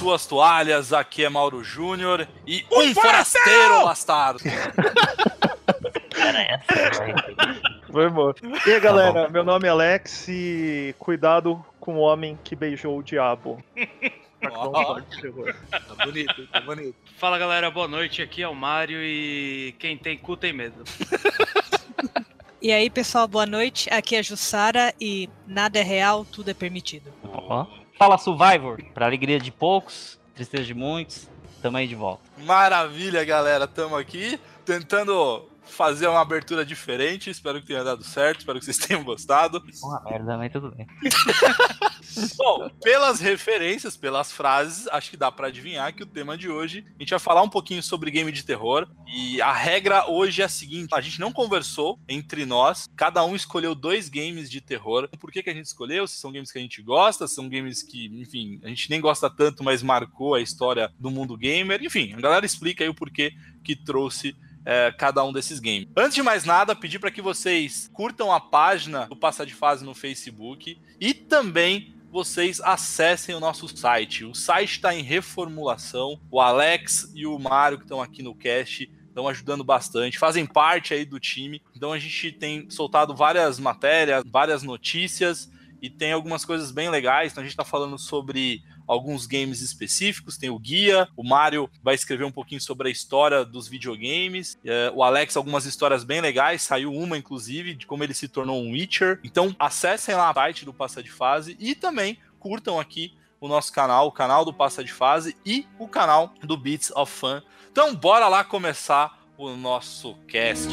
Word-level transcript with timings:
suas 0.00 0.24
toalhas, 0.24 0.94
aqui 0.94 1.22
é 1.22 1.28
Mauro 1.28 1.62
Júnior 1.62 2.26
e 2.46 2.64
um, 2.72 2.80
um 2.80 2.94
forasteiro 2.94 3.84
bastardo. 3.84 4.40
Foi 7.92 8.08
bom. 8.08 8.32
E 8.66 8.72
aí, 8.72 8.80
galera, 8.80 9.28
meu 9.28 9.44
nome 9.44 9.68
é 9.68 9.70
Alex 9.70 10.26
e 10.26 10.94
cuidado 10.98 11.62
com 11.78 11.96
o 11.96 11.98
homem 11.98 12.38
que 12.42 12.56
beijou 12.56 12.96
o 12.96 13.02
diabo. 13.02 13.62
Oh, 14.42 14.70
tá 14.70 16.06
bonito, 16.06 16.46
tá 16.46 16.60
bonito. 16.62 16.96
Fala 17.18 17.36
galera, 17.36 17.70
boa 17.70 17.86
noite. 17.86 18.22
Aqui 18.22 18.42
é 18.42 18.48
o 18.48 18.54
Mário 18.54 19.02
e 19.02 19.74
quem 19.78 19.98
tem 19.98 20.16
cu 20.16 20.34
tem 20.34 20.54
medo. 20.54 20.82
E 22.62 22.72
aí, 22.72 22.88
pessoal, 22.88 23.28
boa 23.28 23.44
noite. 23.44 23.92
Aqui 23.92 24.16
é 24.16 24.20
a 24.20 24.22
Jussara 24.22 24.94
e 24.98 25.28
nada 25.46 25.78
é 25.78 25.82
real, 25.82 26.24
tudo 26.24 26.50
é 26.50 26.54
permitido. 26.54 27.12
Ó. 27.22 27.66
Fala 28.00 28.16
Survivor, 28.16 28.82
pra 28.94 29.04
alegria 29.04 29.38
de 29.38 29.52
poucos, 29.52 30.18
tristeza 30.34 30.64
de 30.64 30.72
muitos, 30.72 31.28
tamo 31.60 31.76
aí 31.76 31.86
de 31.86 31.94
volta. 31.94 32.22
Maravilha, 32.38 33.22
galera, 33.26 33.66
tamo 33.66 33.94
aqui 33.94 34.40
tentando 34.64 35.46
fazer 35.70 36.06
uma 36.08 36.20
abertura 36.20 36.64
diferente. 36.64 37.30
Espero 37.30 37.60
que 37.60 37.66
tenha 37.66 37.84
dado 37.84 38.04
certo, 38.04 38.40
espero 38.40 38.58
que 38.58 38.64
vocês 38.64 38.78
tenham 38.86 39.04
gostado. 39.04 39.62
Uma 39.82 40.02
merda, 40.02 40.36
mas 40.36 40.52
tudo 40.52 40.70
bem. 40.74 40.86
Bom, 42.36 42.68
pelas 42.82 43.20
referências, 43.20 43.96
pelas 43.96 44.32
frases, 44.32 44.88
acho 44.88 45.10
que 45.10 45.16
dá 45.16 45.30
para 45.30 45.46
adivinhar 45.46 45.94
que 45.94 46.02
o 46.02 46.06
tema 46.06 46.36
de 46.36 46.48
hoje 46.48 46.84
a 46.96 47.02
gente 47.02 47.10
vai 47.10 47.18
falar 47.18 47.42
um 47.42 47.48
pouquinho 47.48 47.82
sobre 47.82 48.10
game 48.10 48.32
de 48.32 48.44
terror. 48.44 48.88
E 49.06 49.40
a 49.40 49.52
regra 49.52 50.10
hoje 50.10 50.42
é 50.42 50.44
a 50.44 50.48
seguinte: 50.48 50.88
a 50.92 51.00
gente 51.00 51.20
não 51.20 51.32
conversou 51.32 51.98
entre 52.08 52.44
nós, 52.44 52.88
cada 52.96 53.24
um 53.24 53.36
escolheu 53.36 53.74
dois 53.74 54.08
games 54.08 54.50
de 54.50 54.60
terror. 54.60 55.08
Por 55.20 55.30
que, 55.30 55.42
que 55.42 55.50
a 55.50 55.54
gente 55.54 55.66
escolheu? 55.66 56.06
Se 56.06 56.16
são 56.16 56.32
games 56.32 56.50
que 56.50 56.58
a 56.58 56.62
gente 56.62 56.82
gosta, 56.82 57.28
são 57.28 57.48
games 57.48 57.82
que, 57.82 58.06
enfim, 58.20 58.60
a 58.64 58.68
gente 58.68 58.90
nem 58.90 59.00
gosta 59.00 59.30
tanto, 59.30 59.62
mas 59.62 59.82
marcou 59.82 60.34
a 60.34 60.40
história 60.40 60.92
do 60.98 61.10
mundo 61.10 61.36
gamer. 61.36 61.82
Enfim, 61.82 62.12
a 62.14 62.20
galera 62.20 62.44
explica 62.44 62.82
aí 62.82 62.90
o 62.90 62.94
porquê 62.94 63.32
que 63.62 63.76
trouxe 63.76 64.34
é, 64.64 64.92
cada 64.92 65.24
um 65.24 65.32
desses 65.32 65.58
games. 65.58 65.88
Antes 65.96 66.14
de 66.14 66.22
mais 66.22 66.44
nada, 66.44 66.76
pedir 66.76 66.98
para 66.98 67.10
que 67.10 67.22
vocês 67.22 67.90
curtam 67.92 68.32
a 68.32 68.40
página 68.40 69.06
do 69.06 69.16
Passa 69.16 69.46
de 69.46 69.54
Fase 69.54 69.84
no 69.84 69.94
Facebook 69.94 70.78
e 71.00 71.14
também 71.14 71.94
vocês 72.10 72.60
acessem 72.60 73.34
o 73.34 73.40
nosso 73.40 73.68
site. 73.68 74.24
O 74.24 74.34
site 74.34 74.72
está 74.72 74.94
em 74.94 75.02
reformulação. 75.02 76.20
O 76.30 76.40
Alex 76.40 77.10
e 77.14 77.26
o 77.26 77.38
Mário 77.38 77.78
que 77.78 77.84
estão 77.84 78.02
aqui 78.02 78.22
no 78.22 78.34
cast 78.34 78.90
estão 79.08 79.28
ajudando 79.28 79.64
bastante, 79.64 80.18
fazem 80.18 80.46
parte 80.46 80.94
aí 80.94 81.04
do 81.04 81.20
time. 81.20 81.62
Então 81.74 81.92
a 81.92 81.98
gente 81.98 82.32
tem 82.32 82.68
soltado 82.70 83.14
várias 83.14 83.58
matérias, 83.58 84.22
várias 84.26 84.62
notícias 84.62 85.50
e 85.82 85.88
tem 85.88 86.12
algumas 86.12 86.44
coisas 86.44 86.70
bem 86.70 86.88
legais. 86.90 87.32
Então 87.32 87.42
a 87.42 87.44
gente 87.44 87.52
está 87.52 87.64
falando 87.64 87.98
sobre 87.98 88.62
alguns 88.90 89.24
games 89.24 89.60
específicos, 89.60 90.36
tem 90.36 90.50
o 90.50 90.58
guia, 90.58 91.08
o 91.16 91.22
Mário 91.22 91.70
vai 91.80 91.94
escrever 91.94 92.24
um 92.24 92.32
pouquinho 92.32 92.60
sobre 92.60 92.88
a 92.88 92.90
história 92.90 93.44
dos 93.44 93.68
videogames, 93.68 94.58
é, 94.64 94.90
o 94.92 95.04
Alex 95.04 95.36
algumas 95.36 95.64
histórias 95.64 96.02
bem 96.02 96.20
legais, 96.20 96.62
saiu 96.62 96.92
uma 96.92 97.16
inclusive 97.16 97.74
de 97.74 97.86
como 97.86 98.02
ele 98.02 98.14
se 98.14 98.26
tornou 98.26 98.60
um 98.60 98.72
Witcher. 98.72 99.20
Então 99.22 99.54
acessem 99.60 100.16
lá 100.16 100.28
a 100.28 100.34
parte 100.34 100.64
do 100.64 100.74
Passa 100.74 101.00
de 101.00 101.10
Fase 101.10 101.56
e 101.60 101.76
também 101.76 102.18
curtam 102.40 102.80
aqui 102.80 103.14
o 103.40 103.46
nosso 103.46 103.72
canal, 103.72 104.08
o 104.08 104.12
canal 104.12 104.44
do 104.44 104.52
Passa 104.52 104.82
de 104.82 104.92
Fase 104.92 105.36
e 105.46 105.66
o 105.78 105.86
canal 105.86 106.34
do 106.42 106.56
Beats 106.56 106.90
of 106.96 107.12
Fun. 107.12 107.40
Então 107.70 107.94
bora 107.94 108.26
lá 108.26 108.42
começar 108.42 109.20
o 109.38 109.50
nosso 109.50 110.14
cast. 110.26 110.68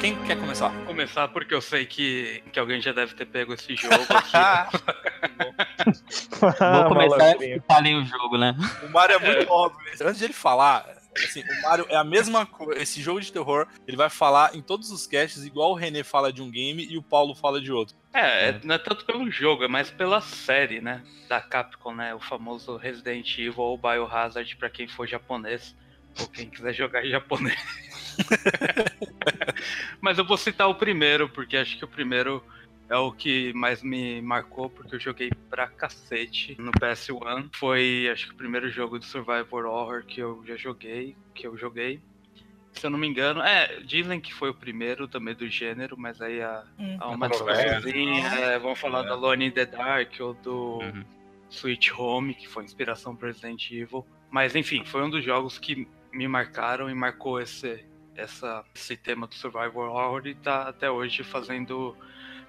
Quem 0.00 0.16
quer 0.24 0.40
começar? 0.40 0.72
Começar 0.86 1.28
porque 1.28 1.52
eu 1.52 1.60
sei 1.60 1.84
que, 1.84 2.42
que 2.50 2.58
alguém 2.58 2.80
já 2.80 2.90
deve 2.90 3.14
ter 3.14 3.26
pego 3.26 3.52
esse 3.52 3.76
jogo 3.76 4.06
aqui. 4.08 4.32
Vou 6.40 6.88
começar 6.88 7.36
e 7.42 7.60
falei 7.68 7.94
o 7.94 8.02
jogo, 8.06 8.38
né? 8.38 8.56
O 8.82 8.88
Mario 8.88 9.16
é 9.16 9.18
muito 9.18 9.52
óbvio. 9.52 9.78
Antes 10.00 10.18
de 10.18 10.24
ele 10.24 10.32
falar, 10.32 10.86
assim, 11.22 11.42
o 11.42 11.62
Mario 11.62 11.84
é 11.90 11.96
a 11.96 12.02
mesma 12.02 12.46
coisa. 12.46 12.80
Esse 12.80 13.02
jogo 13.02 13.20
de 13.20 13.30
terror, 13.30 13.66
ele 13.86 13.96
vai 13.96 14.08
falar 14.08 14.54
em 14.54 14.62
todos 14.62 14.90
os 14.90 15.06
casts, 15.06 15.44
igual 15.44 15.72
o 15.72 15.74
René 15.74 16.02
fala 16.02 16.32
de 16.32 16.40
um 16.40 16.50
game 16.50 16.82
e 16.82 16.96
o 16.96 17.02
Paulo 17.02 17.34
fala 17.34 17.60
de 17.60 17.70
outro. 17.70 17.94
É, 18.14 18.48
é, 18.48 18.60
não 18.64 18.76
é 18.76 18.78
tanto 18.78 19.04
pelo 19.04 19.30
jogo, 19.30 19.64
é 19.64 19.68
mais 19.68 19.90
pela 19.90 20.22
série, 20.22 20.80
né? 20.80 21.02
Da 21.28 21.42
Capcom, 21.42 21.94
né? 21.94 22.14
O 22.14 22.20
famoso 22.20 22.78
Resident 22.78 23.38
Evil 23.38 23.58
ou 23.58 23.76
Biohazard 23.76 24.56
pra 24.56 24.70
quem 24.70 24.88
for 24.88 25.06
japonês. 25.06 25.76
Ou 26.18 26.26
quem 26.26 26.48
quiser 26.48 26.72
jogar 26.72 27.04
em 27.04 27.10
japonês. 27.10 27.58
Mas 30.00 30.18
eu 30.18 30.24
vou 30.24 30.36
citar 30.36 30.68
o 30.68 30.74
primeiro, 30.74 31.28
porque 31.28 31.56
acho 31.56 31.76
que 31.76 31.84
o 31.84 31.88
primeiro 31.88 32.42
é 32.88 32.96
o 32.96 33.12
que 33.12 33.52
mais 33.52 33.82
me 33.82 34.20
marcou, 34.20 34.68
porque 34.68 34.96
eu 34.96 35.00
joguei 35.00 35.30
pra 35.48 35.68
cacete 35.68 36.56
no 36.58 36.72
PS1. 36.72 37.48
Foi, 37.54 38.08
acho 38.12 38.26
que 38.26 38.34
o 38.34 38.36
primeiro 38.36 38.68
jogo 38.68 38.98
de 38.98 39.06
Survivor 39.06 39.64
Horror 39.64 40.04
que 40.04 40.20
eu 40.20 40.42
já 40.44 40.56
joguei, 40.56 41.16
que 41.32 41.46
eu 41.46 41.56
joguei. 41.56 42.00
Se 42.72 42.86
eu 42.86 42.90
não 42.90 42.98
me 42.98 43.06
engano, 43.06 43.40
é, 43.42 43.80
dizem 43.80 44.20
que 44.20 44.34
foi 44.34 44.50
o 44.50 44.54
primeiro 44.54 45.06
também 45.06 45.34
do 45.34 45.48
gênero, 45.48 45.96
mas 45.96 46.20
aí 46.20 46.40
há, 46.40 46.64
hum. 46.78 46.96
há 47.00 47.08
uma 47.08 47.28
discussãozinha, 47.28 48.26
é, 48.26 48.58
vamos 48.58 48.78
falar 48.78 49.04
é. 49.04 49.08
da 49.08 49.14
Lone 49.14 49.46
in 49.46 49.50
the 49.50 49.66
Dark 49.66 50.12
ou 50.20 50.34
do 50.34 50.78
uhum. 50.78 51.04
Sweet 51.48 51.92
Home, 51.92 52.34
que 52.34 52.48
foi 52.48 52.64
inspiração 52.64 53.14
pro 53.14 53.28
Resident 53.28 53.70
Evil. 53.70 54.04
Mas 54.30 54.54
enfim, 54.56 54.84
foi 54.84 55.02
um 55.02 55.10
dos 55.10 55.24
jogos 55.24 55.58
que 55.58 55.86
me 56.12 56.26
marcaram 56.26 56.90
e 56.90 56.94
marcou 56.94 57.40
esse, 57.40 57.84
essa, 58.20 58.64
esse 58.74 58.96
tema 58.96 59.26
do 59.26 59.34
Survivor 59.34 59.88
Horror 59.88 60.26
e 60.26 60.34
tá 60.34 60.68
até 60.68 60.90
hoje 60.90 61.22
fazendo 61.22 61.96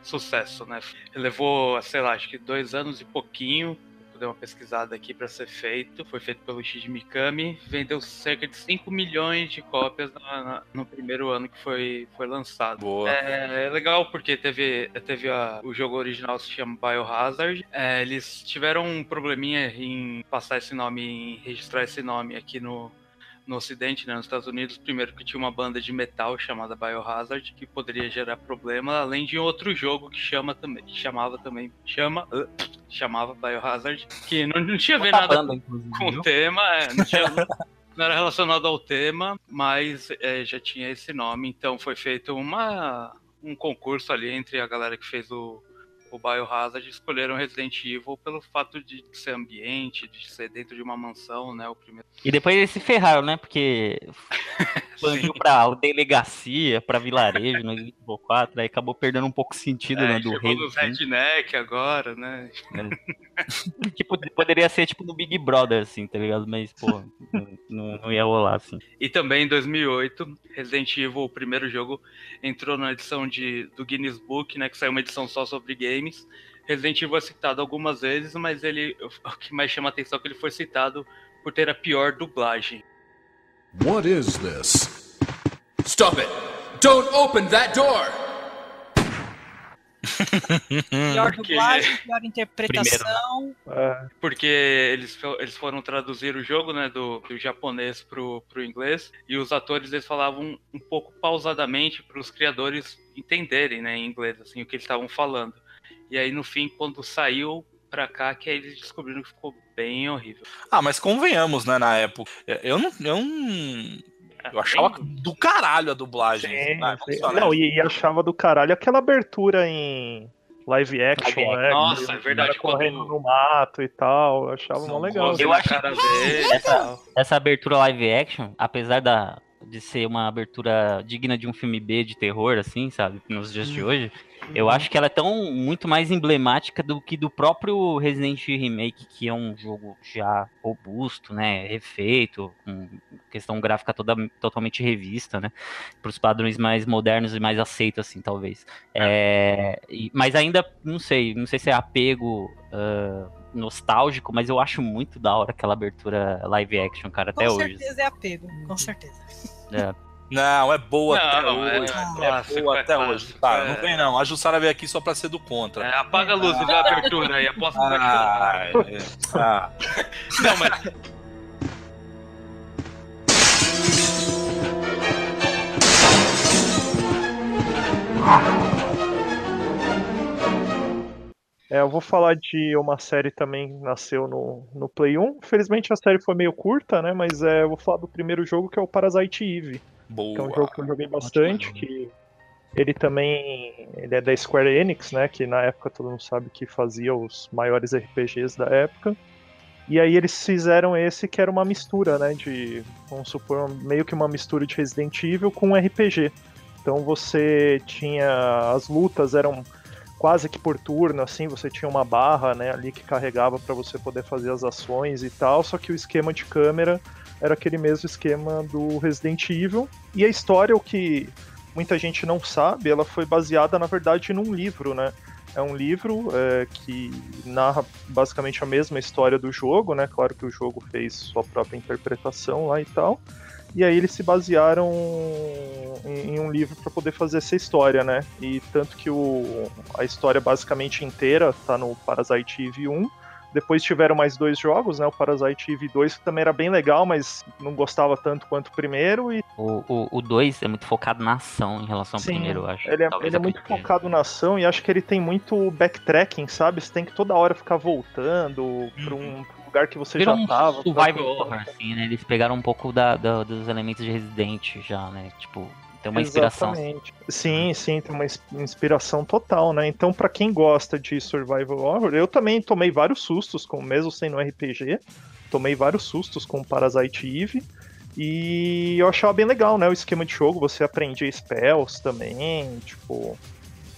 sucesso, 0.04 0.66
né? 0.66 0.80
Levou, 1.16 1.82
sei 1.82 2.02
lá, 2.02 2.14
acho 2.14 2.30
que 2.30 2.38
dois 2.38 2.74
anos 2.74 3.02
e 3.02 3.06
pouquinho 3.06 3.78
dei 4.22 4.28
uma 4.28 4.36
pesquisada 4.36 4.96
aqui 4.96 5.14
para 5.14 5.28
ser 5.28 5.48
feito. 5.48 6.06
Foi 6.06 6.20
feito 6.20 6.42
pelo 6.46 6.64
Shinji 6.64 6.90
Mikami. 6.90 7.60
Vendeu 7.68 8.00
cerca 8.00 8.48
de 8.48 8.56
5 8.56 8.90
milhões 8.92 9.52
de 9.52 9.64
cópias 9.64 10.12
no 10.74 10.86
primeiro 10.86 11.30
ano 11.30 11.50
que 11.50 11.58
foi, 11.58 12.08
foi 12.16 12.28
lançado. 12.28 12.80
Boa. 12.80 13.10
É, 13.10 13.66
é 13.66 13.70
legal 13.70 14.12
porque 14.12 14.38
teve, 14.38 14.90
teve 15.06 15.28
a, 15.28 15.60
o 15.64 15.74
jogo 15.74 15.98
original 15.98 16.38
se 16.38 16.52
chama 16.52 16.78
Biohazard. 16.80 17.66
É, 17.72 18.04
eles 18.04 18.44
tiveram 18.44 18.86
um 18.86 19.04
probleminha 19.04 19.68
em 19.68 20.24
passar 20.30 20.60
esse 20.60 20.76
nome, 20.76 21.02
em 21.02 21.36
registrar 21.38 21.84
esse 21.84 22.04
nome 22.04 22.36
aqui 22.36 22.60
no, 22.60 22.92
no 23.46 23.56
Ocidente, 23.56 24.08
né, 24.08 24.16
nos 24.16 24.26
Estados 24.26 24.48
Unidos, 24.48 24.78
primeiro 24.78 25.14
que 25.14 25.24
tinha 25.24 25.38
uma 25.38 25.52
banda 25.52 25.82
de 25.82 25.92
metal 25.92 26.38
chamada 26.38 26.76
Biohazard, 26.76 27.54
que 27.54 27.66
poderia 27.66 28.10
gerar 28.10 28.38
problema, 28.38 29.00
além 29.00 29.26
de 29.26 29.38
outro 29.38 29.74
jogo 29.76 30.10
que 30.10 30.20
chama 30.20 30.54
também, 30.54 30.84
que 30.84 30.98
chamava 30.98 31.38
também, 31.38 31.72
chama, 31.86 32.28
uh, 32.32 32.48
chamava 32.90 33.34
Biohazard, 33.34 34.08
que 34.28 34.46
não, 34.46 34.62
não 34.62 34.78
tinha 34.78 34.98
a 34.98 35.02
ver 35.02 35.12
nada 35.12 35.44
banda, 35.44 35.62
com 35.98 36.10
o 36.10 36.22
tema, 36.22 36.62
é, 36.76 36.94
não, 36.94 37.06
tinha, 37.06 37.24
não, 37.96 38.06
era 38.06 38.16
relacionado 38.16 38.68
ao 38.68 38.80
tema, 38.80 39.40
mas 39.50 40.10
é, 40.20 40.46
já 40.46 40.60
tinha 40.60 40.90
esse 40.90 41.12
nome, 41.14 41.50
então 41.50 41.80
foi 41.80 41.96
feito 41.96 42.36
uma, 42.36 43.16
um 43.44 43.56
concurso 43.56 44.14
ali 44.14 44.30
entre 44.30 44.60
a 44.60 44.68
galera 44.68 44.98
que 44.98 45.06
fez 45.06 45.32
o 45.32 45.62
o 46.12 46.20
Biohazard 46.20 46.88
escolheram 46.88 47.36
Resident 47.36 47.84
Evil 47.86 48.18
pelo 48.18 48.42
fato 48.42 48.84
de 48.84 49.04
ser 49.14 49.32
ambiente, 49.32 50.08
de 50.08 50.30
ser 50.30 50.50
dentro 50.50 50.76
de 50.76 50.82
uma 50.82 50.98
mansão, 50.98 51.56
né? 51.56 51.68
O 51.70 51.76
primeiro. 51.76 52.08
E 52.24 52.30
depois 52.30 52.56
eles 52.56 52.70
se 52.70 52.80
ferraram, 52.80 53.22
né? 53.22 53.38
Porque 53.38 53.98
expandiu 55.02 55.34
pra 55.34 55.70
delegacia, 55.76 56.80
pra 56.80 57.00
vilarejo 57.00 57.64
no 57.64 57.74
Evil 57.74 58.18
4, 58.26 58.60
aí 58.60 58.68
acabou 58.68 58.94
perdendo 58.94 59.26
um 59.26 59.32
pouco 59.32 59.54
o 59.54 59.58
sentido, 59.58 60.02
é, 60.04 60.08
né? 60.08 60.20
Do 60.20 60.38
rei. 60.38 60.56
Dos 60.56 60.76
redneck 60.76 61.56
agora, 61.56 62.16
né? 62.16 62.52
É. 62.76 63.42
tipo, 63.96 64.18
poderia 64.36 64.70
ser 64.70 64.86
tipo 64.86 65.04
no 65.04 65.14
Big 65.14 65.38
Brother, 65.38 65.82
assim, 65.82 66.08
tá 66.08 66.20
ligado? 66.20 66.48
Mas, 66.48 66.72
pô, 66.74 67.04
não, 67.70 67.98
não 67.98 68.12
ia 68.12 68.24
rolar, 68.24 68.56
assim. 68.56 68.80
E 69.00 69.10
também 69.10 69.44
em 69.44 69.48
2008, 69.48 70.38
Resident 70.56 70.98
Evil, 70.98 71.24
o 71.24 71.30
primeiro 71.30 71.68
jogo, 71.70 72.02
entrou 72.44 72.78
na 72.78 72.92
edição 72.92 73.28
de, 73.28 73.70
do 73.76 73.86
Guinness 73.86 74.20
Book, 74.20 74.58
né? 74.58 74.70
Que 74.70 74.78
saiu 74.78 74.92
uma 74.92 75.00
edição 75.00 75.28
só 75.28 75.46
sobre 75.46 75.76
games. 75.76 76.28
Resident 76.66 77.02
Evil 77.02 77.18
é 77.18 77.22
citado 77.22 77.60
algumas 77.60 78.02
vezes, 78.02 78.34
mas 78.36 78.64
ele 78.64 78.96
o 79.02 79.38
que 79.38 79.54
mais 79.54 79.72
chama 79.72 79.90
atenção 79.90 80.20
é 80.20 80.22
que 80.22 80.28
ele 80.28 80.36
foi 80.36 80.52
citado 80.52 81.06
por 81.44 81.52
ter 81.52 81.70
a 81.70 81.76
pior 81.76 82.14
dublagem. 82.14 82.84
What 83.80 84.06
is 84.06 84.38
this? 84.40 85.18
Stop 85.86 86.18
it! 86.20 86.28
Don't 86.82 87.08
open 87.14 87.48
that 87.48 87.74
door! 87.74 88.06
pior 90.90 91.32
dublagem, 91.38 91.98
pior 91.98 92.24
interpretação. 92.24 93.56
É. 93.68 94.08
Porque 94.20 94.46
eles, 94.46 95.18
eles 95.40 95.56
foram 95.56 95.82
traduzir 95.82 96.36
o 96.36 96.44
jogo 96.44 96.74
né, 96.74 96.90
do, 96.90 97.20
do 97.22 97.38
japonês 97.38 98.04
pro, 98.04 98.42
pro 98.50 98.64
inglês 98.64 99.12
e 99.28 99.38
os 99.38 99.52
atores 99.54 99.94
eles 99.94 100.06
falavam 100.06 100.60
um 100.74 100.80
pouco 100.80 101.14
pausadamente 101.22 102.04
para 102.04 102.20
os 102.20 102.30
criadores 102.30 103.00
entenderem 103.16 103.82
né, 103.82 103.96
em 103.96 104.06
inglês 104.06 104.40
assim, 104.42 104.62
o 104.62 104.66
que 104.66 104.76
eles 104.76 104.84
estavam 104.84 105.08
falando. 105.08 105.54
E 106.10 106.18
aí, 106.18 106.32
no 106.32 106.44
fim, 106.44 106.68
quando 106.68 107.02
saiu 107.02 107.66
pra 107.92 108.08
cá, 108.08 108.34
que 108.34 108.50
aí 108.50 108.56
eles 108.58 108.80
descobriram 108.80 109.22
que 109.22 109.28
ficou 109.30 109.54
bem 109.76 110.10
horrível. 110.10 110.42
Ah, 110.72 110.82
mas 110.82 111.00
convenhamos, 111.00 111.66
né, 111.66 111.78
na 111.78 111.98
época. 111.98 112.32
Eu 112.64 112.80
não. 112.80 112.90
Eu 113.02 113.22
não 113.22 114.00
Eu 114.54 114.60
achava 114.60 114.96
do 115.00 115.36
caralho 115.36 115.92
a 115.92 115.94
dublagem. 115.94 116.50
Sim, 116.50 116.82
Ah, 116.84 116.98
falar. 117.20 117.34
Não, 117.40 117.54
e, 117.54 117.76
e 117.76 117.82
achava 117.82 118.24
do 118.24 118.34
caralho 118.34 118.74
aquela 118.74 118.98
abertura 119.00 119.68
em 119.68 120.28
live 120.66 121.04
action, 121.04 121.42
Live 121.46 121.62
né? 121.62 121.70
Nossa, 121.72 122.14
é 122.14 122.18
verdade, 122.18 122.58
correndo 122.58 123.00
quando- 123.00 123.10
no 123.10 123.20
mato 123.20 123.82
e 123.82 123.88
tal. 123.90 124.46
Eu 124.48 124.54
achava 124.54 124.88
mó 124.88 124.98
legal. 125.00 125.36
Eu 125.38 125.52
acho 125.54 125.68
que 125.70 126.54
essa-. 126.54 127.00
Essa 127.18 127.36
abertura 127.36 127.78
live 127.78 128.14
action, 128.14 128.54
apesar 128.58 129.02
da, 129.02 129.40
de 129.68 129.82
ser 129.82 130.06
uma 130.08 130.28
abertura 130.28 131.04
digna 131.06 131.38
de 131.38 131.48
um 131.48 131.54
filme 131.54 131.80
B 131.80 132.04
de 132.04 132.18
terror, 132.18 132.58
assim, 132.58 132.90
sabe, 132.90 133.22
nos 133.30 133.52
dias 133.54 133.68
de 133.68 133.84
hoje, 133.84 134.12
eu 134.54 134.70
acho 134.70 134.90
que 134.90 134.98
ela 134.98 135.06
é 135.08 135.10
tão 135.10 135.52
muito 135.52 135.88
mais 135.88 136.12
emblemática 136.12 136.82
do 136.84 137.02
que 137.02 137.16
do 137.16 137.30
próprio 137.30 137.98
Resident 137.98 138.42
Evil 138.48 138.60
Remake, 138.60 139.06
que 139.06 139.28
é 139.28 139.34
um 139.34 139.56
jogo 139.56 139.98
já 140.02 140.48
robusto, 140.64 141.34
né, 141.34 141.68
refeito, 141.68 142.54
com 142.64 142.90
questão 143.30 143.60
gráfica 143.62 143.94
toda 143.94 144.16
totalmente 144.40 144.84
revista, 144.84 145.40
né, 145.40 145.50
para 146.02 146.10
os 146.10 146.18
padrões 146.18 146.58
mais 146.58 146.86
modernos 146.86 147.36
e 147.36 147.40
mais 147.40 147.58
aceitos, 147.60 148.08
assim, 148.08 148.22
talvez. 148.22 148.66
É, 148.94 149.80
e- 149.90 150.12
mas 150.14 150.36
ainda, 150.36 150.66
não 150.84 151.00
sei, 151.00 151.34
não 151.34 151.46
sei 151.46 151.60
se 151.60 151.70
é 151.70 151.74
apego 151.74 152.50
ah, 152.74 153.30
nostálgico, 153.54 154.34
mas 154.34 154.50
eu 154.50 154.60
acho 154.60 154.82
muito 154.82 155.20
da 155.20 155.36
hora 155.36 155.52
aquela 155.52 155.74
abertura 155.74 156.42
live 156.46 156.80
action, 156.80 157.10
cara, 157.12 157.32
até 157.32 157.48
Com 157.48 157.54
hoje. 157.56 157.78
certeza 157.78 158.02
é 158.02 158.06
apego, 158.06 158.48
com 158.68 158.78
certeza. 158.78 159.14
Não, 160.32 160.72
é 160.72 160.78
boa 160.78 161.18
até 161.18 161.42
Não, 161.42 161.68
é 161.68 161.80
hoje. 161.82 161.94
clássico, 162.16 162.62
boa 162.62 162.78
é 162.78 162.82
até 162.82 162.96
clássico, 162.96 163.14
hoje. 163.14 163.34
Tá, 163.34 163.58
é. 163.58 163.68
não 163.68 163.82
vem 163.82 163.98
não. 163.98 164.18
A 164.18 164.24
Jussara 164.24 164.60
veio 164.62 164.72
aqui 164.72 164.88
só 164.88 165.02
pra 165.02 165.14
ser 165.14 165.28
do 165.28 165.38
contra. 165.38 165.86
É, 165.86 165.98
apaga 165.98 166.32
a 166.32 166.36
luz 166.36 166.58
e 166.58 166.66
vê 166.66 166.72
a 166.74 166.80
abertura 166.80 167.36
aí, 167.36 167.48
aposto 167.48 167.78
que. 167.78 167.86
Ah, 167.86 168.54
é. 168.56 168.72
Ah. 169.36 169.70
Não, 170.42 170.58
mas 170.58 170.72
É, 181.70 181.80
eu 181.80 181.90
vou 181.90 182.02
falar 182.02 182.36
de 182.36 182.76
uma 182.76 183.00
série 183.00 183.32
também 183.32 183.70
que 183.70 183.84
nasceu 183.84 184.28
no, 184.28 184.68
no 184.76 184.90
Play 184.90 185.18
1. 185.18 185.40
Infelizmente 185.42 185.94
a 185.94 185.96
série 185.96 186.22
foi 186.22 186.36
meio 186.36 186.52
curta, 186.52 187.02
né? 187.02 187.14
Mas 187.14 187.42
é, 187.42 187.64
eu 187.64 187.70
vou 187.70 187.78
falar 187.78 187.98
do 187.98 188.10
primeiro 188.10 188.46
jogo 188.46 188.68
que 188.70 188.78
é 188.78 188.82
o 188.82 188.88
Parasite 188.88 189.46
Eve. 189.46 189.82
Boa. 190.12 190.36
que 190.36 190.42
é 190.42 190.44
um 190.44 190.54
jogo 190.54 190.72
que 190.72 190.82
eu 190.82 190.88
joguei 190.88 191.08
bastante, 191.08 191.72
que 191.72 192.10
ele 192.76 192.94
também 192.94 193.90
ele 193.98 194.16
é 194.16 194.22
da 194.22 194.36
Square 194.36 194.70
Enix, 194.70 195.12
né, 195.12 195.28
que 195.28 195.46
na 195.46 195.62
época 195.62 195.90
todo 195.90 196.10
mundo 196.10 196.22
sabe 196.22 196.50
que 196.50 196.66
fazia 196.66 197.14
os 197.14 197.50
maiores 197.52 197.94
RPGs 197.94 198.58
da 198.58 198.66
época. 198.66 199.16
E 199.88 200.00
aí 200.00 200.16
eles 200.16 200.46
fizeram 200.46 200.96
esse 200.96 201.28
que 201.28 201.42
era 201.42 201.52
uma 201.52 201.66
mistura, 201.66 202.18
né, 202.18 202.34
de, 202.34 202.84
vamos 203.10 203.30
supor, 203.30 203.70
meio 203.84 204.06
que 204.06 204.14
uma 204.14 204.28
mistura 204.28 204.66
de 204.66 204.76
Resident 204.76 205.24
Evil 205.24 205.52
com 205.52 205.76
RPG. 205.76 206.32
Então 206.82 207.00
você 207.00 207.82
tinha 207.86 208.72
as 208.74 208.88
lutas 208.88 209.36
eram 209.36 209.64
quase 210.18 210.48
que 210.48 210.60
por 210.60 210.78
turno, 210.78 211.22
assim, 211.24 211.48
você 211.48 211.70
tinha 211.70 211.90
uma 211.90 212.06
barra, 212.06 212.54
né, 212.54 212.72
ali 212.72 212.92
que 212.92 213.04
carregava 213.04 213.58
para 213.58 213.74
você 213.74 213.98
poder 213.98 214.24
fazer 214.24 214.52
as 214.52 214.64
ações 214.64 215.24
e 215.24 215.30
tal, 215.30 215.64
só 215.64 215.78
que 215.78 215.92
o 215.92 215.96
esquema 215.96 216.32
de 216.32 216.46
câmera 216.46 217.02
era 217.42 217.54
aquele 217.54 217.78
mesmo 217.78 218.06
esquema 218.06 218.64
do 218.64 218.98
Resident 219.00 219.50
Evil. 219.50 219.90
E 220.14 220.24
a 220.24 220.28
história, 220.28 220.76
o 220.76 220.80
que 220.80 221.28
muita 221.76 221.98
gente 221.98 222.26
não 222.26 222.40
sabe, 222.40 222.90
ela 222.90 223.04
foi 223.04 223.26
baseada, 223.26 223.80
na 223.80 223.88
verdade, 223.88 224.34
num 224.34 224.54
livro, 224.54 224.94
né? 224.94 225.12
É 225.54 225.62
um 225.62 225.76
livro 225.76 226.30
é, 226.34 226.66
que 226.72 227.12
narra 227.46 227.84
basicamente 228.08 228.64
a 228.64 228.66
mesma 228.66 229.00
história 229.00 229.38
do 229.38 229.52
jogo, 229.52 229.94
né? 229.94 230.08
Claro 230.08 230.34
que 230.34 230.46
o 230.46 230.52
jogo 230.52 230.82
fez 230.92 231.14
sua 231.14 231.44
própria 231.44 231.78
interpretação 231.78 232.68
lá 232.68 232.80
e 232.80 232.86
tal. 232.86 233.20
E 233.76 233.84
aí 233.84 233.98
eles 233.98 234.12
se 234.12 234.22
basearam 234.22 234.92
em, 236.06 236.40
um 236.40 236.52
livro 236.52 236.76
para 236.76 236.92
poder 236.92 237.12
fazer 237.12 237.38
essa 237.38 237.56
história, 237.56 238.04
né? 238.04 238.22
E 238.42 238.60
tanto 238.72 238.96
que 238.98 239.10
o, 239.10 239.70
a 239.98 240.04
história 240.04 240.42
basicamente 240.42 241.06
inteira 241.06 241.54
tá 241.66 241.78
no 241.78 241.96
Parasite 241.96 242.66
Eve 242.66 242.88
1. 242.88 243.10
Depois 243.54 243.84
tiveram 243.84 244.16
mais 244.16 244.38
dois 244.38 244.58
jogos, 244.58 245.00
né? 245.00 245.06
O 245.06 245.12
Parasite 245.12 245.72
Eve 245.72 245.88
2, 245.90 246.18
que 246.18 246.24
também 246.24 246.42
era 246.42 246.54
bem 246.54 246.70
legal, 246.70 247.06
mas 247.06 247.44
não 247.60 247.74
gostava 247.76 248.16
tanto 248.16 248.48
quanto 248.48 248.68
o 248.68 248.72
primeiro. 248.72 249.32
E 249.34 249.44
O 249.58 250.22
2 250.22 250.62
é 250.64 250.68
muito 250.68 250.86
focado 250.86 251.24
na 251.24 251.34
ação 251.34 251.82
em 251.82 251.86
relação 251.86 252.18
ao 252.18 252.22
Sim, 252.22 252.34
primeiro, 252.34 252.62
eu 252.62 252.68
acho. 252.68 252.90
ele 252.90 253.04
é, 253.04 253.10
ele 253.22 253.36
é 253.36 253.40
muito 253.40 253.62
focado 253.68 254.08
na 254.08 254.20
ação 254.22 254.58
e 254.58 254.66
acho 254.66 254.82
que 254.82 254.90
ele 254.90 255.02
tem 255.02 255.20
muito 255.20 255.70
backtracking, 255.72 256.48
sabe? 256.48 256.82
Você 256.82 256.92
tem 256.94 257.04
que 257.06 257.14
toda 257.14 257.34
hora 257.34 257.54
ficar 257.54 257.78
voltando 257.78 258.92
pra 259.04 259.16
um 259.16 259.46
lugar 259.66 259.88
que 259.88 259.98
você 259.98 260.18
Virou 260.18 260.36
já 260.36 260.42
um 260.44 260.48
tava. 260.48 260.82
survival 260.84 261.26
horror, 261.26 261.54
assim, 261.54 261.94
né? 261.96 262.06
Eles 262.06 262.24
pegaram 262.24 262.56
um 262.56 262.62
pouco 262.62 262.92
da, 262.92 263.16
da- 263.16 263.44
dos 263.44 263.68
elementos 263.68 264.04
de 264.04 264.12
Resident 264.12 264.78
já, 264.82 265.10
né? 265.10 265.32
Tipo, 265.40 265.70
tem 266.02 266.12
uma 266.12 266.22
inspiração. 266.22 266.74
Exatamente. 266.74 267.14
Sim, 267.30 267.74
sim, 267.74 268.02
tem 268.02 268.14
uma 268.14 268.26
ins- 268.26 268.44
inspiração 268.52 269.26
total, 269.26 269.74
né? 269.74 269.88
Então, 269.88 270.14
pra 270.14 270.28
quem 270.30 270.54
gosta 270.54 271.00
de 271.00 271.20
survival 271.22 271.80
horror, 271.80 272.14
eu 272.14 272.28
também 272.28 272.62
tomei 272.62 272.92
vários 272.92 273.22
sustos, 273.22 273.66
com 273.66 273.82
mesmo 273.82 274.12
sendo 274.12 274.36
um 274.38 274.42
RPG, 274.42 275.00
tomei 275.50 275.76
vários 275.76 276.04
sustos 276.04 276.46
com 276.46 276.64
Parasite 276.64 277.28
Eve. 277.28 277.66
E 278.16 278.98
eu 279.00 279.08
achava 279.08 279.34
bem 279.34 279.46
legal, 279.46 279.78
né? 279.78 279.88
O 279.88 279.94
esquema 279.94 280.26
de 280.26 280.34
jogo, 280.34 280.60
você 280.60 280.84
aprendia 280.84 281.32
spells 281.32 282.02
também, 282.02 282.80
tipo. 282.82 283.40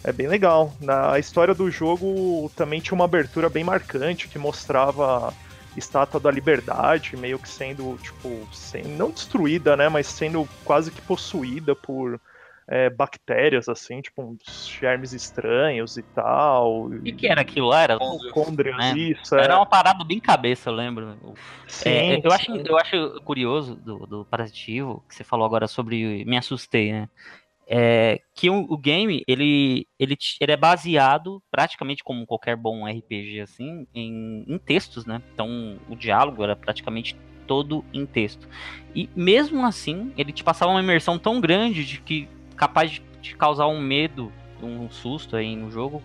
É 0.03 0.11
bem 0.13 0.27
legal. 0.27 0.77
Na 0.81 1.13
a 1.13 1.19
história 1.19 1.55
do 1.55 1.69
jogo 1.71 2.51
também 2.55 2.81
tinha 2.81 2.95
uma 2.95 3.05
abertura 3.05 3.49
bem 3.49 3.63
marcante 3.63 4.27
que 4.29 4.37
mostrava 4.39 5.35
estátua 5.75 6.19
da 6.19 6.31
liberdade 6.31 7.17
meio 7.17 7.39
que 7.39 7.49
sendo, 7.49 7.97
tipo, 7.97 8.47
sem, 8.51 8.83
não 8.83 9.11
destruída, 9.11 9.75
né? 9.75 9.89
Mas 9.89 10.07
sendo 10.07 10.47
quase 10.63 10.91
que 10.91 11.01
possuída 11.01 11.75
por 11.75 12.19
é, 12.67 12.89
bactérias, 12.89 13.67
assim, 13.67 14.01
tipo, 14.01 14.21
uns 14.21 14.67
germes 14.67 15.13
estranhos 15.13 15.97
e 15.97 16.03
tal. 16.03 16.85
O 16.85 17.01
que, 17.01 17.11
que 17.11 17.27
era 17.27 17.41
aquilo 17.41 17.67
lá? 17.67 17.81
Era, 17.81 17.97
Condrias, 18.31 18.77
né? 18.77 18.93
isso, 18.97 19.35
é. 19.35 19.43
era 19.43 19.57
uma 19.57 19.65
parada 19.65 20.03
bem 20.03 20.19
cabeça, 20.19 20.69
eu 20.69 20.75
lembro. 20.75 21.17
Sim, 21.67 21.89
É, 21.89 22.21
eu, 22.23 22.31
acho, 22.31 22.51
eu 22.55 22.77
acho 22.77 23.21
curioso 23.23 23.75
do, 23.75 24.05
do 24.05 24.25
Parasitivo, 24.25 25.03
que 25.07 25.15
você 25.15 25.23
falou 25.23 25.45
agora 25.45 25.67
sobre. 25.67 26.23
Me 26.25 26.37
assustei, 26.37 26.91
né? 26.91 27.09
É, 27.75 28.21
que 28.35 28.51
o, 28.51 28.67
o 28.69 28.77
game 28.77 29.23
ele, 29.27 29.87
ele, 29.97 30.15
ele 30.39 30.51
é 30.51 30.55
baseado, 30.55 31.41
praticamente 31.49 32.03
como 32.03 32.23
qualquer 32.27 32.55
bom 32.55 32.85
RPG 32.85 33.41
assim, 33.41 33.87
em, 33.95 34.45
em 34.47 34.59
textos, 34.59 35.07
né? 35.07 35.23
Então 35.33 35.79
o 35.89 35.95
diálogo 35.95 36.43
era 36.43 36.55
praticamente 36.55 37.15
todo 37.47 37.83
em 37.91 38.05
texto. 38.05 38.47
E 38.93 39.09
mesmo 39.15 39.65
assim, 39.65 40.13
ele 40.15 40.31
te 40.31 40.43
passava 40.43 40.71
uma 40.71 40.83
imersão 40.83 41.17
tão 41.17 41.41
grande 41.41 41.83
de 41.83 41.99
que 41.99 42.29
capaz 42.55 42.91
de 42.91 43.01
te 43.23 43.35
causar 43.35 43.65
um 43.65 43.81
medo, 43.81 44.31
um 44.61 44.87
susto 44.91 45.35
aí 45.35 45.55
no 45.55 45.71
jogo, 45.71 46.03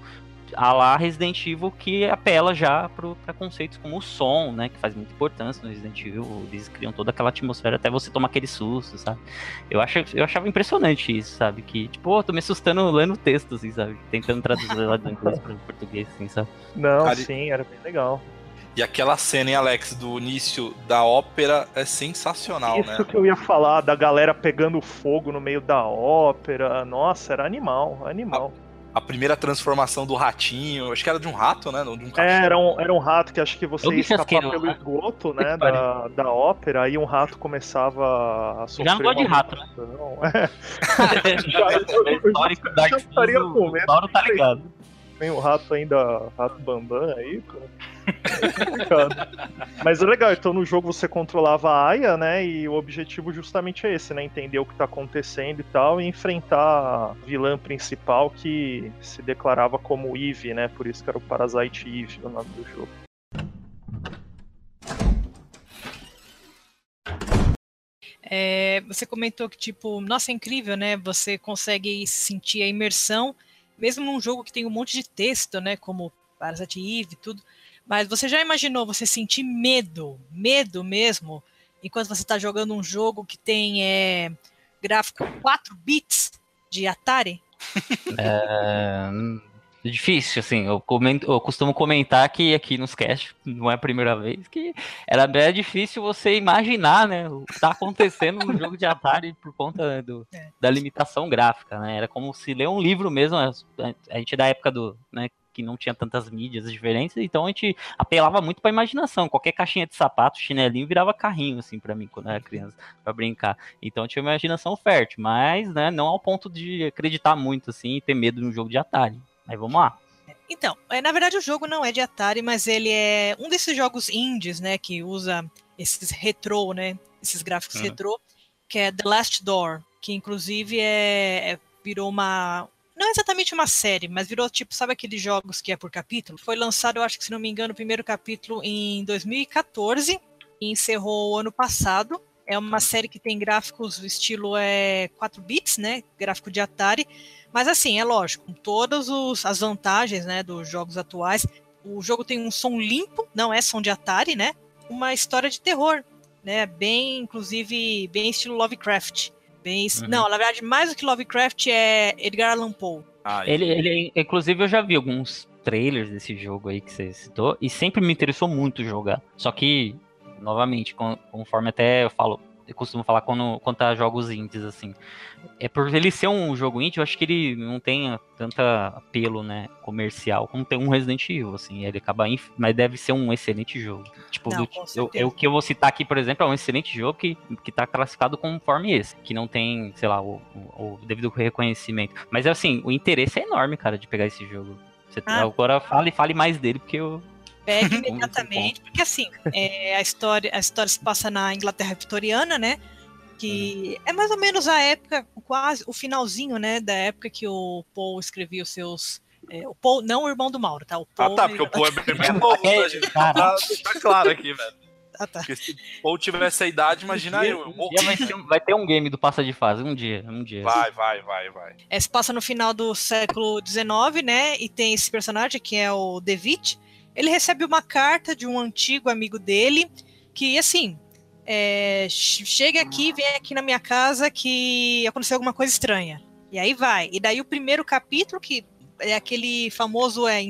a 0.54 0.72
lá 0.72 0.96
Resident 0.96 1.46
Evil 1.46 1.70
que 1.70 2.04
apela 2.04 2.54
já 2.54 2.88
para 2.88 3.32
conceitos 3.32 3.78
como 3.78 3.98
o 3.98 4.02
som, 4.02 4.52
né, 4.52 4.68
que 4.68 4.78
faz 4.78 4.94
muita 4.94 5.12
importância 5.12 5.62
no 5.62 5.68
Resident 5.68 6.00
Evil, 6.04 6.46
eles 6.50 6.68
criam 6.68 6.92
toda 6.92 7.10
aquela 7.10 7.28
atmosfera 7.28 7.76
até 7.76 7.90
você 7.90 8.10
tomar 8.10 8.28
aquele 8.28 8.46
susto, 8.46 8.98
sabe? 8.98 9.18
Eu, 9.70 9.80
acho, 9.80 10.04
eu 10.14 10.24
achava 10.24 10.48
impressionante 10.48 11.16
isso, 11.16 11.36
sabe? 11.36 11.62
Que, 11.62 11.88
tipo, 11.88 12.04
pô, 12.04 12.22
tô 12.22 12.32
me 12.32 12.38
assustando 12.38 12.90
lendo 12.90 13.14
o 13.14 13.16
texto, 13.16 13.54
assim, 13.54 13.70
sabe? 13.72 13.96
Tentando 14.10 14.42
traduzir 14.42 14.74
lá 14.74 14.96
do 14.96 15.10
inglês 15.10 15.38
para 15.38 15.54
português, 15.54 16.08
assim, 16.14 16.28
sabe? 16.28 16.48
Não, 16.74 17.04
Cara, 17.04 17.16
sim, 17.16 17.50
era 17.50 17.64
bem 17.64 17.78
legal. 17.84 18.20
E 18.78 18.82
aquela 18.82 19.16
cena, 19.16 19.50
hein, 19.50 19.56
Alex, 19.56 19.94
do 19.94 20.18
início 20.18 20.72
da 20.86 21.04
ópera 21.04 21.66
é 21.74 21.84
sensacional, 21.84 22.78
Isso 22.78 22.90
né? 22.90 23.04
que 23.08 23.16
eu 23.16 23.26
ia 23.26 23.34
falar, 23.34 23.80
da 23.80 23.96
galera 23.96 24.32
pegando 24.32 24.80
fogo 24.80 25.32
no 25.32 25.40
meio 25.40 25.60
da 25.60 25.84
ópera. 25.84 26.84
Nossa, 26.84 27.32
era 27.32 27.44
animal, 27.44 28.06
animal. 28.06 28.52
A 28.54 28.67
primeira 29.00 29.36
transformação 29.36 30.04
do 30.06 30.14
ratinho, 30.14 30.92
acho 30.92 31.02
que 31.04 31.08
era 31.10 31.20
de 31.20 31.28
um 31.28 31.32
rato, 31.32 31.70
né? 31.70 31.84
Não 31.84 31.96
de 31.96 32.04
um 32.04 32.08
É, 32.08 32.10
cachorro. 32.10 32.44
era 32.44 32.58
um, 32.58 32.80
era 32.80 32.92
um 32.92 32.98
rato 32.98 33.32
que 33.32 33.40
acho 33.40 33.56
que 33.58 33.66
você 33.66 33.86
Eu 33.86 33.92
ia 33.92 34.00
escapar 34.00 34.26
pelo 34.50 34.66
né? 34.66 34.72
esgoto, 34.76 35.32
né, 35.34 35.56
da, 35.56 36.08
da 36.08 36.30
ópera, 36.32 36.82
aí 36.82 36.98
um 36.98 37.04
rato 37.04 37.38
começava 37.38 38.64
a 38.64 38.66
sofrer 38.66 38.86
Já 38.86 38.94
não 38.96 39.02
gosto 39.02 39.18
de 39.18 39.24
rato, 39.26 39.56
né? 39.56 39.68
É, 41.24 41.34
Histórico 42.28 42.68
já 42.76 42.96
estaria 42.96 43.38
Souls, 43.38 43.52
com 43.52 43.68
o 43.68 43.72
medo 43.72 43.86
Mauro 43.86 44.08
tá 44.08 44.22
ligado. 44.22 44.62
Tem 45.18 45.30
o 45.30 45.38
rato 45.40 45.74
ainda, 45.74 46.22
rato 46.38 46.60
bambam 46.60 47.02
aí, 47.16 47.40
pô. 47.40 47.58
Mas 49.84 50.02
é 50.02 50.06
legal, 50.06 50.32
então 50.32 50.52
no 50.52 50.64
jogo 50.64 50.92
você 50.92 51.06
controlava 51.08 51.70
a 51.70 51.88
Aya, 51.88 52.16
né? 52.16 52.44
E 52.44 52.68
o 52.68 52.74
objetivo 52.74 53.32
justamente 53.32 53.86
é 53.86 53.94
esse, 53.94 54.12
né? 54.14 54.22
Entender 54.22 54.58
o 54.58 54.66
que 54.66 54.74
tá 54.74 54.84
acontecendo 54.84 55.60
e 55.60 55.64
tal, 55.64 56.00
e 56.00 56.06
enfrentar 56.06 56.58
a 56.58 57.12
vilã 57.24 57.58
principal 57.58 58.30
que 58.30 58.90
se 59.00 59.22
declarava 59.22 59.78
como 59.78 60.16
Eve, 60.16 60.54
né? 60.54 60.68
Por 60.68 60.86
isso 60.86 61.02
que 61.02 61.10
era 61.10 61.18
o 61.18 61.22
Parasite 61.22 61.88
Eve 61.88 62.20
o 62.22 62.28
nome 62.28 62.48
do 62.50 62.64
jogo. 62.64 62.88
É, 68.30 68.82
você 68.82 69.06
comentou 69.06 69.48
que, 69.48 69.56
tipo, 69.56 70.02
nossa, 70.02 70.30
é 70.30 70.34
incrível, 70.34 70.76
né? 70.76 70.98
Você 70.98 71.38
consegue 71.38 72.06
sentir 72.06 72.62
a 72.62 72.66
imersão, 72.66 73.34
mesmo 73.78 74.04
num 74.04 74.20
jogo 74.20 74.44
que 74.44 74.52
tem 74.52 74.66
um 74.66 74.70
monte 74.70 74.92
de 74.92 75.08
texto, 75.08 75.60
né? 75.62 75.76
Como 75.76 76.12
Parasite 76.38 76.78
Eve 76.78 77.14
e 77.14 77.16
tudo. 77.16 77.42
Mas 77.88 78.06
você 78.06 78.28
já 78.28 78.40
imaginou 78.40 78.84
você 78.84 79.06
sentir 79.06 79.42
medo, 79.42 80.20
medo 80.30 80.84
mesmo, 80.84 81.42
enquanto 81.82 82.08
você 82.08 82.22
está 82.22 82.38
jogando 82.38 82.74
um 82.74 82.82
jogo 82.82 83.24
que 83.24 83.38
tem 83.38 83.82
é, 83.82 84.30
gráfico 84.82 85.26
4 85.40 85.74
bits 85.76 86.32
de 86.70 86.86
Atari? 86.86 87.40
É, 88.18 89.10
difícil, 89.84 90.40
assim. 90.40 90.66
Eu, 90.66 90.80
comento, 90.80 91.30
eu 91.30 91.40
costumo 91.40 91.72
comentar 91.72 92.28
que 92.28 92.54
aqui 92.54 92.76
nos 92.76 92.94
cast, 92.94 93.34
não 93.44 93.70
é 93.70 93.74
a 93.74 93.78
primeira 93.78 94.14
vez, 94.16 94.46
que 94.48 94.74
era 95.06 95.26
bem 95.26 95.52
difícil 95.52 96.02
você 96.02 96.36
imaginar, 96.36 97.08
né, 97.08 97.28
o 97.28 97.44
que 97.44 97.54
está 97.54 97.70
acontecendo 97.70 98.44
no 98.44 98.56
jogo 98.58 98.76
de 98.76 98.86
Atari 98.86 99.34
por 99.34 99.52
conta 99.54 100.02
do, 100.02 100.26
É. 100.32 100.48
da 100.60 100.70
limitação 100.70 101.28
gráfica, 101.28 101.78
né? 101.78 101.96
Era 101.96 102.08
como 102.08 102.32
se 102.34 102.54
ler 102.54 102.68
um 102.68 102.80
livro 102.80 103.10
mesmo. 103.10 103.36
A, 103.36 103.50
a 104.10 104.18
gente 104.18 104.34
é 104.34 104.36
da 104.36 104.46
época 104.46 104.70
do, 104.70 104.96
né, 105.12 105.28
que 105.58 105.62
não 105.64 105.76
tinha 105.76 105.92
tantas 105.92 106.30
mídias 106.30 106.70
diferentes, 106.70 107.16
então 107.16 107.44
a 107.44 107.48
gente 107.48 107.76
apelava 107.98 108.40
muito 108.40 108.62
pra 108.62 108.70
imaginação. 108.70 109.28
Qualquer 109.28 109.50
caixinha 109.50 109.88
de 109.88 109.94
sapato, 109.96 110.38
chinelinho, 110.38 110.86
virava 110.86 111.12
carrinho, 111.12 111.58
assim, 111.58 111.80
pra 111.80 111.96
mim, 111.96 112.06
quando 112.06 112.26
eu 112.26 112.30
era 112.34 112.40
criança, 112.40 112.76
pra 113.02 113.12
brincar. 113.12 113.58
Então 113.82 114.04
eu 114.04 114.08
tinha 114.08 114.22
uma 114.22 114.30
imaginação 114.30 114.76
fértil, 114.76 115.20
mas, 115.20 115.68
né, 115.74 115.90
não 115.90 116.06
ao 116.06 116.20
ponto 116.20 116.48
de 116.48 116.84
acreditar 116.84 117.34
muito, 117.34 117.70
assim, 117.70 117.96
e 117.96 118.00
ter 118.00 118.14
medo 118.14 118.40
de 118.40 118.46
um 118.46 118.52
jogo 118.52 118.70
de 118.70 118.78
Atari. 118.78 119.20
Mas 119.44 119.58
vamos 119.58 119.74
lá. 119.74 119.98
Então, 120.48 120.76
é, 120.90 121.02
na 121.02 121.10
verdade 121.10 121.36
o 121.36 121.40
jogo 121.40 121.66
não 121.66 121.84
é 121.84 121.90
de 121.90 122.00
Atari, 122.00 122.40
mas 122.40 122.68
ele 122.68 122.88
é 122.90 123.34
um 123.40 123.48
desses 123.48 123.76
jogos 123.76 124.08
indies, 124.08 124.60
né, 124.60 124.78
que 124.78 125.02
usa 125.02 125.44
esses 125.76 126.10
retrô, 126.12 126.72
né, 126.72 126.96
esses 127.20 127.42
gráficos 127.42 127.74
Uhum. 127.76 127.82
retrô, 127.82 128.20
que 128.68 128.78
é 128.78 128.92
The 128.92 129.08
Last 129.08 129.44
Door, 129.44 129.82
que 130.00 130.12
inclusive 130.12 130.78
é, 130.78 131.50
é- 131.54 131.58
virou 131.84 132.08
uma 132.08 132.68
não 132.98 133.06
é 133.08 133.10
exatamente 133.10 133.54
uma 133.54 133.66
série, 133.66 134.08
mas 134.08 134.28
virou 134.28 134.48
tipo, 134.50 134.74
sabe 134.74 134.92
aqueles 134.92 135.20
jogos 135.20 135.60
que 135.60 135.72
é 135.72 135.76
por 135.76 135.90
capítulo? 135.90 136.38
Foi 136.38 136.56
lançado, 136.56 136.96
eu 136.98 137.02
acho 137.02 137.18
que 137.18 137.24
se 137.24 137.30
não 137.30 137.38
me 137.38 137.48
engano, 137.48 137.72
o 137.72 137.76
primeiro 137.76 138.02
capítulo 138.04 138.60
em 138.64 139.04
2014 139.04 140.20
e 140.60 140.70
encerrou 140.70 141.32
o 141.32 141.38
ano 141.38 141.52
passado. 141.52 142.20
É 142.46 142.58
uma 142.58 142.80
série 142.80 143.08
que 143.08 143.18
tem 143.18 143.38
gráficos, 143.38 143.98
estilo 144.02 144.56
é 144.56 145.08
4 145.18 145.42
bits, 145.42 145.76
né? 145.78 146.02
Gráfico 146.18 146.50
de 146.50 146.60
Atari. 146.60 147.06
Mas 147.52 147.68
assim, 147.68 147.98
é 148.00 148.04
lógico, 148.04 148.46
com 148.46 148.52
todas 148.52 149.08
os- 149.08 149.44
as 149.44 149.60
vantagens 149.60 150.24
né, 150.24 150.42
dos 150.42 150.68
jogos 150.68 150.96
atuais. 150.96 151.46
O 151.84 152.02
jogo 152.02 152.24
tem 152.24 152.40
um 152.40 152.50
som 152.50 152.78
limpo, 152.80 153.28
não 153.34 153.52
é 153.52 153.60
som 153.60 153.80
de 153.82 153.90
Atari, 153.90 154.34
né? 154.34 154.52
Uma 154.88 155.12
história 155.12 155.48
de 155.50 155.60
terror, 155.60 156.02
né? 156.42 156.64
Bem, 156.66 157.18
inclusive, 157.18 158.08
bem 158.08 158.30
estilo 158.30 158.56
Lovecraft. 158.56 159.30
Bem, 159.62 159.86
Uhum. 160.00 160.08
Não, 160.08 160.28
na 160.28 160.36
verdade, 160.38 160.62
mais 160.62 160.90
do 160.90 160.96
que 160.96 161.04
Lovecraft 161.04 161.66
é 161.68 162.14
Edgar 162.18 162.52
Allan 162.52 162.72
Poe. 162.72 163.02
Ah, 163.24 163.42
Ele, 163.46 163.64
ele, 163.66 164.12
inclusive, 164.16 164.62
eu 164.64 164.68
já 164.68 164.80
vi 164.80 164.94
alguns 164.96 165.46
trailers 165.64 166.08
desse 166.08 166.34
jogo 166.36 166.68
aí 166.70 166.80
que 166.80 166.90
você 166.90 167.12
citou, 167.12 167.56
e 167.60 167.68
sempre 167.68 168.00
me 168.00 168.12
interessou 168.12 168.48
muito 168.48 168.82
jogar. 168.84 169.20
Só 169.36 169.52
que, 169.52 169.94
novamente, 170.40 170.94
con- 170.94 171.18
conforme 171.30 171.68
até 171.68 172.04
eu 172.04 172.10
falo, 172.10 172.40
eu 172.68 172.74
costumo 172.74 173.02
falar 173.02 173.22
quando, 173.22 173.58
quanto 173.60 173.82
a 173.82 173.94
jogos 173.94 174.30
indies, 174.30 174.62
assim. 174.62 174.94
É 175.58 175.68
por 175.68 175.92
ele 175.94 176.10
ser 176.10 176.28
um 176.28 176.54
jogo 176.54 176.80
indie, 176.82 176.98
eu 176.98 177.02
acho 177.02 177.16
que 177.16 177.24
ele 177.24 177.56
não 177.56 177.80
tem 177.80 178.16
tanta 178.36 178.88
apelo, 178.88 179.42
né, 179.42 179.68
comercial, 179.82 180.46
como 180.46 180.64
tem 180.64 180.78
um 180.78 180.88
Resident 180.88 181.28
Evil, 181.30 181.54
assim. 181.54 181.84
Ele 181.84 181.98
acaba, 181.98 182.24
mas 182.56 182.74
deve 182.76 182.96
ser 182.96 183.12
um 183.12 183.32
excelente 183.32 183.80
jogo. 183.80 184.04
Tipo, 184.30 184.50
Não, 184.50 184.64
do- 184.64 184.70
eu, 184.94 185.10
eu- 185.14 185.28
o 185.28 185.30
que 185.30 185.46
eu 185.46 185.50
vou 185.50 185.62
citar 185.62 185.88
aqui, 185.88 186.04
por 186.04 186.18
exemplo, 186.18 186.44
é 186.46 186.48
um 186.48 186.54
excelente 186.54 186.96
jogo 186.96 187.18
que, 187.18 187.36
que 187.64 187.72
tá 187.72 187.86
classificado 187.86 188.36
conforme 188.36 188.92
esse, 188.92 189.16
que 189.16 189.32
não 189.32 189.48
tem, 189.48 189.92
sei 189.96 190.08
lá, 190.08 190.20
o, 190.20 190.40
o, 190.54 190.94
o 190.94 190.98
devido 191.06 191.28
reconhecimento. 191.30 192.14
Mas 192.30 192.46
assim, 192.46 192.80
o 192.84 192.92
interesse 192.92 193.40
é 193.40 193.44
enorme, 193.44 193.76
cara, 193.76 193.96
de 193.98 194.06
pegar 194.06 194.26
esse 194.26 194.46
jogo. 194.46 194.78
Você, 195.08 195.22
Ah. 195.26 195.40
Agora 195.42 195.80
fale, 195.80 196.10
fale 196.10 196.34
mais 196.34 196.58
dele, 196.58 196.78
porque 196.78 196.98
eu. 196.98 197.22
Pegue 197.68 197.88
Muito 197.96 198.08
imediatamente, 198.08 198.80
porque 198.80 199.02
assim, 199.02 199.26
é, 199.52 199.94
a, 199.96 200.00
história, 200.00 200.50
a 200.54 200.58
história 200.58 200.88
se 200.88 200.98
passa 200.98 201.30
na 201.30 201.52
Inglaterra 201.54 201.94
vitoriana, 201.94 202.58
né? 202.58 202.78
Que 203.38 203.96
Uhum. 203.98 204.02
é 204.06 204.12
mais 204.12 204.30
ou 204.30 204.38
menos 204.38 204.66
a 204.66 204.80
época, 204.80 205.26
quase 205.44 205.84
o 205.86 205.92
finalzinho, 205.92 206.56
né? 206.58 206.80
Da 206.80 206.92
época 206.94 207.28
que 207.30 207.46
o 207.46 207.84
Paul 207.94 208.18
escrevia 208.18 208.62
os 208.62 208.70
seus. 208.70 209.20
é, 209.50 209.66
o 209.68 209.74
Paul, 209.74 210.02
não 210.02 210.24
o 210.24 210.28
irmão 210.28 210.50
do 210.50 210.58
Mauro, 210.58 210.84
tá? 210.84 210.98
O 210.98 211.02
Ah, 211.02 211.14
Paul, 211.14 211.36
tá, 211.36 211.48
porque 211.48 211.62
o 211.62 211.68
Paul 211.70 211.86
é 211.86 211.90
bem 211.90 212.14
mais 212.16 212.34
novo, 212.34 212.56
tá, 212.62 212.88
gente? 212.88 213.10
Cara, 213.10 213.32
Tá, 213.34 213.56
tá 213.84 214.00
claro 214.00 214.30
aqui, 214.30 214.52
velho. 214.52 214.74
Ah, 215.20 215.26
tá. 215.26 215.40
Porque 215.40 215.56
se 215.56 215.72
o 215.72 216.02
Paul 216.02 216.16
tivesse 216.18 216.62
a 216.62 216.66
idade, 216.66 217.04
imagina 217.04 217.44
eu. 217.44 217.60
eu 217.60 217.68
um 217.70 218.04
vai, 218.04 218.16
ter, 218.16 218.34
um- 218.34 218.46
vai 218.46 218.60
ter 218.60 218.74
um 218.74 218.86
game 218.86 219.10
do 219.10 219.18
passa 219.18 219.42
de 219.44 219.52
fase, 219.52 219.82
um 219.82 219.94
dia, 219.94 220.24
um 220.28 220.42
dia. 220.44 220.62
Vai, 220.62 220.90
vai, 220.92 221.22
vai, 221.22 221.50
vai. 221.50 221.74
É, 221.90 221.98
se 222.00 222.08
passa 222.08 222.32
no 222.32 222.40
final 222.40 222.72
do 222.72 222.94
século 222.94 223.60
XIX, 223.66 224.22
né? 224.24 224.56
E 224.58 224.68
tem 224.68 224.94
esse 224.94 225.10
personagem 225.10 225.60
que 225.60 225.76
é 225.76 225.90
o 225.92 226.20
Devitt. 226.20 226.78
Ele 227.18 227.30
recebe 227.30 227.64
uma 227.64 227.82
carta 227.82 228.34
de 228.36 228.46
um 228.46 228.58
antigo 228.58 229.10
amigo 229.10 229.38
dele 229.38 229.90
que, 230.32 230.56
assim, 230.56 230.96
é, 231.44 232.06
ch- 232.08 232.46
chega 232.46 232.80
aqui, 232.80 233.12
vem 233.12 233.26
aqui 233.34 233.54
na 233.54 233.62
minha 233.62 233.80
casa 233.80 234.30
que 234.30 235.06
aconteceu 235.06 235.34
alguma 235.34 235.52
coisa 235.52 235.72
estranha. 235.72 236.22
E 236.52 236.58
aí 236.58 236.74
vai. 236.74 237.08
E 237.12 237.18
daí 237.18 237.40
o 237.40 237.44
primeiro 237.44 237.84
capítulo, 237.84 238.40
que 238.40 238.64
é 239.00 239.14
aquele 239.14 239.70
famoso 239.70 240.26
é, 240.28 240.40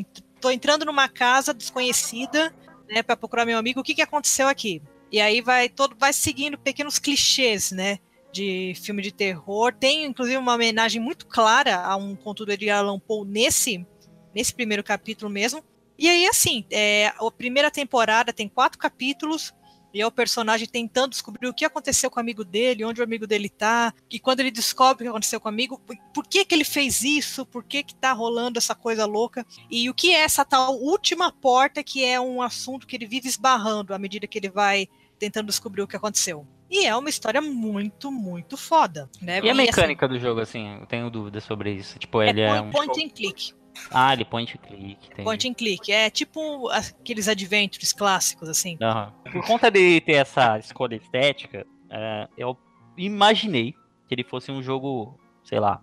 tô 0.40 0.50
entrando 0.50 0.84
numa 0.84 1.08
casa 1.08 1.54
desconhecida, 1.54 2.54
né, 2.88 3.02
para 3.02 3.16
procurar 3.16 3.46
meu 3.46 3.58
amigo, 3.58 3.80
o 3.80 3.82
que 3.82 3.94
que 3.94 4.02
aconteceu 4.02 4.46
aqui? 4.46 4.82
E 5.10 5.20
aí 5.20 5.40
vai 5.40 5.70
todo 5.70 5.96
vai 5.98 6.12
seguindo 6.12 6.58
pequenos 6.58 6.98
clichês, 6.98 7.72
né? 7.72 7.98
de 8.30 8.74
filme 8.76 9.02
de 9.02 9.10
terror. 9.10 9.72
Tem, 9.72 10.04
inclusive, 10.04 10.36
uma 10.36 10.54
homenagem 10.54 11.00
muito 11.00 11.26
clara 11.26 11.80
a 11.82 11.96
um 11.96 12.14
conto 12.14 12.44
do 12.44 12.52
Edgar 12.52 12.80
Allan 12.80 12.98
Poe 13.00 13.26
nesse, 13.26 13.86
nesse 14.34 14.54
primeiro 14.54 14.84
capítulo 14.84 15.30
mesmo. 15.30 15.64
E 15.98 16.08
aí, 16.08 16.26
assim, 16.26 16.64
é, 16.70 17.08
a 17.08 17.30
primeira 17.30 17.70
temporada 17.70 18.32
tem 18.32 18.48
quatro 18.48 18.78
capítulos, 18.78 19.52
e 19.92 20.00
é 20.00 20.06
o 20.06 20.12
personagem 20.12 20.68
tentando 20.68 21.10
descobrir 21.10 21.48
o 21.48 21.54
que 21.54 21.64
aconteceu 21.64 22.10
com 22.10 22.18
o 22.18 22.20
amigo 22.20 22.44
dele, 22.44 22.84
onde 22.84 23.00
o 23.00 23.04
amigo 23.04 23.26
dele 23.26 23.48
tá, 23.48 23.92
e 24.10 24.20
quando 24.20 24.40
ele 24.40 24.50
descobre 24.50 25.02
o 25.02 25.06
que 25.06 25.08
aconteceu 25.08 25.40
com 25.40 25.48
o 25.48 25.52
amigo, 25.52 25.80
por 26.12 26.26
que 26.26 26.44
que 26.44 26.54
ele 26.54 26.64
fez 26.64 27.02
isso, 27.02 27.44
por 27.46 27.64
que 27.64 27.82
que 27.82 27.94
tá 27.94 28.12
rolando 28.12 28.58
essa 28.58 28.74
coisa 28.74 29.06
louca, 29.06 29.46
e 29.70 29.88
o 29.88 29.94
que 29.94 30.14
é 30.14 30.20
essa 30.20 30.44
tal 30.44 30.78
última 30.78 31.32
porta, 31.32 31.82
que 31.82 32.04
é 32.04 32.20
um 32.20 32.42
assunto 32.42 32.86
que 32.86 32.96
ele 32.96 33.06
vive 33.06 33.28
esbarrando 33.28 33.94
à 33.94 33.98
medida 33.98 34.26
que 34.26 34.38
ele 34.38 34.50
vai 34.50 34.88
tentando 35.18 35.46
descobrir 35.46 35.82
o 35.82 35.88
que 35.88 35.96
aconteceu. 35.96 36.46
E 36.70 36.84
é 36.84 36.94
uma 36.94 37.08
história 37.08 37.40
muito, 37.40 38.12
muito 38.12 38.56
foda. 38.56 39.08
Né? 39.22 39.40
E 39.42 39.48
a 39.48 39.52
assim, 39.52 39.62
mecânica 39.62 40.06
do 40.06 40.18
jogo, 40.18 40.40
assim, 40.40 40.80
eu 40.80 40.86
tenho 40.86 41.10
dúvidas 41.10 41.42
sobre 41.44 41.72
isso. 41.72 41.98
Tipo, 41.98 42.20
é 42.20 42.28
ele 42.28 42.42
é 42.42 42.48
point, 42.48 42.68
um. 42.68 42.70
point 42.70 43.04
and 43.04 43.08
click. 43.08 43.54
Ah, 43.90 44.12
ele 44.12 44.24
point 44.24 44.52
and 44.56 44.66
click. 44.66 45.06
entendi. 45.06 45.22
Point 45.24 45.48
and 45.48 45.54
click. 45.54 45.92
É 45.92 46.10
tipo 46.10 46.68
aqueles 46.70 47.28
adventures 47.28 47.92
clássicos, 47.92 48.48
assim. 48.48 48.76
Aham. 48.82 49.12
Por 49.32 49.46
conta 49.46 49.70
de 49.70 50.00
ter 50.02 50.12
essa 50.14 50.58
escolha 50.58 50.96
estética, 50.96 51.66
é, 51.90 52.28
eu 52.36 52.56
imaginei 52.96 53.74
que 54.06 54.14
ele 54.14 54.24
fosse 54.24 54.50
um 54.50 54.62
jogo, 54.62 55.18
sei 55.44 55.60
lá, 55.60 55.80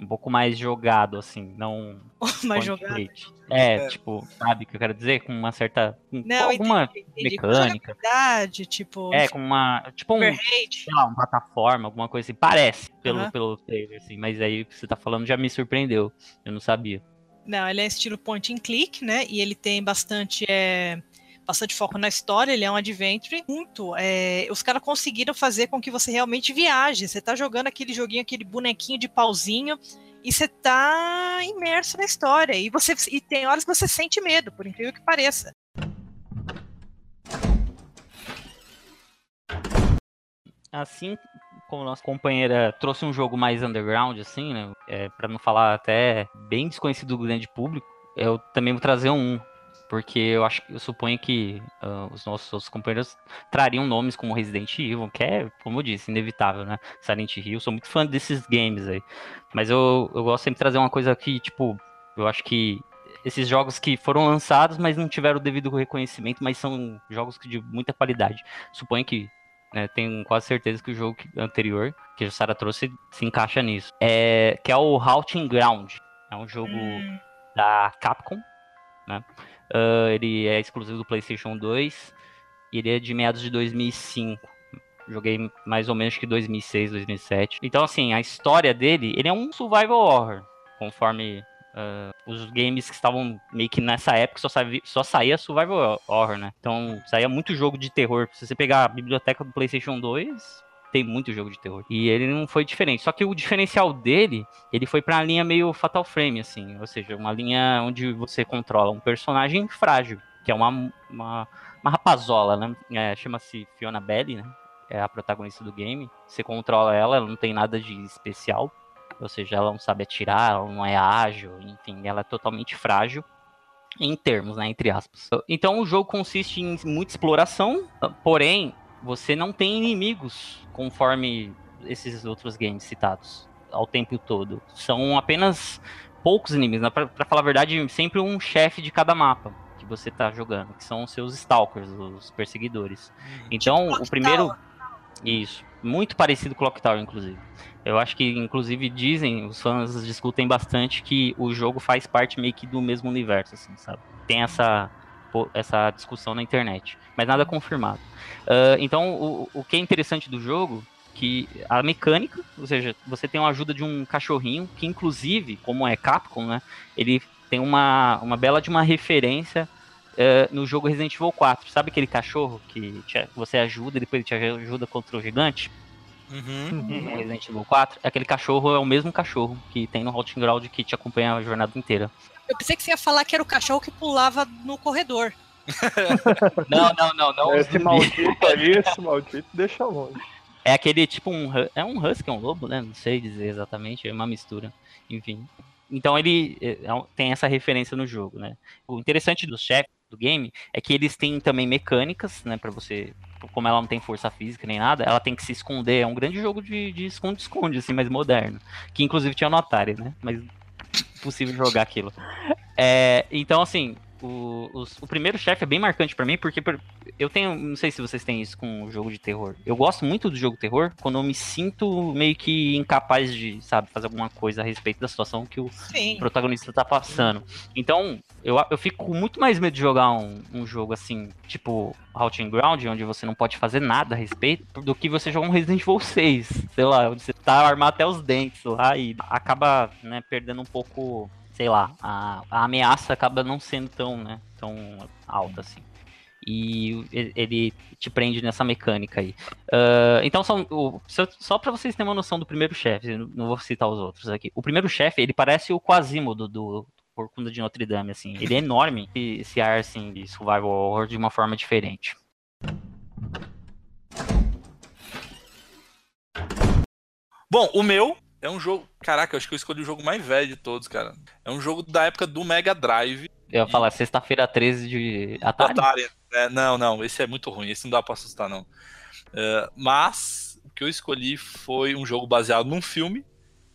um 0.00 0.06
pouco 0.06 0.30
mais 0.30 0.56
jogado, 0.56 1.16
assim, 1.18 1.54
não. 1.56 2.00
Mais 2.44 2.64
jogado. 2.64 2.94
click. 2.94 3.26
É, 3.50 3.74
É. 3.76 3.88
tipo, 3.88 4.26
sabe 4.38 4.64
o 4.64 4.66
que 4.68 4.76
eu 4.76 4.80
quero 4.80 4.92
dizer? 4.94 5.20
Com 5.20 5.32
uma 5.32 5.50
certa. 5.52 5.98
Com 6.10 6.22
Não, 6.26 6.50
alguma 6.50 6.84
entendi, 6.84 7.06
entendi. 7.10 7.30
mecânica. 7.36 7.92
Jogabilidade, 7.94 8.66
tipo. 8.66 9.12
É, 9.14 9.26
com 9.28 9.38
uma. 9.38 9.90
Tipo 9.96 10.14
um. 10.14 10.16
overhead. 10.18 10.76
Sei 10.84 10.92
lá, 10.94 11.04
uma 11.06 11.14
plataforma, 11.14 11.86
alguma 11.88 12.08
coisa 12.08 12.26
assim. 12.26 12.34
Parece, 12.34 12.90
pelo, 13.02 13.30
pelo 13.32 13.56
trailer, 13.56 13.98
assim. 13.98 14.16
Mas 14.16 14.40
aí 14.40 14.62
o 14.62 14.66
que 14.66 14.74
você 14.76 14.86
tá 14.86 14.96
falando 14.96 15.26
já 15.26 15.36
me 15.36 15.48
surpreendeu. 15.48 16.12
Eu 16.44 16.52
não 16.52 16.60
sabia. 16.60 17.02
Não, 17.48 17.66
ele 17.66 17.80
é 17.80 17.86
estilo 17.86 18.18
point 18.18 18.52
and 18.52 18.58
click, 18.58 19.02
né? 19.02 19.24
E 19.26 19.40
ele 19.40 19.54
tem 19.54 19.82
bastante. 19.82 20.44
É, 20.46 21.02
bastante 21.46 21.74
foco 21.74 21.96
na 21.96 22.08
história, 22.08 22.52
ele 22.52 22.62
é 22.62 22.70
um 22.70 22.76
adventure 22.76 23.42
muito. 23.48 23.96
é, 23.96 24.46
os 24.50 24.62
caras 24.62 24.82
conseguiram 24.82 25.32
fazer 25.32 25.68
com 25.68 25.80
que 25.80 25.90
você 25.90 26.10
realmente 26.12 26.52
viaje. 26.52 27.08
Você 27.08 27.22
tá 27.22 27.34
jogando 27.34 27.68
aquele 27.68 27.94
joguinho, 27.94 28.20
aquele 28.20 28.44
bonequinho 28.44 28.98
de 28.98 29.08
pauzinho, 29.08 29.78
e 30.22 30.30
você 30.30 30.46
tá 30.46 31.40
imerso 31.42 31.96
na 31.96 32.04
história. 32.04 32.54
E 32.54 32.68
você 32.68 32.94
e 33.10 33.18
tem 33.18 33.46
horas 33.46 33.64
que 33.64 33.74
você 33.74 33.88
sente 33.88 34.20
medo, 34.20 34.52
por 34.52 34.66
incrível 34.66 34.92
que 34.92 35.00
pareça. 35.00 35.50
Assim 40.70 41.16
como 41.68 41.84
nossa 41.84 42.02
companheira 42.02 42.74
trouxe 42.80 43.04
um 43.04 43.12
jogo 43.12 43.36
mais 43.36 43.62
underground, 43.62 44.18
assim, 44.18 44.52
né? 44.52 44.72
É, 44.88 45.08
para 45.10 45.28
não 45.28 45.38
falar 45.38 45.74
até 45.74 46.26
bem 46.34 46.68
desconhecido 46.68 47.10
do 47.16 47.18
grande 47.18 47.46
público, 47.46 47.86
eu 48.16 48.38
também 48.52 48.72
vou 48.72 48.80
trazer 48.80 49.10
um. 49.10 49.38
Porque 49.88 50.18
eu 50.18 50.44
acho 50.44 50.60
eu 50.68 50.78
suponho 50.78 51.18
que 51.18 51.62
ah, 51.80 52.08
os 52.12 52.26
nossos 52.26 52.52
outros 52.52 52.68
companheiros 52.68 53.16
trariam 53.50 53.86
nomes 53.86 54.16
como 54.16 54.34
Resident 54.34 54.78
Evil, 54.78 55.10
que 55.10 55.24
é, 55.24 55.50
como 55.62 55.78
eu 55.78 55.82
disse, 55.82 56.10
inevitável, 56.10 56.64
né? 56.64 56.78
Silent 57.00 57.36
Hill, 57.36 57.60
sou 57.60 57.72
muito 57.72 57.88
fã 57.88 58.04
desses 58.04 58.46
games 58.46 58.86
aí. 58.86 59.02
Mas 59.54 59.70
eu, 59.70 60.10
eu 60.14 60.24
gosto 60.24 60.44
sempre 60.44 60.56
de 60.56 60.60
trazer 60.60 60.78
uma 60.78 60.90
coisa 60.90 61.14
que, 61.16 61.40
tipo, 61.40 61.78
eu 62.16 62.26
acho 62.26 62.44
que 62.44 62.80
esses 63.24 63.48
jogos 63.48 63.78
que 63.78 63.96
foram 63.96 64.26
lançados, 64.26 64.78
mas 64.78 64.96
não 64.96 65.08
tiveram 65.08 65.38
o 65.38 65.42
devido 65.42 65.70
reconhecimento, 65.70 66.42
mas 66.42 66.58
são 66.58 67.00
jogos 67.08 67.38
de 67.38 67.60
muita 67.60 67.92
qualidade. 67.92 68.42
Suponho 68.72 69.04
que 69.04 69.28
né, 69.74 69.88
tenho 69.88 70.24
quase 70.24 70.46
certeza 70.46 70.82
que 70.82 70.90
o 70.90 70.94
jogo 70.94 71.16
anterior, 71.36 71.94
que 72.16 72.24
a 72.24 72.30
Sara 72.30 72.54
trouxe, 72.54 72.90
se 73.10 73.24
encaixa 73.24 73.62
nisso. 73.62 73.92
É, 74.00 74.58
que 74.64 74.72
é 74.72 74.76
o 74.76 74.96
Halting 74.96 75.46
Ground. 75.48 75.92
É 76.30 76.36
um 76.36 76.46
jogo 76.46 76.70
Hum, 76.70 77.18
da 77.56 77.92
Capcom, 78.00 78.38
né? 79.06 79.24
Ah, 79.72 80.10
ele 80.10 80.46
é 80.46 80.60
exclusivo 80.60 80.98
do 80.98 81.04
PlayStation 81.04 81.56
2 81.56 82.14
e 82.72 82.78
ele 82.78 82.90
é 82.90 82.98
de 82.98 83.12
meados 83.14 83.40
de 83.40 83.50
2005. 83.50 84.46
Joguei 85.08 85.50
mais 85.66 85.88
ou 85.88 85.94
menos 85.94 86.18
que 86.18 86.26
2006, 86.26 86.90
2007. 86.92 87.58
Então, 87.62 87.82
assim, 87.82 88.12
a 88.12 88.20
história 88.20 88.74
dele, 88.74 89.14
ele 89.16 89.28
é 89.28 89.32
um 89.32 89.50
survival 89.52 89.98
horror, 89.98 90.42
conforme 90.78 91.42
uh, 91.74 92.14
os 92.28 92.44
games 92.50 92.88
que 92.88 92.94
estavam 92.94 93.40
meio 93.52 93.68
que 93.68 93.80
nessa 93.80 94.12
época 94.12 94.40
só, 94.40 94.48
saía, 94.48 94.80
só 94.84 95.02
saía 95.02 95.38
survival 95.38 96.00
horror, 96.06 96.36
né? 96.36 96.52
Então, 96.60 97.00
saía 97.06 97.28
muito 97.28 97.54
jogo 97.54 97.78
de 97.78 97.90
terror. 97.90 98.28
Se 98.32 98.46
você 98.46 98.54
pegar 98.54 98.84
a 98.84 98.88
biblioteca 98.88 99.42
do 99.42 99.52
PlayStation 99.52 99.98
2, 99.98 100.64
tem 100.92 101.02
muito 101.02 101.32
jogo 101.32 101.50
de 101.50 101.58
terror. 101.58 101.84
E 101.88 102.08
ele 102.08 102.26
não 102.26 102.46
foi 102.46 102.64
diferente. 102.64 103.02
Só 103.02 103.12
que 103.12 103.24
o 103.24 103.34
diferencial 103.34 103.92
dele, 103.92 104.46
ele 104.72 104.86
foi 104.86 105.02
pra 105.02 105.22
linha 105.22 105.42
meio 105.42 105.72
Fatal 105.72 106.04
Frame, 106.04 106.40
assim. 106.40 106.78
Ou 106.78 106.86
seja, 106.86 107.16
uma 107.16 107.32
linha 107.32 107.82
onde 107.82 108.12
você 108.12 108.44
controla 108.44 108.90
um 108.90 109.00
personagem 109.00 109.66
frágil, 109.66 110.20
que 110.44 110.50
é 110.50 110.54
uma, 110.54 110.68
uma, 111.10 111.48
uma 111.82 111.90
rapazola, 111.90 112.56
né? 112.56 112.76
É, 112.92 113.16
Chama-se 113.16 113.66
Fiona 113.78 114.00
Belly, 114.00 114.36
né? 114.36 114.44
é 114.90 115.00
a 115.00 115.08
protagonista 115.08 115.62
do 115.62 115.72
game. 115.72 116.10
Você 116.26 116.42
controla 116.42 116.94
ela, 116.94 117.16
ela 117.16 117.26
não 117.26 117.36
tem 117.36 117.52
nada 117.52 117.78
de 117.80 117.94
especial. 118.04 118.72
Ou 119.20 119.28
seja, 119.28 119.56
ela 119.56 119.70
não 119.70 119.78
sabe 119.78 120.02
atirar, 120.02 120.52
ela 120.52 120.68
não 120.68 120.84
é 120.84 120.96
ágil, 120.96 121.58
enfim, 121.60 122.06
ela 122.06 122.20
é 122.20 122.24
totalmente 122.24 122.76
frágil. 122.76 123.24
Em 124.00 124.14
termos, 124.14 124.56
né? 124.56 124.68
Entre 124.68 124.90
aspas. 124.90 125.28
Então 125.48 125.80
o 125.80 125.86
jogo 125.86 126.08
consiste 126.08 126.60
em 126.60 126.78
muita 126.84 127.12
exploração, 127.12 127.88
porém, 128.22 128.72
você 129.02 129.34
não 129.34 129.52
tem 129.52 129.76
inimigos 129.76 130.64
conforme 130.72 131.52
esses 131.84 132.24
outros 132.24 132.56
games 132.56 132.84
citados 132.84 133.48
ao 133.72 133.86
tempo 133.86 134.16
todo. 134.18 134.62
São 134.74 135.16
apenas 135.18 135.80
poucos 136.22 136.54
inimigos. 136.54 136.82
Né? 136.82 136.90
Pra, 136.90 137.06
pra 137.06 137.24
falar 137.24 137.40
a 137.40 137.44
verdade, 137.44 137.88
sempre 137.88 138.20
um 138.20 138.38
chefe 138.38 138.82
de 138.82 138.90
cada 138.90 139.14
mapa 139.14 139.52
que 139.78 139.84
você 139.84 140.10
tá 140.10 140.30
jogando, 140.30 140.74
que 140.74 140.84
são 140.84 141.04
os 141.04 141.10
seus 141.10 141.34
stalkers, 141.34 141.88
os 141.88 142.30
perseguidores. 142.32 143.12
Hum, 143.18 143.46
então, 143.50 143.88
tipo 143.92 144.04
o 144.04 144.10
primeiro. 144.10 144.54
Isso. 145.24 145.64
Muito 145.82 146.16
parecido 146.16 146.54
com 146.54 146.64
Clock 146.64 146.80
Tower, 146.80 147.00
inclusive. 147.00 147.38
Eu 147.88 147.98
acho 147.98 148.14
que, 148.14 148.38
inclusive, 148.38 148.90
dizem, 148.90 149.46
os 149.46 149.62
fãs 149.62 150.04
discutem 150.04 150.46
bastante 150.46 151.02
que 151.02 151.34
o 151.38 151.54
jogo 151.54 151.80
faz 151.80 152.06
parte 152.06 152.38
meio 152.38 152.52
que 152.52 152.66
do 152.66 152.82
mesmo 152.82 153.08
universo, 153.08 153.54
assim, 153.54 153.74
sabe? 153.78 153.98
Tem 154.26 154.42
essa, 154.42 154.90
essa 155.54 155.90
discussão 155.92 156.34
na 156.34 156.42
internet, 156.42 156.98
mas 157.16 157.26
nada 157.26 157.46
confirmado. 157.46 157.98
Uh, 158.42 158.76
então, 158.78 159.14
o, 159.14 159.48
o 159.54 159.64
que 159.64 159.76
é 159.76 159.78
interessante 159.78 160.28
do 160.28 160.38
jogo 160.38 160.84
que 161.14 161.48
a 161.66 161.82
mecânica, 161.82 162.44
ou 162.58 162.66
seja, 162.66 162.94
você 163.06 163.26
tem 163.26 163.40
uma 163.40 163.48
ajuda 163.48 163.72
de 163.72 163.82
um 163.82 164.04
cachorrinho, 164.04 164.68
que 164.76 164.84
inclusive, 164.84 165.56
como 165.56 165.88
é 165.88 165.96
Capcom, 165.96 166.46
né, 166.46 166.60
ele 166.94 167.22
tem 167.48 167.58
uma, 167.58 168.18
uma 168.22 168.36
bela 168.36 168.60
de 168.60 168.68
uma 168.68 168.82
referência 168.82 169.66
uh, 170.12 170.54
no 170.54 170.66
jogo 170.66 170.88
Resident 170.88 171.14
Evil 171.14 171.32
4. 171.32 171.70
Sabe 171.70 171.90
aquele 171.90 172.06
cachorro 172.06 172.60
que 172.68 173.02
te, 173.06 173.26
você 173.34 173.56
ajuda 173.56 173.96
e 173.96 174.00
depois 174.00 174.20
ele 174.20 174.24
te 174.24 174.34
ajuda 174.34 174.86
contra 174.86 175.16
o 175.16 175.22
gigante? 175.22 175.70
Uhum. 176.30 176.70
No 176.70 177.16
Resident 177.16 177.48
Evil 177.48 177.64
4. 177.64 178.00
Aquele 178.02 178.24
cachorro 178.24 178.74
é 178.74 178.78
o 178.78 178.84
mesmo 178.84 179.12
cachorro 179.12 179.56
que 179.70 179.86
tem 179.86 180.04
no 180.04 180.10
Halting 180.10 180.40
Ground 180.40 180.66
que 180.66 180.84
te 180.84 180.94
acompanha 180.94 181.34
a 181.34 181.42
jornada 181.42 181.72
inteira. 181.76 182.10
Eu 182.48 182.56
pensei 182.56 182.76
que 182.76 182.82
você 182.82 182.90
ia 182.90 182.96
falar 182.96 183.24
que 183.24 183.34
era 183.34 183.42
o 183.42 183.46
cachorro 183.46 183.80
que 183.80 183.90
pulava 183.90 184.44
no 184.64 184.78
corredor. 184.78 185.32
não, 186.68 186.92
não, 186.94 187.14
não, 187.14 187.32
não. 187.34 187.54
Esse 187.54 187.78
maldito 187.78 188.46
aí, 188.46 188.70
esse 188.70 189.00
maldito 189.00 189.48
deixa 189.52 189.84
longe. 189.84 190.18
É 190.64 190.72
aquele 190.72 191.06
tipo 191.06 191.30
um. 191.30 191.50
É 191.74 191.84
um 191.84 191.98
husky, 191.98 192.28
é 192.28 192.32
um 192.32 192.40
lobo, 192.40 192.68
né? 192.68 192.80
Não 192.80 192.94
sei 192.94 193.20
dizer 193.20 193.46
exatamente, 193.46 194.08
é 194.08 194.12
uma 194.12 194.26
mistura. 194.26 194.72
Enfim. 195.08 195.46
Então 195.90 196.18
ele 196.18 196.56
é, 196.60 196.70
é 196.70 197.02
tem 197.16 197.32
essa 197.32 197.46
referência 197.46 197.96
no 197.96 198.06
jogo, 198.06 198.38
né? 198.38 198.56
O 198.86 198.98
interessante 198.98 199.46
dos 199.46 199.60
chefes 199.60 199.90
do 200.10 200.16
game 200.16 200.52
é 200.72 200.80
que 200.80 200.92
eles 200.92 201.16
têm 201.16 201.40
também 201.40 201.66
mecânicas, 201.66 202.42
né, 202.44 202.56
para 202.56 202.70
você, 202.70 203.12
como 203.52 203.68
ela 203.68 203.80
não 203.80 203.86
tem 203.86 204.00
força 204.00 204.30
física 204.30 204.66
nem 204.66 204.78
nada, 204.78 205.04
ela 205.04 205.20
tem 205.20 205.34
que 205.34 205.44
se 205.44 205.52
esconder, 205.52 206.02
é 206.02 206.06
um 206.06 206.14
grande 206.14 206.40
jogo 206.40 206.62
de 206.62 207.06
esconde-esconde, 207.06 207.78
assim, 207.78 207.92
mais 207.92 208.08
moderno, 208.08 208.58
que 208.92 209.04
inclusive 209.04 209.34
tinha 209.34 209.50
no 209.50 209.56
Atari, 209.56 209.94
né, 209.94 210.12
mas 210.20 210.40
possível 211.22 211.54
jogar 211.54 211.82
aquilo. 211.82 212.12
É, 212.76 213.26
então, 213.30 213.60
assim, 213.60 213.96
o, 214.22 214.70
os, 214.72 214.96
o 215.00 215.06
primeiro 215.06 215.38
chefe 215.38 215.64
é 215.64 215.66
bem 215.66 215.78
marcante 215.78 216.14
para 216.14 216.24
mim, 216.24 216.36
porque 216.36 216.62
eu 217.18 217.28
tenho. 217.28 217.54
Não 217.56 217.76
sei 217.76 217.90
se 217.90 218.00
vocês 218.00 218.24
têm 218.24 218.42
isso 218.42 218.56
com 218.56 218.84
o 218.84 218.90
jogo 218.90 219.10
de 219.10 219.18
terror. 219.18 219.54
Eu 219.64 219.76
gosto 219.76 220.04
muito 220.04 220.30
do 220.30 220.36
jogo 220.36 220.56
de 220.56 220.60
terror 220.60 220.92
quando 221.00 221.18
eu 221.18 221.22
me 221.22 221.34
sinto 221.34 222.12
meio 222.12 222.34
que 222.34 222.76
incapaz 222.76 223.32
de, 223.32 223.60
sabe, 223.62 223.88
fazer 223.90 224.06
alguma 224.06 224.28
coisa 224.28 224.62
a 224.62 224.64
respeito 224.64 225.00
da 225.00 225.08
situação 225.08 225.46
que 225.46 225.60
o 225.60 225.68
Sim. 225.70 226.16
protagonista 226.18 226.72
tá 226.72 226.84
passando. 226.84 227.42
Então, 227.74 228.18
eu, 228.42 228.56
eu 228.70 228.78
fico 228.78 229.06
com 229.06 229.14
muito 229.14 229.38
mais 229.40 229.58
medo 229.58 229.74
de 229.74 229.80
jogar 229.80 230.10
um, 230.12 230.42
um 230.52 230.66
jogo 230.66 230.92
assim, 230.92 231.30
tipo 231.46 231.94
Halting 232.14 232.50
Ground, 232.50 232.84
onde 232.86 233.04
você 233.04 233.24
não 233.24 233.34
pode 233.34 233.56
fazer 233.56 233.80
nada 233.80 234.14
a 234.14 234.18
respeito, 234.18 234.80
do 234.80 234.94
que 234.94 235.08
você 235.08 235.30
jogar 235.30 235.46
um 235.46 235.50
Resident 235.50 235.80
Evil 235.80 236.00
6. 236.00 236.48
Sei 236.74 236.84
lá, 236.84 237.08
onde 237.08 237.22
você 237.22 237.32
tá 237.32 237.66
armado 237.66 237.94
até 237.94 238.06
os 238.06 238.22
dentes 238.22 238.64
lá 238.64 238.96
e 238.96 239.16
acaba, 239.18 239.90
né, 240.02 240.22
perdendo 240.28 240.60
um 240.60 240.66
pouco 240.66 241.30
sei 241.58 241.68
lá, 241.68 241.92
a, 242.00 242.44
a 242.48 242.64
ameaça 242.64 243.12
acaba 243.12 243.42
não 243.42 243.58
sendo 243.58 243.88
tão, 243.88 244.16
né, 244.16 244.40
tão 244.56 244.76
alta 245.26 245.60
assim. 245.60 245.82
E 246.46 247.04
ele 247.12 247.72
te 247.98 248.08
prende 248.08 248.40
nessa 248.40 248.62
mecânica 248.62 249.20
aí. 249.20 249.34
Uh, 249.72 250.22
então, 250.22 250.44
só, 250.44 250.64
só 251.36 251.58
para 251.58 251.72
vocês 251.72 251.96
terem 251.96 252.08
uma 252.08 252.14
noção 252.14 252.38
do 252.38 252.46
primeiro 252.46 252.76
chefe, 252.76 253.16
não 253.16 253.48
vou 253.48 253.58
citar 253.58 253.88
os 253.88 253.98
outros 253.98 254.28
aqui. 254.28 254.52
O 254.54 254.62
primeiro 254.62 254.88
chefe, 254.88 255.20
ele 255.20 255.32
parece 255.32 255.72
o 255.72 255.80
Quasimodo 255.80 256.46
do, 256.46 256.82
do 256.82 256.86
Corcunda 257.12 257.50
de 257.50 257.60
Notre 257.60 257.84
Dame, 257.84 258.12
assim. 258.12 258.36
Ele 258.40 258.54
é 258.54 258.58
enorme, 258.58 259.10
esse 259.12 259.60
ar, 259.60 259.80
assim, 259.80 260.12
de 260.12 260.28
survival 260.28 260.70
horror 260.70 261.08
de 261.08 261.16
uma 261.16 261.28
forma 261.28 261.56
diferente. 261.56 262.16
Bom, 267.50 267.68
o 267.74 267.82
meu 267.82 268.16
é 268.40 268.48
um 268.48 268.60
jogo. 268.60 268.88
Caraca, 269.00 269.34
eu 269.34 269.38
acho 269.38 269.48
que 269.48 269.54
eu 269.54 269.56
escolhi 269.56 269.82
o 269.82 269.84
jogo 269.84 270.02
mais 270.02 270.24
velho 270.24 270.48
de 270.48 270.56
todos, 270.56 270.88
cara. 270.88 271.12
É 271.44 271.50
um 271.50 271.60
jogo 271.60 271.82
da 271.82 272.04
época 272.04 272.26
do 272.26 272.44
Mega 272.44 272.74
Drive. 272.74 273.28
Eu 273.50 273.64
ia 273.64 273.68
falar, 273.68 273.90
sexta-feira 273.90 274.46
13 274.46 274.88
de 274.88 275.38
Atari. 275.40 275.72
Atari. 275.72 276.08
É, 276.32 276.48
não, 276.50 276.76
não, 276.76 277.02
esse 277.02 277.22
é 277.22 277.26
muito 277.26 277.50
ruim, 277.50 277.70
esse 277.70 277.84
não 277.84 277.90
dá 277.90 278.02
pra 278.02 278.12
assustar, 278.12 278.48
não. 278.48 278.60
Uh, 278.60 279.72
mas 279.74 280.60
o 280.64 280.70
que 280.70 280.84
eu 280.84 280.88
escolhi 280.88 281.36
foi 281.36 281.96
um 281.96 282.04
jogo 282.04 282.26
baseado 282.26 282.66
num 282.66 282.82
filme, 282.82 283.24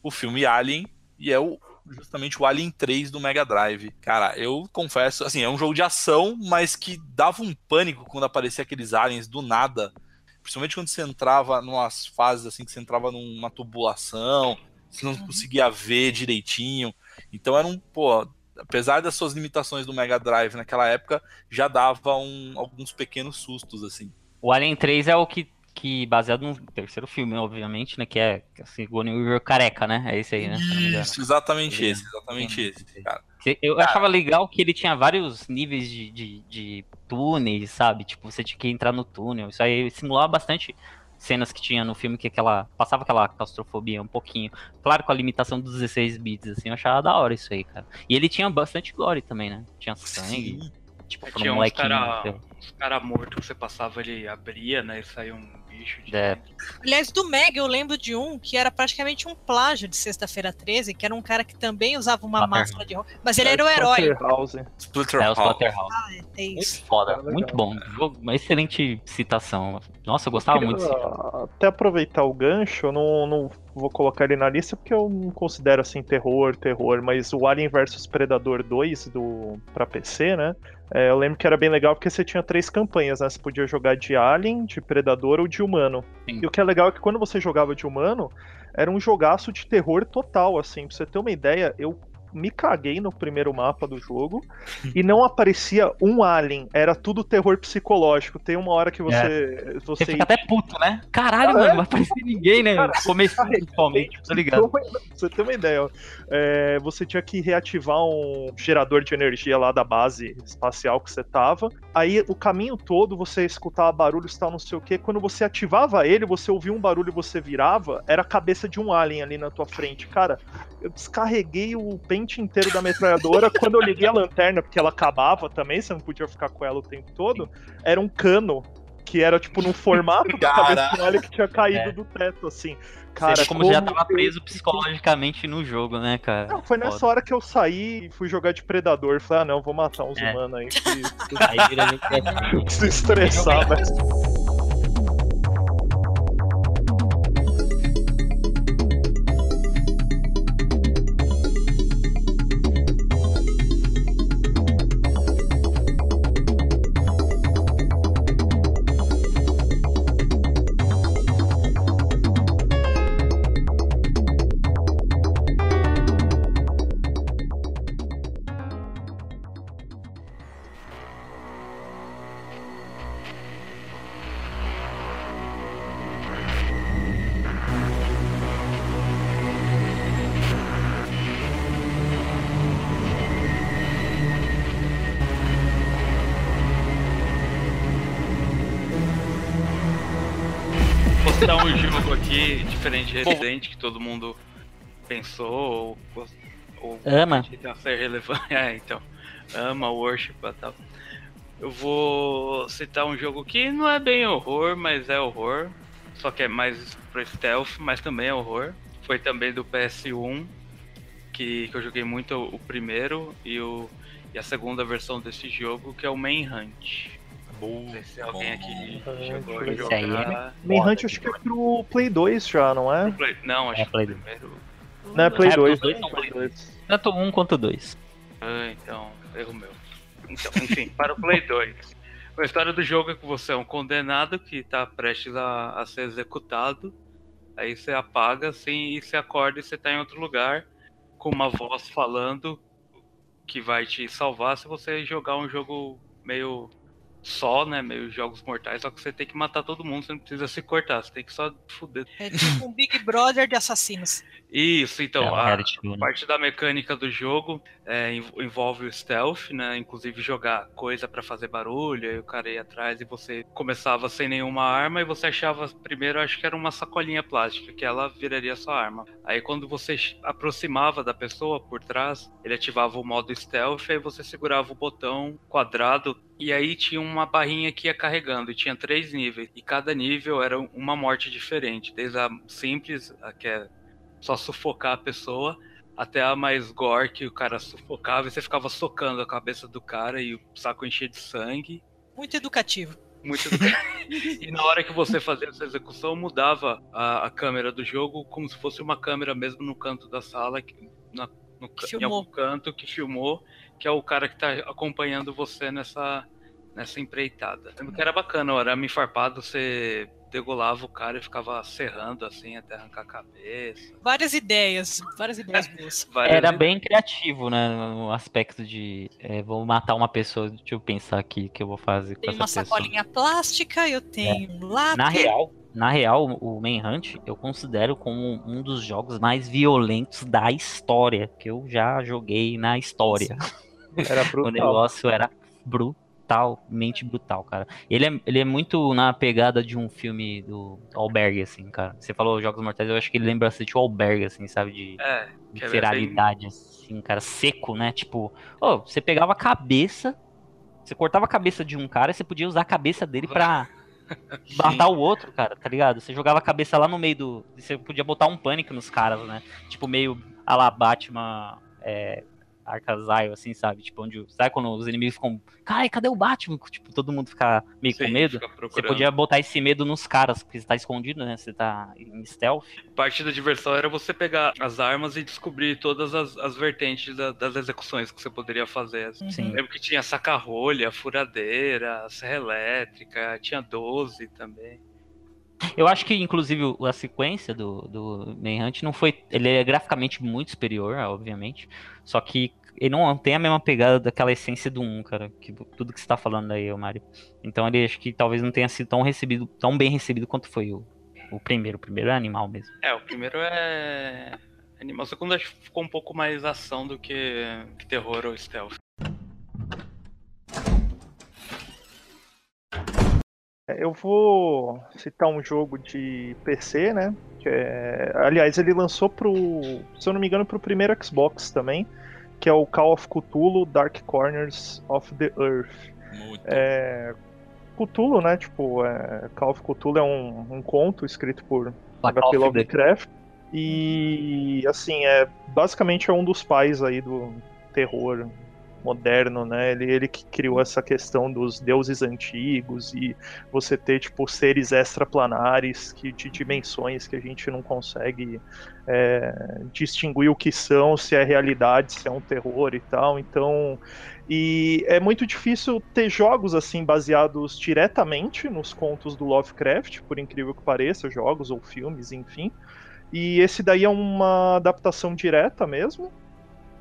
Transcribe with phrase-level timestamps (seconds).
[0.03, 3.91] o filme Alien, e é o, justamente o Alien 3 do Mega Drive.
[4.01, 8.25] Cara, eu confesso, assim, é um jogo de ação, mas que dava um pânico quando
[8.25, 9.91] aparecia aqueles aliens do nada
[10.43, 14.57] Principalmente quando você entrava numas fases assim, que você entrava numa tubulação,
[14.91, 15.25] você não uhum.
[15.25, 16.93] conseguia ver direitinho.
[17.31, 18.27] Então era um, pô,
[18.57, 23.83] apesar das suas limitações do Mega Drive naquela época, já dava um, alguns pequenos sustos,
[23.83, 24.11] assim.
[24.41, 28.05] O Alien 3 é o que, que baseado no terceiro filme, obviamente, né?
[28.05, 30.03] Que é assim, Sigourney Weaver careca, né?
[30.07, 30.57] É esse aí, né?
[31.01, 33.23] Isso, exatamente esse, exatamente esse, cara.
[33.61, 38.03] Eu achava legal que ele tinha vários níveis de, de, de túneis, sabe?
[38.03, 39.49] Tipo, você tinha que entrar no túnel.
[39.49, 40.75] Isso aí simulava bastante
[41.17, 44.51] cenas que tinha no filme que aquela passava aquela claustrofobia um pouquinho.
[44.81, 47.85] Claro, com a limitação dos 16 bits, assim, eu achava da hora isso aí, cara.
[48.09, 49.63] E ele tinha bastante glory também, né?
[49.79, 50.59] Tinha sangue.
[50.61, 50.71] Sim.
[51.13, 52.35] Tipo, tinha um uns cara,
[52.77, 54.99] cara mortos que você passava, ele abria, né?
[54.99, 56.37] E saía um bicho de é.
[56.81, 60.93] Aliás, do Meg eu lembro de um que era praticamente um plágio de Sexta-feira 13,
[60.93, 63.67] que era um cara que também usava uma máscara de mas ele é, era o
[63.67, 64.13] herói.
[64.13, 64.55] House.
[64.77, 65.93] Splinter é, o Splatterhouse.
[65.93, 66.79] Ah, é, é isso.
[66.79, 67.75] Muito foda, muito bom.
[68.21, 69.79] Uma excelente citação.
[70.05, 70.83] Nossa, eu gostava eu muito.
[71.43, 75.31] Até aproveitar o gancho, eu não, não vou colocar ele na lista porque eu não
[75.31, 80.55] considero assim terror, terror, mas o Alien vs Predador 2 do para PC, né?
[80.93, 83.27] É, eu lembro que era bem legal porque você tinha três campanhas, né?
[83.27, 86.05] Você podia jogar de Alien, de Predador ou de Humano.
[86.29, 86.39] Sim.
[86.43, 88.31] E o que é legal é que quando você jogava de Humano,
[88.75, 90.87] era um jogaço de terror total, assim.
[90.87, 91.97] Pra você ter uma ideia, eu
[92.33, 94.43] me caguei no primeiro mapa do jogo
[94.95, 98.39] e não aparecia um alien, era tudo terror psicológico.
[98.39, 99.15] Tem uma hora que você.
[99.15, 99.73] É.
[99.85, 101.01] Você Você, fica até puto, né?
[101.11, 101.67] Caralho, Ah, mano, é?
[101.69, 102.75] não vai aparecer ninguém, né?
[102.75, 104.69] Cara, Começo cara, principalmente, tá ligado?
[104.69, 104.81] Pra
[105.15, 105.89] você ter uma ideia, ó.
[106.29, 111.23] É, você tinha que reativar um gerador de energia lá da base espacial que você
[111.23, 111.69] tava.
[111.93, 114.97] Aí o caminho todo você escutava barulhos e tal, não sei o que.
[114.97, 118.79] Quando você ativava ele, você ouvia um barulho e você virava, era a cabeça de
[118.79, 120.07] um alien ali na tua frente.
[120.07, 120.39] Cara,
[120.81, 123.49] eu descarreguei o pente inteiro da metralhadora.
[123.59, 126.79] Quando eu liguei a lanterna, porque ela acabava também, você não podia ficar com ela
[126.79, 127.49] o tempo todo,
[127.83, 128.63] era um cano.
[129.05, 131.91] Que era tipo no formato da cabeça um que tinha caído É.
[131.91, 132.75] do teto, assim.
[133.13, 136.47] Cara, Cara, como, já tava preso psicologicamente no jogo, né, cara?
[136.47, 137.05] Não, foi nessa Foda.
[137.11, 139.19] hora que eu saí e fui jogar de predador.
[139.21, 140.31] Falei, ah, não, vou matar uns É.
[140.31, 140.67] humanos aí.
[140.67, 141.85] Que, Aí vira
[142.65, 143.91] que se estressar, mas.
[193.83, 194.33] Todo mundo
[195.09, 196.27] pensou ou,
[196.81, 197.45] ou Ama.
[197.69, 198.41] a ser relevante.
[198.49, 199.01] É, então.
[199.53, 200.73] Ama, worship e tal.
[201.59, 205.69] Eu vou citar um jogo que não é bem horror, mas é horror.
[206.15, 208.73] Só que é mais pro stealth, mas também é horror.
[209.01, 210.45] Foi também do PS1,
[211.33, 213.89] que, que eu joguei muito o primeiro e, o,
[214.33, 217.19] e a segunda versão desse jogo, que é o Manhunt.
[217.67, 219.17] Não sei se alguém aqui Bom.
[219.25, 220.55] chegou a Esse aí é jogar.
[220.63, 223.11] Manhunt acho que é pro Play 2 já, não é?
[223.11, 224.51] Play- Não, acho É, que Play o primeiro.
[225.15, 226.07] Não é Play É, 2, os dois né?
[226.09, 226.81] Play Play 2.
[226.87, 227.97] Tanto um quanto dois.
[228.41, 229.69] Ah, então, erro meu.
[230.29, 231.75] Então, enfim, para o Play 2.
[232.37, 235.85] A história do jogo é que você é um condenado que está prestes a, a
[235.85, 236.93] ser executado.
[237.55, 240.65] Aí você apaga assim e você acorda e você tá em outro lugar
[241.19, 242.59] com uma voz falando
[243.45, 246.69] que vai te salvar se você jogar um jogo meio
[247.23, 247.81] só, né?
[247.81, 250.61] Meio jogos mortais, só que você tem que matar todo mundo, você não precisa se
[250.61, 252.05] cortar, você tem que só fuder.
[252.19, 254.23] É tipo um Big Brother de assassinos.
[254.55, 255.63] Isso, então, É um a, né?
[255.97, 259.77] parte da mecânica do jogo é, env- envolve o stealth, né?
[259.77, 264.27] Inclusive jogar coisa pra fazer barulho, aí o cara ia atrás e você começava sem
[264.29, 268.55] nenhuma arma e você achava primeiro, acho que era uma sacolinha plástica, que ela viraria
[268.55, 269.07] sua arma.
[269.25, 274.23] Aí quando você aproximava da pessoa por trás, ele ativava o modo stealth, aí você
[274.23, 279.13] segurava o botão quadrado e aí tinha uma barrinha que ia carregando, e tinha três
[279.13, 283.67] níveis, e cada nível era uma morte diferente, desde a simples, a que é
[284.23, 285.57] só sufocar a pessoa,
[285.97, 289.81] até a mais gore que o cara sufocava e você ficava socando a cabeça do
[289.81, 291.83] cara e o saco enchia de sangue.
[292.15, 292.97] Muito educativo.
[293.21, 293.57] Muito do...
[294.41, 298.47] e na hora que você fazia essa execução, mudava a, a câmera do jogo como
[298.47, 301.27] se fosse uma câmera mesmo no canto da sala, que- na-
[301.59, 303.43] no, em algum canto que filmou,
[303.77, 306.25] que é o cara que tá acompanhando você nessa,
[306.73, 307.73] nessa empreitada.
[307.77, 312.57] Lembro que era bacana, o arame farpado, você degolava o cara e ficava serrando assim
[312.57, 313.93] até arrancar a cabeça.
[314.01, 316.09] Várias ideias, várias ideias boas.
[316.11, 317.69] Várias Era bem criativo, né?
[317.69, 321.67] No aspecto de é, vou matar uma pessoa, deixa eu pensar aqui o que eu
[321.67, 322.65] vou fazer com Tem essa uma pessoa.
[322.65, 324.97] sacolinha plástica, eu tenho um lápis.
[324.97, 330.51] Na real, na real, o Manhunt eu considero como um dos jogos mais violentos da
[330.51, 333.37] história que eu já joguei na história.
[333.95, 334.51] Era O brutal.
[334.51, 335.29] negócio era
[335.65, 336.02] brutalmente
[337.05, 337.67] brutal, cara.
[337.89, 341.95] Ele é, ele é muito na pegada de um filme do Albergue, assim, cara.
[341.99, 344.71] Você falou Jogos Mortais, eu acho que ele lembra bastante o Albergue, assim, sabe?
[344.71, 345.27] De É,
[345.61, 347.91] é feralidade, assim, cara, seco, né?
[347.91, 350.15] Tipo, ô, você pegava a cabeça,
[350.83, 353.67] você cortava a cabeça de um cara e você podia usar a cabeça dele pra
[354.57, 356.01] matar o outro, cara, tá ligado?
[356.01, 357.45] Você jogava a cabeça lá no meio do.
[357.57, 359.41] Você podia botar um pânico nos caras, né?
[359.69, 361.57] Tipo, meio a Batman.
[361.81, 362.23] É,
[362.65, 363.81] Arcasaio, assim, sabe?
[363.81, 364.25] Tipo, onde.
[364.29, 365.41] Sabe quando os inimigos ficam.
[365.65, 366.57] Ai, cadê o Batman?
[366.69, 368.39] Tipo, todo mundo fica meio com Sim, medo.
[368.39, 371.35] fica Você podia botar esse medo nos caras, porque você tá escondido, né?
[371.37, 372.65] Você tá em stealth.
[372.95, 377.31] Parte da diversão era você pegar as armas e descobrir todas as, as vertentes da-
[377.31, 379.07] das execuções que você poderia fazer.
[379.07, 379.29] assim.
[379.29, 379.51] Sim.
[379.51, 384.79] Lembro que tinha saca-rolha, furadeira, serra elétrica, tinha 12 também.
[385.77, 389.23] Eu acho que, inclusive, a sequência do, do Manhunt não foi.
[389.31, 391.67] Ele é graficamente muito superior, obviamente.
[392.03, 395.31] Só que ele não tem a mesma pegada daquela essência do 1, cara.
[395.39, 397.01] Que, tudo que você tá falando aí, Mário.
[397.43, 400.71] Então ele acho que talvez não tenha sido tão recebido, tão bem recebido quanto foi
[400.71, 400.85] o,
[401.31, 401.77] o primeiro.
[401.77, 402.73] O primeiro é animal mesmo.
[402.81, 404.37] É, o primeiro é
[404.81, 405.03] animal.
[405.03, 407.45] O segundo acho que ficou um pouco mais ação do que,
[407.77, 408.75] que terror ou stealth.
[413.67, 417.13] Eu vou citar um jogo de PC, né?
[417.45, 418.11] É...
[418.15, 419.33] aliás, ele lançou pro,
[419.99, 421.87] se eu não me engano, pro primeiro Xbox também,
[422.39, 425.91] que é o Call of Cthulhu Dark Corners of the Earth.
[426.13, 426.43] Muito.
[426.45, 427.13] É...
[427.77, 428.37] Cthulhu, né?
[428.37, 429.29] Tipo, é...
[429.35, 431.73] Call of Cthulhu é um, um conto escrito por
[432.03, 432.37] H.P.
[432.37, 433.09] Lovecraft.
[433.53, 437.31] E assim, é basicamente é um dos pais aí do
[437.71, 438.27] terror
[438.83, 439.71] moderno, né?
[439.71, 443.15] Ele, ele que criou essa questão dos deuses antigos e
[443.51, 448.41] você ter, tipo, seres extraplanares que, de dimensões que a gente não consegue
[448.87, 449.33] é,
[449.73, 453.17] distinguir o que são, se é realidade, se é um terror e tal.
[453.17, 453.79] Então,
[454.29, 460.53] e é muito difícil ter jogos assim baseados diretamente nos contos do Lovecraft, por incrível
[460.53, 462.51] que pareça, jogos ou filmes, enfim.
[463.11, 466.11] E esse daí é uma adaptação direta mesmo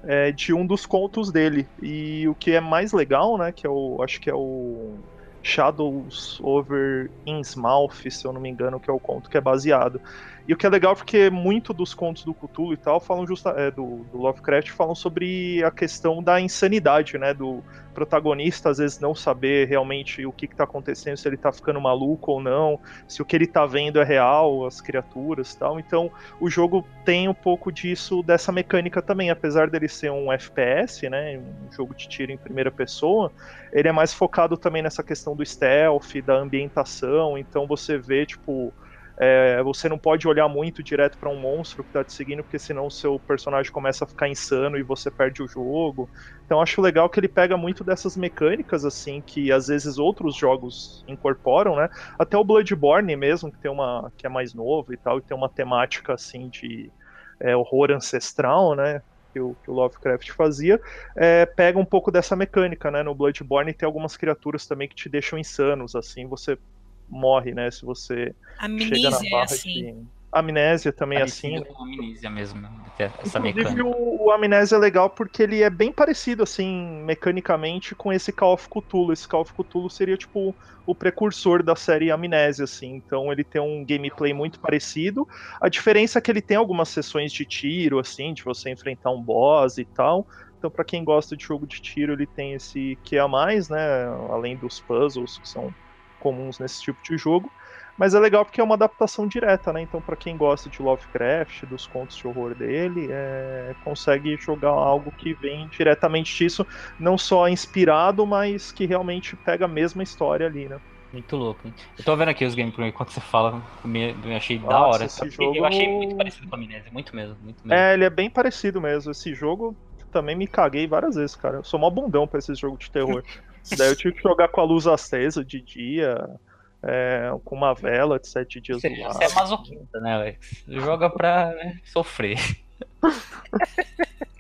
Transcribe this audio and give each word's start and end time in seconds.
é, 0.05 0.33
de 0.33 0.53
um 0.53 0.67
dos 0.67 0.87
contos 0.87 1.31
dele. 1.31 1.67
E 1.81 2.27
o 2.29 2.35
que 2.35 2.53
é 2.53 2.61
mais 2.61 2.93
legal, 2.93 3.37
né, 3.39 3.53
que 3.53 3.67
é 3.67 3.71
o, 3.71 4.03
acho 4.03 4.21
que 4.21 4.31
é 4.31 4.35
o 4.35 4.95
Shadows 5.43 6.41
Over 6.43 7.11
Innsmouth, 7.27 8.11
se 8.11 8.25
eu 8.25 8.33
não 8.33 8.41
me 8.41 8.49
engano, 8.49 8.79
que 8.79 8.89
é 8.89 8.93
o 8.93 9.01
conto 9.01 9.29
que 9.29 9.37
é 9.37 9.41
baseado. 9.41 10.01
E 10.47 10.53
o 10.53 10.57
que 10.57 10.67
é 10.67 10.69
legal 10.69 10.97
porque 10.97 11.31
muito 11.31 11.73
dos 11.73 11.95
contos 11.95 12.25
do 12.25 12.35
Cthulhu 12.35 12.73
e 12.73 12.77
tal 12.77 12.99
falam 12.99 13.27
justa, 13.27 13.51
é, 13.51 13.71
do, 13.71 14.05
do, 14.11 14.19
Lovecraft 14.19 14.71
falam 14.71 14.95
sobre 14.95 15.63
a 15.63 15.71
questão 15.71 16.23
da 16.23 16.41
insanidade, 16.41 17.17
né? 17.17 17.33
Do 17.33 17.63
protagonista 17.95 18.71
às 18.71 18.79
vezes 18.79 18.99
não 18.99 19.15
saber 19.15 19.69
realmente 19.69 20.25
o 20.27 20.33
que, 20.33 20.47
está 20.47 20.65
acontecendo, 20.65 21.17
se 21.17 21.29
ele 21.29 21.37
está 21.37 21.53
ficando 21.53 21.81
maluco 21.81 22.33
ou 22.33 22.41
não, 22.41 22.81
se 23.07 23.23
o 23.23 23.25
que 23.25 23.37
ele 23.37 23.45
está 23.45 23.67
vendo 23.67 24.01
é 24.01 24.05
real, 24.05 24.67
as 24.67 24.81
criaturas 24.81 25.55
tal. 25.55 25.79
Então 25.79 26.11
o 26.41 26.51
jogo 26.51 26.85
tem 27.05 27.29
um 27.29 27.35
pouco 27.35 27.71
disso, 27.71 28.23
dessa 28.23 28.51
mecânica 28.51 29.01
também, 29.01 29.31
apesar 29.31 29.71
dele 29.71 29.89
ser 29.89 30.11
um 30.11 30.33
FPS, 30.33 31.09
né? 31.09 31.39
Um 31.39 31.73
jogo 31.73 31.95
de 31.95 32.09
tiro 32.09 32.33
em 32.33 32.37
primeira 32.37 32.71
pessoa, 32.71 33.31
ele 33.73 33.87
é 33.87 33.93
mais 33.93 34.13
focado 34.13 34.57
também 34.57 34.83
nessa 34.83 35.05
questão 35.05 35.37
do 35.37 35.45
stealth, 35.47 36.17
da 36.25 36.35
ambientação, 36.35 37.39
então 37.39 37.67
você 37.67 37.97
vê, 37.97 38.27
tipo 38.27 38.73
é, 39.21 39.63
você 39.63 39.89
não 39.89 39.99
pode 39.99 40.27
olhar 40.27 40.49
muito 40.49 40.83
direto 40.83 41.19
para 41.19 41.31
um 41.31 41.39
monstro 41.39 41.85
que 41.85 41.91
está 41.91 42.05
te 42.05 42.13
seguindo, 42.13 42.43
porque 42.43 42.59
senão 42.59 42.87
o 42.87 42.91
seu 42.91 43.19
personagem 43.21 43.71
começa 43.71 44.05
a 44.05 44.09
ficar 44.09 44.29
insano 44.29 44.77
e 44.77 44.83
você 44.83 45.11
perde 45.11 45.43
o 45.43 45.49
jogo. 45.49 46.09
Então 46.45 46.61
acho 46.61 46.81
legal 46.81 47.09
que 47.11 47.21
ele 47.21 47.29
pega 47.29 47.57
muito 47.57 47.85
dessas 47.85 48.17
mecânicas 48.17 48.85
assim 48.85 49.23
que 49.23 49.53
às 49.53 49.67
vezes 49.67 49.99
outros 49.99 50.37
jogos 50.37 51.05
incorporam, 51.07 51.77
né? 51.77 51.89
Até 52.19 52.37
o 52.37 52.45
Bloodborne 52.45 53.15
mesmo, 53.17 53.53
que 53.53 53.59
tem 53.59 53.71
uma 53.71 54.11
que 54.17 54.27
é 54.27 54.31
mais 54.31 54.55
novo 54.55 54.93
e 54.93 54.97
tal, 54.97 55.19
e 55.19 55.23
tem 55.23 55.37
uma 55.37 55.49
temática 55.49 56.15
assim 56.15 56.49
de 56.49 56.91
é, 57.41 57.57
horror 57.57 57.91
ancestral, 57.91 58.75
né? 58.75 59.03
Que 59.33 59.41
o, 59.41 59.55
que 59.63 59.71
o, 59.71 59.75
Lovecraft 59.75 60.31
fazia, 60.33 60.79
é, 61.17 61.47
pega 61.47 61.79
um 61.79 61.85
pouco 61.87 62.11
dessa 62.11 62.37
mecânica, 62.37 62.91
né? 62.91 63.03
No 63.03 63.15
Bloodborne 63.15 63.73
tem 63.73 63.87
algumas 63.87 64.17
criaturas 64.17 64.67
também 64.67 64.89
que 64.89 64.95
te 64.95 65.09
deixam 65.09 65.39
insanos, 65.39 65.95
assim, 65.95 66.27
você 66.27 66.59
morre, 67.13 67.53
né? 67.53 67.71
Se 67.71 67.85
você 67.85 68.35
Amnésia 68.59 68.97
chega 68.97 69.11
na 69.11 69.17
é 69.19 69.31
barra 69.31 69.43
é 69.43 69.45
assim. 69.45 69.73
de 69.73 70.07
amnésia 70.33 70.93
também 70.93 71.19
é 71.19 71.23
assim. 71.23 71.61
Né? 71.61 71.67
amnésia 71.79 72.31
mesmo, 72.31 72.61
né? 72.61 72.71
essa 72.99 73.39
Inclusive, 73.39 73.83
o, 73.83 74.25
o 74.25 74.31
amnésia 74.31 74.77
é 74.77 74.79
legal 74.79 75.11
porque 75.11 75.43
ele 75.43 75.63
é 75.63 75.69
bem 75.69 75.93
parecido, 75.93 76.43
assim, 76.43 77.03
mecanicamente, 77.05 77.95
com 77.95 78.13
esse 78.13 78.33
Call 78.33 78.55
of 78.55 78.69
Cthulhu. 78.69 79.13
Esse 79.13 79.29
Call 79.29 79.43
of 79.43 79.53
Cthulhu 79.53 79.91
seria, 79.91 80.17
tipo, 80.17 80.55
o 80.87 80.95
precursor 80.95 81.63
da 81.63 81.77
série 81.77 82.11
Amnésia, 82.11 82.65
assim. 82.65 82.95
Então, 82.95 83.31
ele 83.31 83.45
tem 83.45 83.61
um 83.61 83.85
gameplay 83.85 84.33
muito 84.33 84.59
parecido. 84.59 85.29
A 85.61 85.69
diferença 85.69 86.19
é 86.19 86.23
que 86.23 86.31
ele 86.31 86.41
tem 86.41 86.57
algumas 86.57 86.89
sessões 86.89 87.31
de 87.31 87.45
tiro, 87.45 87.99
assim, 87.99 88.33
de 88.33 88.43
você 88.43 88.71
enfrentar 88.71 89.11
um 89.11 89.21
boss 89.21 89.77
e 89.77 89.85
tal. 89.85 90.27
Então, 90.59 90.71
para 90.71 90.85
quem 90.85 91.05
gosta 91.05 91.37
de 91.37 91.45
jogo 91.45 91.67
de 91.67 91.83
tiro, 91.83 92.13
ele 92.13 92.27
tem 92.27 92.55
esse 92.55 92.97
que 93.03 93.19
a 93.19 93.27
mais, 93.27 93.69
né? 93.69 94.07
Além 94.31 94.57
dos 94.57 94.81
puzzles, 94.81 95.37
que 95.39 95.49
são 95.49 95.75
comuns 96.23 96.59
nesse 96.59 96.81
tipo 96.81 97.03
de 97.03 97.19
jogo. 97.19 97.51
Mas 97.99 98.15
é 98.15 98.19
legal 98.19 98.45
porque 98.45 98.61
é 98.61 98.65
uma 98.65 98.75
adaptação 98.75 99.27
direta, 99.27 99.73
né? 99.73 99.83
Então, 99.83 100.01
para 100.01 100.17
quem 100.17 100.37
gosta 100.37 100.71
de 100.71 100.81
Lovecraft, 100.81 101.65
dos 101.67 101.87
contos 101.87 102.17
de 102.17 102.27
horror 102.27 102.55
dele, 102.55 103.09
é... 103.11 103.75
consegue 103.85 104.37
jogar 104.37 104.71
algo 104.71 105.13
que 105.13 105.35
vem 105.35 105.69
diretamente 105.69 106.35
disso, 106.35 106.67
não 106.99 107.19
só 107.19 107.49
inspirado, 107.49 108.27
mas 108.27 108.73
que 108.73 108.87
realmente 108.87 109.37
pega 109.37 109.67
a 109.67 109.69
mesma 109.69 110.03
história 110.03 110.47
ali, 110.47 110.69
né? 110.69 110.81
Muito 111.13 111.37
louco. 111.37 111.61
Hein? 111.67 111.75
Eu 111.99 112.05
tô 112.05 112.17
vendo 112.17 112.31
aqui 112.31 112.45
os 112.47 112.55
gameplay 112.55 112.89
enquanto 112.89 113.11
você 113.11 113.21
fala, 113.21 113.63
me, 113.85 114.15
me 114.15 114.35
achei 114.35 114.59
Nossa, 114.59 114.71
da 114.71 114.87
hora. 114.87 115.05
Esse 115.05 115.29
jogo... 115.29 115.55
Eu 115.55 115.65
achei 115.67 115.87
muito 115.87 116.17
parecido 116.17 116.49
com 116.49 116.55
a 116.55 116.59
Amnésia, 116.59 116.91
muito 116.91 117.15
mesmo, 117.15 117.37
muito 117.43 117.69
mesmo. 117.69 117.75
É, 117.75 117.93
ele 117.93 118.05
é 118.05 118.11
bem 118.11 118.31
parecido 118.31 118.81
mesmo. 118.81 119.11
Esse 119.11 119.35
jogo 119.35 119.77
também 120.11 120.35
me 120.35 120.47
caguei 120.47 120.87
várias 120.87 121.17
vezes, 121.17 121.37
cara. 121.37 121.59
Eu 121.59 121.65
sou 121.65 121.79
mó 121.79 121.91
bundão 121.91 122.27
pra 122.27 122.39
esse 122.39 122.55
jogo 122.55 122.79
de 122.79 122.91
terror. 122.91 123.23
Daí 123.77 123.89
eu 123.89 123.97
tive 123.97 124.15
que 124.15 124.23
jogar 124.23 124.49
com 124.49 124.61
a 124.61 124.65
luz 124.65 124.87
acesa 124.87 125.45
de 125.45 125.61
dia, 125.61 126.17
é, 126.83 127.31
com 127.45 127.55
uma 127.55 127.75
vela 127.75 128.19
de 128.19 128.29
sete 128.29 128.61
dias 128.61 128.81
você, 128.81 128.89
do 128.91 129.01
lado. 129.01 129.15
Você 129.15 129.25
é 129.25 129.35
masoquista, 129.35 130.01
né, 130.01 130.15
Alex? 130.15 130.65
Joga 130.69 131.09
pra 131.09 131.53
né, 131.53 131.81
sofrer. 131.85 132.39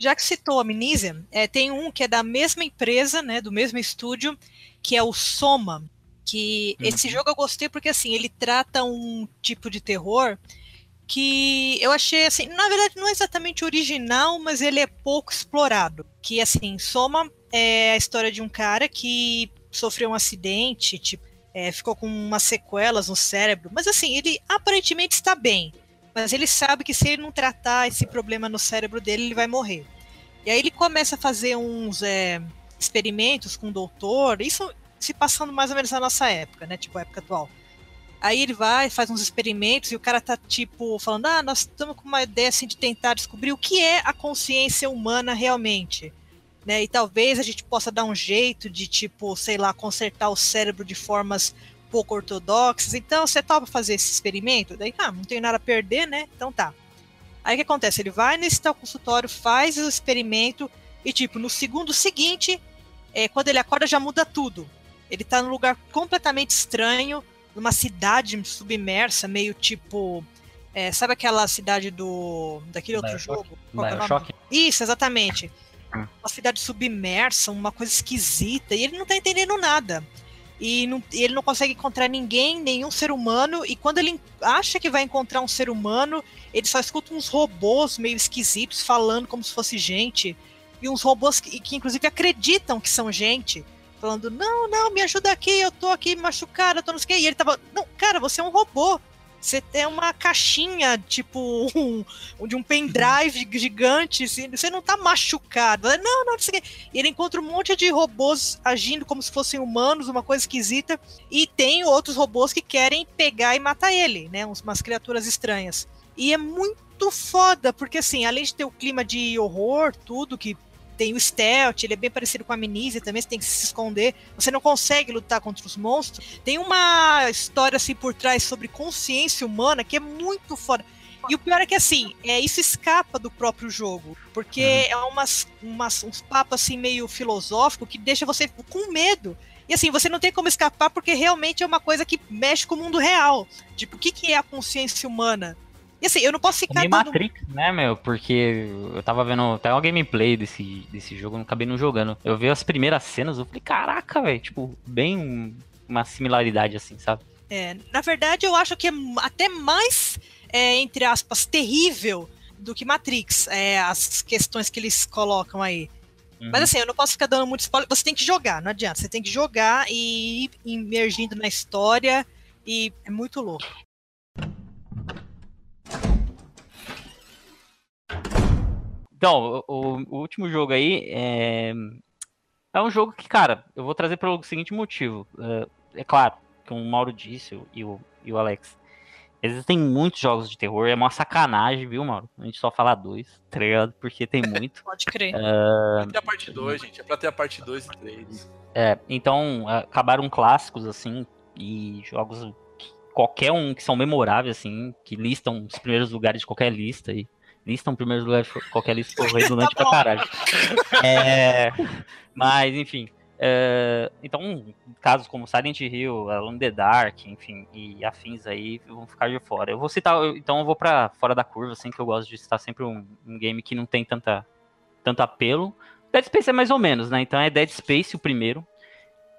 Já 0.00 0.14
que 0.14 0.22
citou 0.22 0.58
a 0.58 0.62
Amnesia, 0.62 1.22
é, 1.30 1.46
tem 1.46 1.70
um 1.70 1.92
que 1.92 2.02
é 2.02 2.08
da 2.08 2.22
mesma 2.22 2.64
empresa, 2.64 3.20
né, 3.20 3.42
do 3.42 3.52
mesmo 3.52 3.78
estúdio, 3.78 4.36
que 4.82 4.96
é 4.96 5.02
o 5.02 5.12
Soma. 5.12 5.84
Que 6.24 6.74
uhum. 6.80 6.86
esse 6.86 7.08
jogo 7.10 7.28
eu 7.28 7.34
gostei 7.34 7.68
porque 7.68 7.90
assim 7.90 8.14
ele 8.14 8.30
trata 8.30 8.82
um 8.82 9.28
tipo 9.42 9.68
de 9.68 9.78
terror 9.78 10.38
que 11.10 11.76
eu 11.82 11.90
achei 11.90 12.24
assim, 12.24 12.46
na 12.46 12.68
verdade 12.68 12.94
não 12.94 13.08
é 13.08 13.10
exatamente 13.10 13.64
original, 13.64 14.38
mas 14.38 14.60
ele 14.60 14.78
é 14.78 14.86
pouco 14.86 15.32
explorado. 15.32 16.06
Que 16.22 16.40
assim, 16.40 16.78
Soma 16.78 17.28
é 17.52 17.92
a 17.92 17.96
história 17.96 18.30
de 18.30 18.40
um 18.40 18.48
cara 18.48 18.88
que 18.88 19.50
sofreu 19.72 20.10
um 20.10 20.14
acidente, 20.14 21.00
tipo, 21.00 21.24
é, 21.52 21.72
ficou 21.72 21.96
com 21.96 22.06
umas 22.06 22.44
sequelas 22.44 23.08
no 23.08 23.16
cérebro, 23.16 23.70
mas 23.72 23.88
assim, 23.88 24.16
ele 24.16 24.38
aparentemente 24.48 25.16
está 25.16 25.34
bem, 25.34 25.74
mas 26.14 26.32
ele 26.32 26.46
sabe 26.46 26.84
que 26.84 26.94
se 26.94 27.08
ele 27.08 27.22
não 27.22 27.32
tratar 27.32 27.88
esse 27.88 28.06
problema 28.06 28.48
no 28.48 28.58
cérebro 28.58 29.00
dele, 29.00 29.24
ele 29.24 29.34
vai 29.34 29.48
morrer. 29.48 29.84
E 30.46 30.50
aí 30.50 30.60
ele 30.60 30.70
começa 30.70 31.16
a 31.16 31.18
fazer 31.18 31.56
uns 31.56 32.04
é, 32.04 32.40
experimentos 32.78 33.56
com 33.56 33.68
o 33.70 33.72
doutor, 33.72 34.40
isso 34.40 34.72
se 35.00 35.12
passando 35.12 35.52
mais 35.52 35.70
ou 35.70 35.76
menos 35.76 35.90
na 35.90 35.98
nossa 35.98 36.30
época, 36.30 36.68
né? 36.68 36.76
Tipo, 36.76 36.98
a 36.98 37.00
época 37.00 37.18
atual. 37.18 37.50
Aí 38.20 38.42
ele 38.42 38.52
vai, 38.52 38.90
faz 38.90 39.08
uns 39.08 39.22
experimentos 39.22 39.90
e 39.90 39.96
o 39.96 40.00
cara 40.00 40.20
tá 40.20 40.36
tipo 40.36 40.98
falando: 40.98 41.26
"Ah, 41.26 41.42
nós 41.42 41.60
estamos 41.60 41.96
com 41.96 42.06
uma 42.06 42.22
ideia 42.22 42.48
assim 42.48 42.66
de 42.66 42.76
tentar 42.76 43.14
descobrir 43.14 43.52
o 43.52 43.58
que 43.58 43.80
é 43.80 44.00
a 44.04 44.12
consciência 44.12 44.90
humana 44.90 45.32
realmente". 45.32 46.12
Né? 46.66 46.82
E 46.82 46.88
talvez 46.88 47.38
a 47.38 47.42
gente 47.42 47.64
possa 47.64 47.90
dar 47.90 48.04
um 48.04 48.14
jeito 48.14 48.68
de 48.68 48.86
tipo, 48.86 49.34
sei 49.34 49.56
lá, 49.56 49.72
consertar 49.72 50.28
o 50.28 50.36
cérebro 50.36 50.84
de 50.84 50.94
formas 50.94 51.54
pouco 51.90 52.14
ortodoxas. 52.14 52.94
Então, 52.94 53.26
você 53.26 53.42
topa 53.42 53.66
fazer 53.66 53.94
esse 53.94 54.10
experimento? 54.12 54.76
Daí, 54.76 54.94
ah, 54.98 55.10
não 55.10 55.24
tenho 55.24 55.40
nada 55.40 55.56
a 55.56 55.60
perder, 55.60 56.06
né? 56.06 56.28
Então 56.36 56.52
tá. 56.52 56.72
Aí 57.42 57.54
o 57.54 57.56
que 57.56 57.62
acontece? 57.62 58.00
Ele 58.00 58.10
vai 58.10 58.36
nesse 58.36 58.60
tal 58.60 58.74
consultório, 58.74 59.28
faz 59.28 59.76
o 59.76 59.88
experimento 59.88 60.70
e, 61.04 61.12
tipo, 61.12 61.38
no 61.38 61.48
segundo 61.48 61.92
seguinte, 61.92 62.60
é, 63.12 63.28
quando 63.28 63.48
ele 63.48 63.58
acorda, 63.58 63.86
já 63.86 63.98
muda 63.98 64.24
tudo. 64.24 64.68
Ele 65.10 65.24
tá 65.24 65.42
num 65.42 65.50
lugar 65.50 65.76
completamente 65.90 66.50
estranho, 66.50 67.24
numa 67.54 67.72
cidade 67.72 68.42
submersa, 68.44 69.28
meio 69.28 69.54
tipo. 69.54 70.24
É, 70.72 70.92
sabe 70.92 71.12
aquela 71.12 71.46
cidade 71.48 71.90
do. 71.90 72.62
daquele 72.66 72.98
outro 72.98 73.18
jogo? 73.18 73.58
Bioshock? 73.72 74.32
É 74.32 74.56
Isso, 74.56 74.82
exatamente. 74.82 75.50
uma 75.92 76.28
cidade 76.28 76.60
submersa, 76.60 77.50
uma 77.50 77.72
coisa 77.72 77.92
esquisita, 77.92 78.74
e 78.74 78.84
ele 78.84 78.96
não 78.96 79.06
tá 79.06 79.16
entendendo 79.16 79.56
nada. 79.58 80.04
E 80.60 80.86
não, 80.86 81.02
ele 81.10 81.34
não 81.34 81.42
consegue 81.42 81.72
encontrar 81.72 82.06
ninguém, 82.06 82.60
nenhum 82.60 82.90
ser 82.90 83.10
humano, 83.10 83.64
e 83.64 83.74
quando 83.74 83.98
ele 83.98 84.20
acha 84.42 84.78
que 84.78 84.90
vai 84.90 85.02
encontrar 85.02 85.40
um 85.40 85.48
ser 85.48 85.70
humano, 85.70 86.22
ele 86.52 86.66
só 86.66 86.78
escuta 86.78 87.14
uns 87.14 87.28
robôs 87.28 87.96
meio 87.96 88.14
esquisitos 88.14 88.82
falando 88.82 89.26
como 89.26 89.42
se 89.42 89.52
fosse 89.52 89.78
gente, 89.78 90.36
e 90.82 90.88
uns 90.88 91.02
robôs 91.02 91.40
que, 91.40 91.58
que 91.60 91.76
inclusive 91.76 92.06
acreditam 92.06 92.78
que 92.78 92.90
são 92.90 93.10
gente, 93.10 93.64
falando: 94.00 94.30
Não, 94.30 94.68
não, 94.68 94.90
me 94.90 95.02
ajuda 95.02 95.30
aqui, 95.30 95.60
eu 95.60 95.70
tô 95.70 95.88
aqui 95.88 96.16
machucado, 96.16 96.78
eu 96.78 96.82
tô 96.82 96.92
não 96.92 96.98
sei 96.98 97.04
o 97.04 97.08
que. 97.08 97.22
E 97.22 97.26
ele 97.26 97.36
tava: 97.36 97.60
Não, 97.74 97.86
cara, 97.96 98.18
você 98.18 98.40
é 98.40 98.44
um 98.44 98.50
robô. 98.50 99.00
Você 99.40 99.58
tem 99.58 99.86
uma 99.86 100.12
caixinha, 100.12 100.98
tipo, 101.08 101.66
um, 101.74 102.04
de 102.46 102.54
um 102.54 102.62
pendrive 102.62 103.48
gigante, 103.58 104.24
assim, 104.24 104.50
você 104.50 104.68
não 104.68 104.82
tá 104.82 104.98
machucado. 104.98 105.88
Não, 105.88 106.24
não, 106.26 106.32
não 106.32 106.38
sei 106.38 106.58
o 106.58 106.62
quê. 106.62 106.68
E 106.92 106.98
ele 106.98 107.08
encontra 107.08 107.40
um 107.40 107.44
monte 107.44 107.74
de 107.74 107.88
robôs 107.90 108.60
agindo 108.62 109.06
como 109.06 109.22
se 109.22 109.32
fossem 109.32 109.58
humanos, 109.58 110.08
uma 110.08 110.22
coisa 110.22 110.42
esquisita. 110.42 111.00
E 111.30 111.46
tem 111.46 111.84
outros 111.84 112.16
robôs 112.16 112.52
que 112.52 112.60
querem 112.60 113.06
pegar 113.16 113.56
e 113.56 113.58
matar 113.58 113.92
ele, 113.92 114.28
né? 114.28 114.44
Umas 114.44 114.82
criaturas 114.82 115.26
estranhas. 115.26 115.88
E 116.16 116.34
é 116.34 116.36
muito 116.36 117.10
foda, 117.10 117.72
porque 117.72 117.96
assim, 117.96 118.26
além 118.26 118.44
de 118.44 118.54
ter 118.54 118.64
o 118.64 118.70
clima 118.70 119.02
de 119.02 119.38
horror, 119.38 119.96
tudo 120.04 120.36
que 120.36 120.54
tem 121.00 121.14
o 121.14 121.18
stealth, 121.18 121.82
ele 121.82 121.94
é 121.94 121.96
bem 121.96 122.10
parecido 122.10 122.44
com 122.44 122.52
a 122.52 122.56
Amnesia 122.56 123.00
também, 123.00 123.22
você 123.22 123.28
tem 123.28 123.38
que 123.38 123.44
se 123.46 123.64
esconder, 123.64 124.14
você 124.36 124.50
não 124.50 124.60
consegue 124.60 125.10
lutar 125.10 125.40
contra 125.40 125.64
os 125.64 125.74
monstros. 125.74 126.38
Tem 126.44 126.58
uma 126.58 127.26
história 127.30 127.76
assim 127.76 127.94
por 127.94 128.12
trás 128.12 128.42
sobre 128.42 128.68
consciência 128.68 129.46
humana 129.46 129.82
que 129.82 129.96
é 129.96 130.00
muito 130.00 130.58
foda. 130.58 130.84
E 131.26 131.34
o 131.34 131.38
pior 131.38 131.58
é 131.58 131.64
que 131.64 131.74
assim, 131.74 132.14
é, 132.22 132.38
isso 132.38 132.60
escapa 132.60 133.18
do 133.18 133.30
próprio 133.30 133.70
jogo, 133.70 134.14
porque 134.34 134.60
uhum. 134.60 134.66
é 134.90 134.96
umas, 135.06 135.48
umas, 135.62 136.04
uns 136.04 136.20
papos 136.20 136.60
assim 136.60 136.76
meio 136.76 137.08
filosófico 137.08 137.86
que 137.86 137.96
deixa 137.96 138.26
você 138.26 138.46
com 138.68 138.92
medo. 138.92 139.34
E 139.66 139.72
assim, 139.72 139.90
você 139.90 140.06
não 140.06 140.20
tem 140.20 140.30
como 140.30 140.48
escapar 140.48 140.90
porque 140.90 141.14
realmente 141.14 141.62
é 141.62 141.66
uma 141.66 141.80
coisa 141.80 142.04
que 142.04 142.20
mexe 142.28 142.66
com 142.66 142.74
o 142.74 142.78
mundo 142.78 142.98
real. 142.98 143.48
Tipo, 143.74 143.96
o 143.96 143.98
que, 143.98 144.12
que 144.12 144.34
é 144.34 144.36
a 144.36 144.42
consciência 144.42 145.08
humana? 145.08 145.56
E 146.00 146.06
assim, 146.06 146.20
eu 146.20 146.32
não 146.32 146.40
posso 146.40 146.60
ficar. 146.60 146.80
Meio 146.80 146.90
Matrix, 146.90 147.46
né, 147.48 147.70
meu? 147.72 147.96
Porque 147.96 148.68
eu 148.94 149.02
tava 149.02 149.24
vendo 149.24 149.54
até 149.54 149.70
uma 149.72 149.80
gameplay 149.80 150.36
desse, 150.36 150.86
desse 150.90 151.16
jogo, 151.16 151.36
não 151.36 151.42
acabei 151.42 151.66
não 151.66 151.76
jogando. 151.76 152.16
Eu 152.24 152.36
vi 152.38 152.48
as 152.48 152.62
primeiras 152.62 153.02
cenas, 153.02 153.38
eu 153.38 153.44
falei, 153.44 153.60
caraca, 153.60 154.22
velho, 154.22 154.40
tipo, 154.40 154.78
bem 154.86 155.54
uma 155.88 156.04
similaridade 156.04 156.76
assim, 156.76 156.98
sabe? 156.98 157.22
É, 157.50 157.76
na 157.92 158.00
verdade, 158.00 158.46
eu 158.46 158.54
acho 158.54 158.76
que 158.76 158.88
é 158.88 158.92
até 159.18 159.48
mais, 159.48 160.18
é, 160.48 160.76
entre 160.76 161.04
aspas, 161.04 161.44
terrível 161.44 162.30
do 162.58 162.74
que 162.74 162.84
Matrix, 162.84 163.48
é, 163.48 163.80
as 163.80 164.22
questões 164.22 164.70
que 164.70 164.78
eles 164.78 165.04
colocam 165.04 165.60
aí. 165.60 165.90
Uhum. 166.40 166.50
Mas 166.50 166.62
assim, 166.62 166.78
eu 166.78 166.86
não 166.86 166.94
posso 166.94 167.12
ficar 167.12 167.26
dando 167.26 167.46
muito 167.46 167.60
spoiler. 167.60 167.88
Você 167.88 168.04
tem 168.04 168.14
que 168.14 168.24
jogar, 168.24 168.62
não 168.62 168.70
adianta. 168.70 169.00
Você 169.00 169.08
tem 169.08 169.22
que 169.22 169.30
jogar 169.30 169.86
e 169.90 170.44
ir 170.44 170.50
imergindo 170.64 171.36
na 171.36 171.46
história. 171.46 172.26
E 172.66 172.92
é 173.04 173.10
muito 173.10 173.40
louco. 173.40 173.66
Então, 179.20 179.62
o, 179.68 179.98
o, 180.08 180.16
último 180.20 180.48
jogo 180.48 180.72
aí 180.72 181.04
é, 181.10 181.74
é 182.72 182.80
um 182.80 182.90
jogo 182.90 183.12
que, 183.12 183.28
cara, 183.28 183.66
eu 183.76 183.84
vou 183.84 183.94
trazer 183.94 184.16
pelo 184.16 184.42
seguinte 184.42 184.72
motivo. 184.72 185.26
É, 185.38 186.00
é 186.00 186.04
claro, 186.04 186.36
como 186.66 186.80
o 186.80 186.90
Mauro 186.90 187.12
disse 187.12 187.60
e 187.74 187.84
o, 187.84 188.00
e 188.24 188.32
o 188.32 188.38
Alex, 188.38 188.78
existem 189.42 189.78
muitos 189.78 190.18
jogos 190.18 190.48
de 190.48 190.56
terror, 190.56 190.88
é 190.88 190.94
uma 190.94 191.10
sacanagem, 191.10 191.86
viu, 191.86 192.02
Mauro? 192.02 192.30
A 192.38 192.46
gente 192.46 192.58
só 192.58 192.70
falar 192.70 192.94
dois, 192.94 193.38
tá 193.50 193.58
ligado? 193.58 193.92
Porque 194.00 194.26
tem 194.26 194.40
muito. 194.48 194.82
Pode 194.82 195.04
crer. 195.04 195.34
É 195.34 196.02
pra 196.02 196.06
ter 196.06 196.18
a 196.18 196.22
parte 196.22 196.50
2, 196.50 196.80
gente, 196.80 197.00
é 197.02 197.04
pra 197.04 197.16
ter 197.18 197.26
a 197.26 197.32
parte 197.32 197.62
2 197.62 197.84
e 197.84 197.88
3. 197.90 198.52
É, 198.74 198.98
então, 199.06 199.68
acabaram 199.68 200.30
clássicos, 200.30 200.86
assim, 200.86 201.26
e 201.54 202.00
jogos 202.06 202.50
qualquer 203.12 203.52
um 203.52 203.74
que 203.74 203.82
são 203.82 203.94
memoráveis, 203.94 204.56
assim, 204.56 204.94
que 205.04 205.14
listam 205.14 205.66
os 205.70 205.78
primeiros 205.78 206.10
lugares 206.10 206.40
de 206.40 206.46
qualquer 206.46 206.72
lista 206.72 207.12
e 207.12 207.28
listam 207.70 207.94
primeiros 207.94 208.24
lugares 208.24 208.48
de 208.52 208.70
qualquer 208.70 208.94
lista 208.94 209.22
for 209.22 209.30
redundante 209.38 209.74
tá 209.74 209.84
pra 209.84 209.90
caralho. 209.90 210.28
É, 211.04 211.72
mas, 212.34 212.74
enfim. 212.74 213.08
É, 213.38 214.10
então, 214.22 214.66
casos 215.00 215.26
como 215.26 215.46
Silent 215.46 215.80
Hill, 215.80 216.28
Alone 216.30 216.56
in 216.56 216.58
the 216.58 216.70
Dark, 216.70 217.26
enfim, 217.26 217.66
e 217.72 218.04
afins 218.04 218.46
aí 218.46 218.82
vão 218.86 219.06
ficar 219.06 219.30
de 219.30 219.38
fora. 219.38 219.70
Eu 219.70 219.78
vou 219.78 219.88
citar, 219.88 220.22
então 220.36 220.58
eu 220.58 220.64
vou 220.64 220.76
para 220.76 221.08
fora 221.20 221.34
da 221.34 221.42
curva, 221.42 221.72
assim, 221.72 221.90
que 221.90 221.98
eu 221.98 222.04
gosto 222.04 222.28
de 222.28 222.36
citar 222.36 222.58
sempre 222.58 222.84
um, 222.84 223.06
um, 223.26 223.38
game 223.38 223.62
que 223.62 223.74
não 223.74 223.86
tem 223.86 224.04
tanta, 224.04 224.44
tanto 225.02 225.20
apelo. 225.20 225.74
Dead 226.12 226.24
Space 226.24 226.50
é 226.50 226.52
mais 226.52 226.70
ou 226.70 226.78
menos, 226.78 227.08
né? 227.08 227.22
Então 227.22 227.40
é 227.40 227.48
Dead 227.48 227.70
Space 227.70 228.14
o 228.14 228.18
primeiro, 228.18 228.66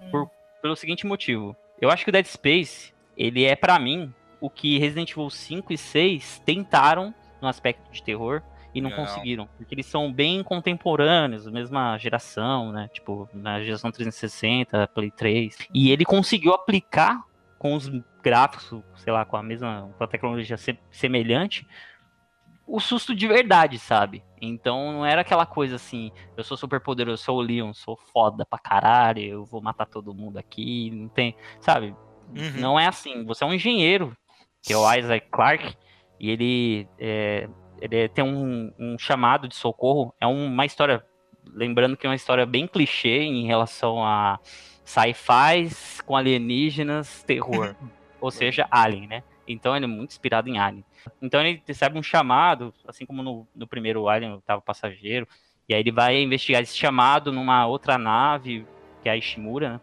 por, 0.10 0.32
pelo 0.62 0.76
seguinte 0.76 1.06
motivo. 1.06 1.56
Eu 1.80 1.92
acho 1.92 2.04
que 2.04 2.10
o 2.10 2.14
Dead 2.14 2.26
Space, 2.26 2.94
ele 3.16 3.44
é 3.44 3.56
para 3.56 3.78
mim 3.78 4.12
o 4.40 4.50
que 4.50 4.80
Resident 4.80 5.12
Evil 5.12 5.30
5 5.30 5.72
e 5.72 5.78
6 5.78 6.42
tentaram 6.44 7.14
no 7.42 7.48
aspecto 7.48 7.92
de 7.92 8.04
terror 8.04 8.42
e 8.74 8.80
não, 8.80 8.90
não, 8.90 8.98
conseguiram, 8.98 9.50
porque 9.58 9.76
eles 9.76 9.86
são 9.86 10.12
bem 10.12 10.44
contemporâneos, 10.44 11.46
mesma 11.48 11.98
geração, 11.98 12.72
né? 12.72 12.90
Tipo, 12.94 13.28
na 13.34 13.62
geração 13.62 13.92
360, 13.92 14.88
Play 14.88 15.12
3. 15.12 15.58
E 15.74 15.92
ele 15.92 16.06
conseguiu 16.06 16.54
aplicar 16.54 17.24
com 17.60 17.76
os 17.76 17.90
gráficos, 18.24 18.82
sei 18.96 19.12
lá, 19.12 19.26
com 19.26 19.36
a 19.36 19.44
mesma 19.44 19.94
com 19.98 20.04
a 20.04 20.08
tecnologia 20.08 20.56
semelhante, 20.90 21.68
o 22.66 22.80
susto 22.80 23.14
de 23.14 23.28
verdade, 23.28 23.78
sabe? 23.78 24.24
Então 24.42 24.94
não 24.94 25.06
era 25.06 25.22
aquela 25.22 25.46
coisa 25.46 25.76
assim, 25.76 26.12
eu 26.38 26.44
sou 26.44 26.56
super 26.56 26.80
poderoso, 26.80 27.22
sou 27.22 27.38
o 27.38 27.42
Leon, 27.42 27.74
sou 27.74 27.98
foda 27.98 28.46
pra 28.46 28.58
caralho, 28.58 29.22
eu 29.22 29.46
vou 29.46 29.62
matar 29.62 29.86
todo 29.86 30.14
mundo 30.14 30.38
aqui, 30.38 30.90
não 30.92 31.10
tem, 31.10 31.36
sabe? 31.60 31.94
Uhum. 32.30 32.60
Não 32.62 32.80
é 32.80 32.88
assim, 32.88 33.26
você 33.26 33.44
é 33.44 33.48
um 33.48 33.54
engenheiro, 33.54 34.16
que 34.62 34.72
é 34.72 34.78
o 34.78 34.94
Isaac 34.94 35.28
Clarke, 35.30 35.76
e 36.22 36.30
ele, 36.30 36.88
é, 37.00 37.50
ele 37.82 38.08
tem 38.08 38.24
um, 38.24 38.72
um, 38.78 38.96
chamado 38.96 39.48
de 39.48 39.56
socorro. 39.56 40.14
É 40.22 40.28
uma 40.28 40.68
história, 40.68 41.04
lembrando 41.52 41.98
que 41.98 42.06
é 42.06 42.10
uma 42.10 42.16
história 42.16 42.46
bem 42.46 42.68
clichê 42.68 43.24
em 43.24 43.48
relação 43.48 44.06
a 44.06 44.40
sci-fi 44.86 45.68
com 46.06 46.16
alienígenas, 46.16 47.24
terror. 47.24 47.76
ou 48.22 48.30
seja, 48.30 48.68
Alien, 48.70 49.08
né? 49.08 49.24
Então 49.48 49.76
ele 49.76 49.86
é 49.86 49.88
muito 49.88 50.12
inspirado 50.12 50.48
em 50.48 50.60
Alien. 50.60 50.86
Então 51.20 51.42
ele 51.42 51.60
recebe 51.68 51.98
um 51.98 52.04
chamado, 52.04 52.72
assim 52.88 53.04
como 53.04 53.24
no, 53.24 53.48
no 53.56 53.66
primeiro 53.66 54.08
Alien 54.08 54.38
estava 54.38 54.62
passageiro, 54.62 55.28
e 55.68 55.74
aí 55.74 55.80
ele 55.80 55.92
vai 55.92 56.22
investigar 56.22 56.62
esse 56.62 56.78
chamado 56.78 57.32
numa 57.32 57.66
outra 57.66 57.98
nave, 57.98 58.64
que 59.02 59.10
é 59.10 59.14
a 59.14 59.18
Ishimura, 59.18 59.74
né? 59.74 59.82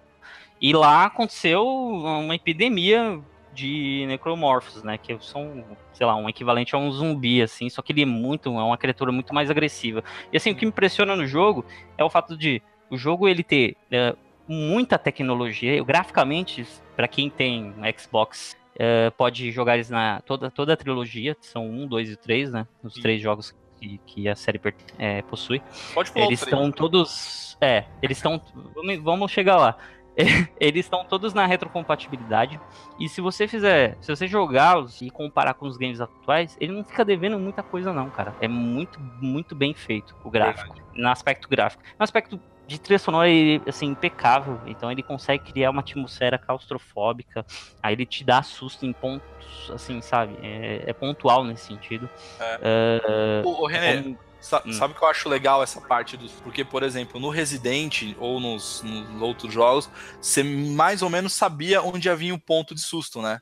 E 0.60 0.72
lá 0.72 1.04
aconteceu 1.06 1.66
uma 1.66 2.34
epidemia 2.34 3.20
de 3.58 4.04
necromorfos, 4.06 4.82
né? 4.84 4.96
Que 4.96 5.16
são, 5.20 5.64
sei 5.92 6.06
lá, 6.06 6.14
um 6.14 6.28
equivalente 6.28 6.74
a 6.74 6.78
um 6.78 6.90
zumbi, 6.92 7.42
assim, 7.42 7.68
só 7.68 7.82
que 7.82 7.92
ele 7.92 8.02
é 8.02 8.06
muito, 8.06 8.48
é 8.48 8.62
uma 8.62 8.78
criatura 8.78 9.10
muito 9.10 9.34
mais 9.34 9.50
agressiva. 9.50 10.04
E 10.32 10.36
assim, 10.36 10.52
o 10.52 10.54
que 10.54 10.64
me 10.64 10.70
impressiona 10.70 11.16
no 11.16 11.26
jogo 11.26 11.64
é 11.96 12.04
o 12.04 12.10
fato 12.10 12.36
de 12.36 12.62
o 12.88 12.96
jogo 12.96 13.28
ele 13.28 13.42
ter 13.42 13.76
é, 13.90 14.14
muita 14.46 14.96
tecnologia, 14.98 15.82
graficamente, 15.82 16.64
para 16.96 17.08
quem 17.08 17.28
tem 17.28 17.74
Xbox, 17.98 18.56
é, 18.78 19.10
pode 19.10 19.50
jogar 19.50 19.74
eles 19.74 19.90
na 19.90 20.20
toda, 20.20 20.50
toda 20.50 20.72
a 20.72 20.76
trilogia, 20.76 21.36
são 21.40 21.68
um, 21.68 21.86
dois 21.86 22.10
e 22.10 22.16
três, 22.16 22.52
né? 22.52 22.66
Os 22.82 22.94
Sim. 22.94 23.02
três 23.02 23.20
jogos 23.20 23.54
que, 23.80 24.00
que 24.06 24.28
a 24.28 24.36
série 24.36 24.60
é, 24.98 25.22
possui. 25.22 25.60
Pode 25.92 26.12
pular 26.12 26.26
Eles 26.26 26.42
estão 26.42 26.70
todos. 26.70 27.58
É, 27.60 27.84
eles 28.00 28.18
estão. 28.18 28.40
Vamos 29.02 29.32
chegar 29.32 29.56
lá. 29.56 29.76
eles 30.58 30.86
estão 30.86 31.04
todos 31.04 31.32
na 31.32 31.46
retrocompatibilidade. 31.46 32.60
E 32.98 33.08
se 33.08 33.20
você 33.20 33.46
fizer, 33.46 33.96
se 34.00 34.14
você 34.14 34.26
jogá-los 34.26 35.00
e 35.00 35.10
comparar 35.10 35.54
com 35.54 35.66
os 35.66 35.76
games 35.76 36.00
atuais, 36.00 36.56
ele 36.60 36.72
não 36.72 36.84
fica 36.84 37.04
devendo 37.04 37.38
muita 37.38 37.62
coisa, 37.62 37.92
não, 37.92 38.10
cara. 38.10 38.34
É 38.40 38.48
muito, 38.48 39.00
muito 39.20 39.54
bem 39.54 39.74
feito 39.74 40.16
o 40.24 40.30
gráfico. 40.30 40.74
Verdade. 40.74 41.00
No 41.00 41.08
aspecto 41.08 41.48
gráfico. 41.48 41.82
No 41.98 42.02
aspecto 42.02 42.40
de 42.66 42.78
trilha 42.78 42.98
sonora, 42.98 43.28
ele, 43.28 43.62
assim, 43.66 43.86
impecável. 43.86 44.60
Então 44.66 44.90
ele 44.90 45.02
consegue 45.02 45.52
criar 45.52 45.70
uma 45.70 45.80
atmosfera 45.80 46.36
claustrofóbica. 46.36 47.46
Aí 47.82 47.94
ele 47.94 48.04
te 48.04 48.24
dá 48.24 48.42
susto 48.42 48.84
em 48.84 48.92
pontos, 48.92 49.70
assim, 49.72 50.00
sabe? 50.02 50.36
É, 50.42 50.90
é 50.90 50.92
pontual 50.92 51.44
nesse 51.44 51.66
sentido. 51.66 52.10
É. 52.40 53.42
Uh, 53.44 53.48
o, 53.48 53.62
o 53.62 53.66
René, 53.66 53.94
é 53.94 54.02
como 54.02 54.18
Sa 54.40 54.62
hum. 54.64 54.72
Sabe 54.72 54.94
o 54.94 54.96
que 54.96 55.02
eu 55.02 55.08
acho 55.08 55.28
legal 55.28 55.62
essa 55.62 55.80
parte 55.80 56.16
dos. 56.16 56.32
Porque, 56.32 56.64
por 56.64 56.82
exemplo, 56.82 57.20
no 57.20 57.28
Resident 57.28 58.14
ou 58.18 58.38
nos, 58.38 58.82
nos, 58.82 59.20
outros 59.20 59.52
jogos, 59.52 59.90
você 60.20 60.42
mais 60.42 61.02
ou 61.02 61.10
menos 61.10 61.32
sabia 61.32 61.82
onde 61.82 62.08
havia 62.08 62.34
o 62.34 62.38
ponto 62.38 62.74
de 62.74 62.80
susto, 62.80 63.20
né? 63.20 63.40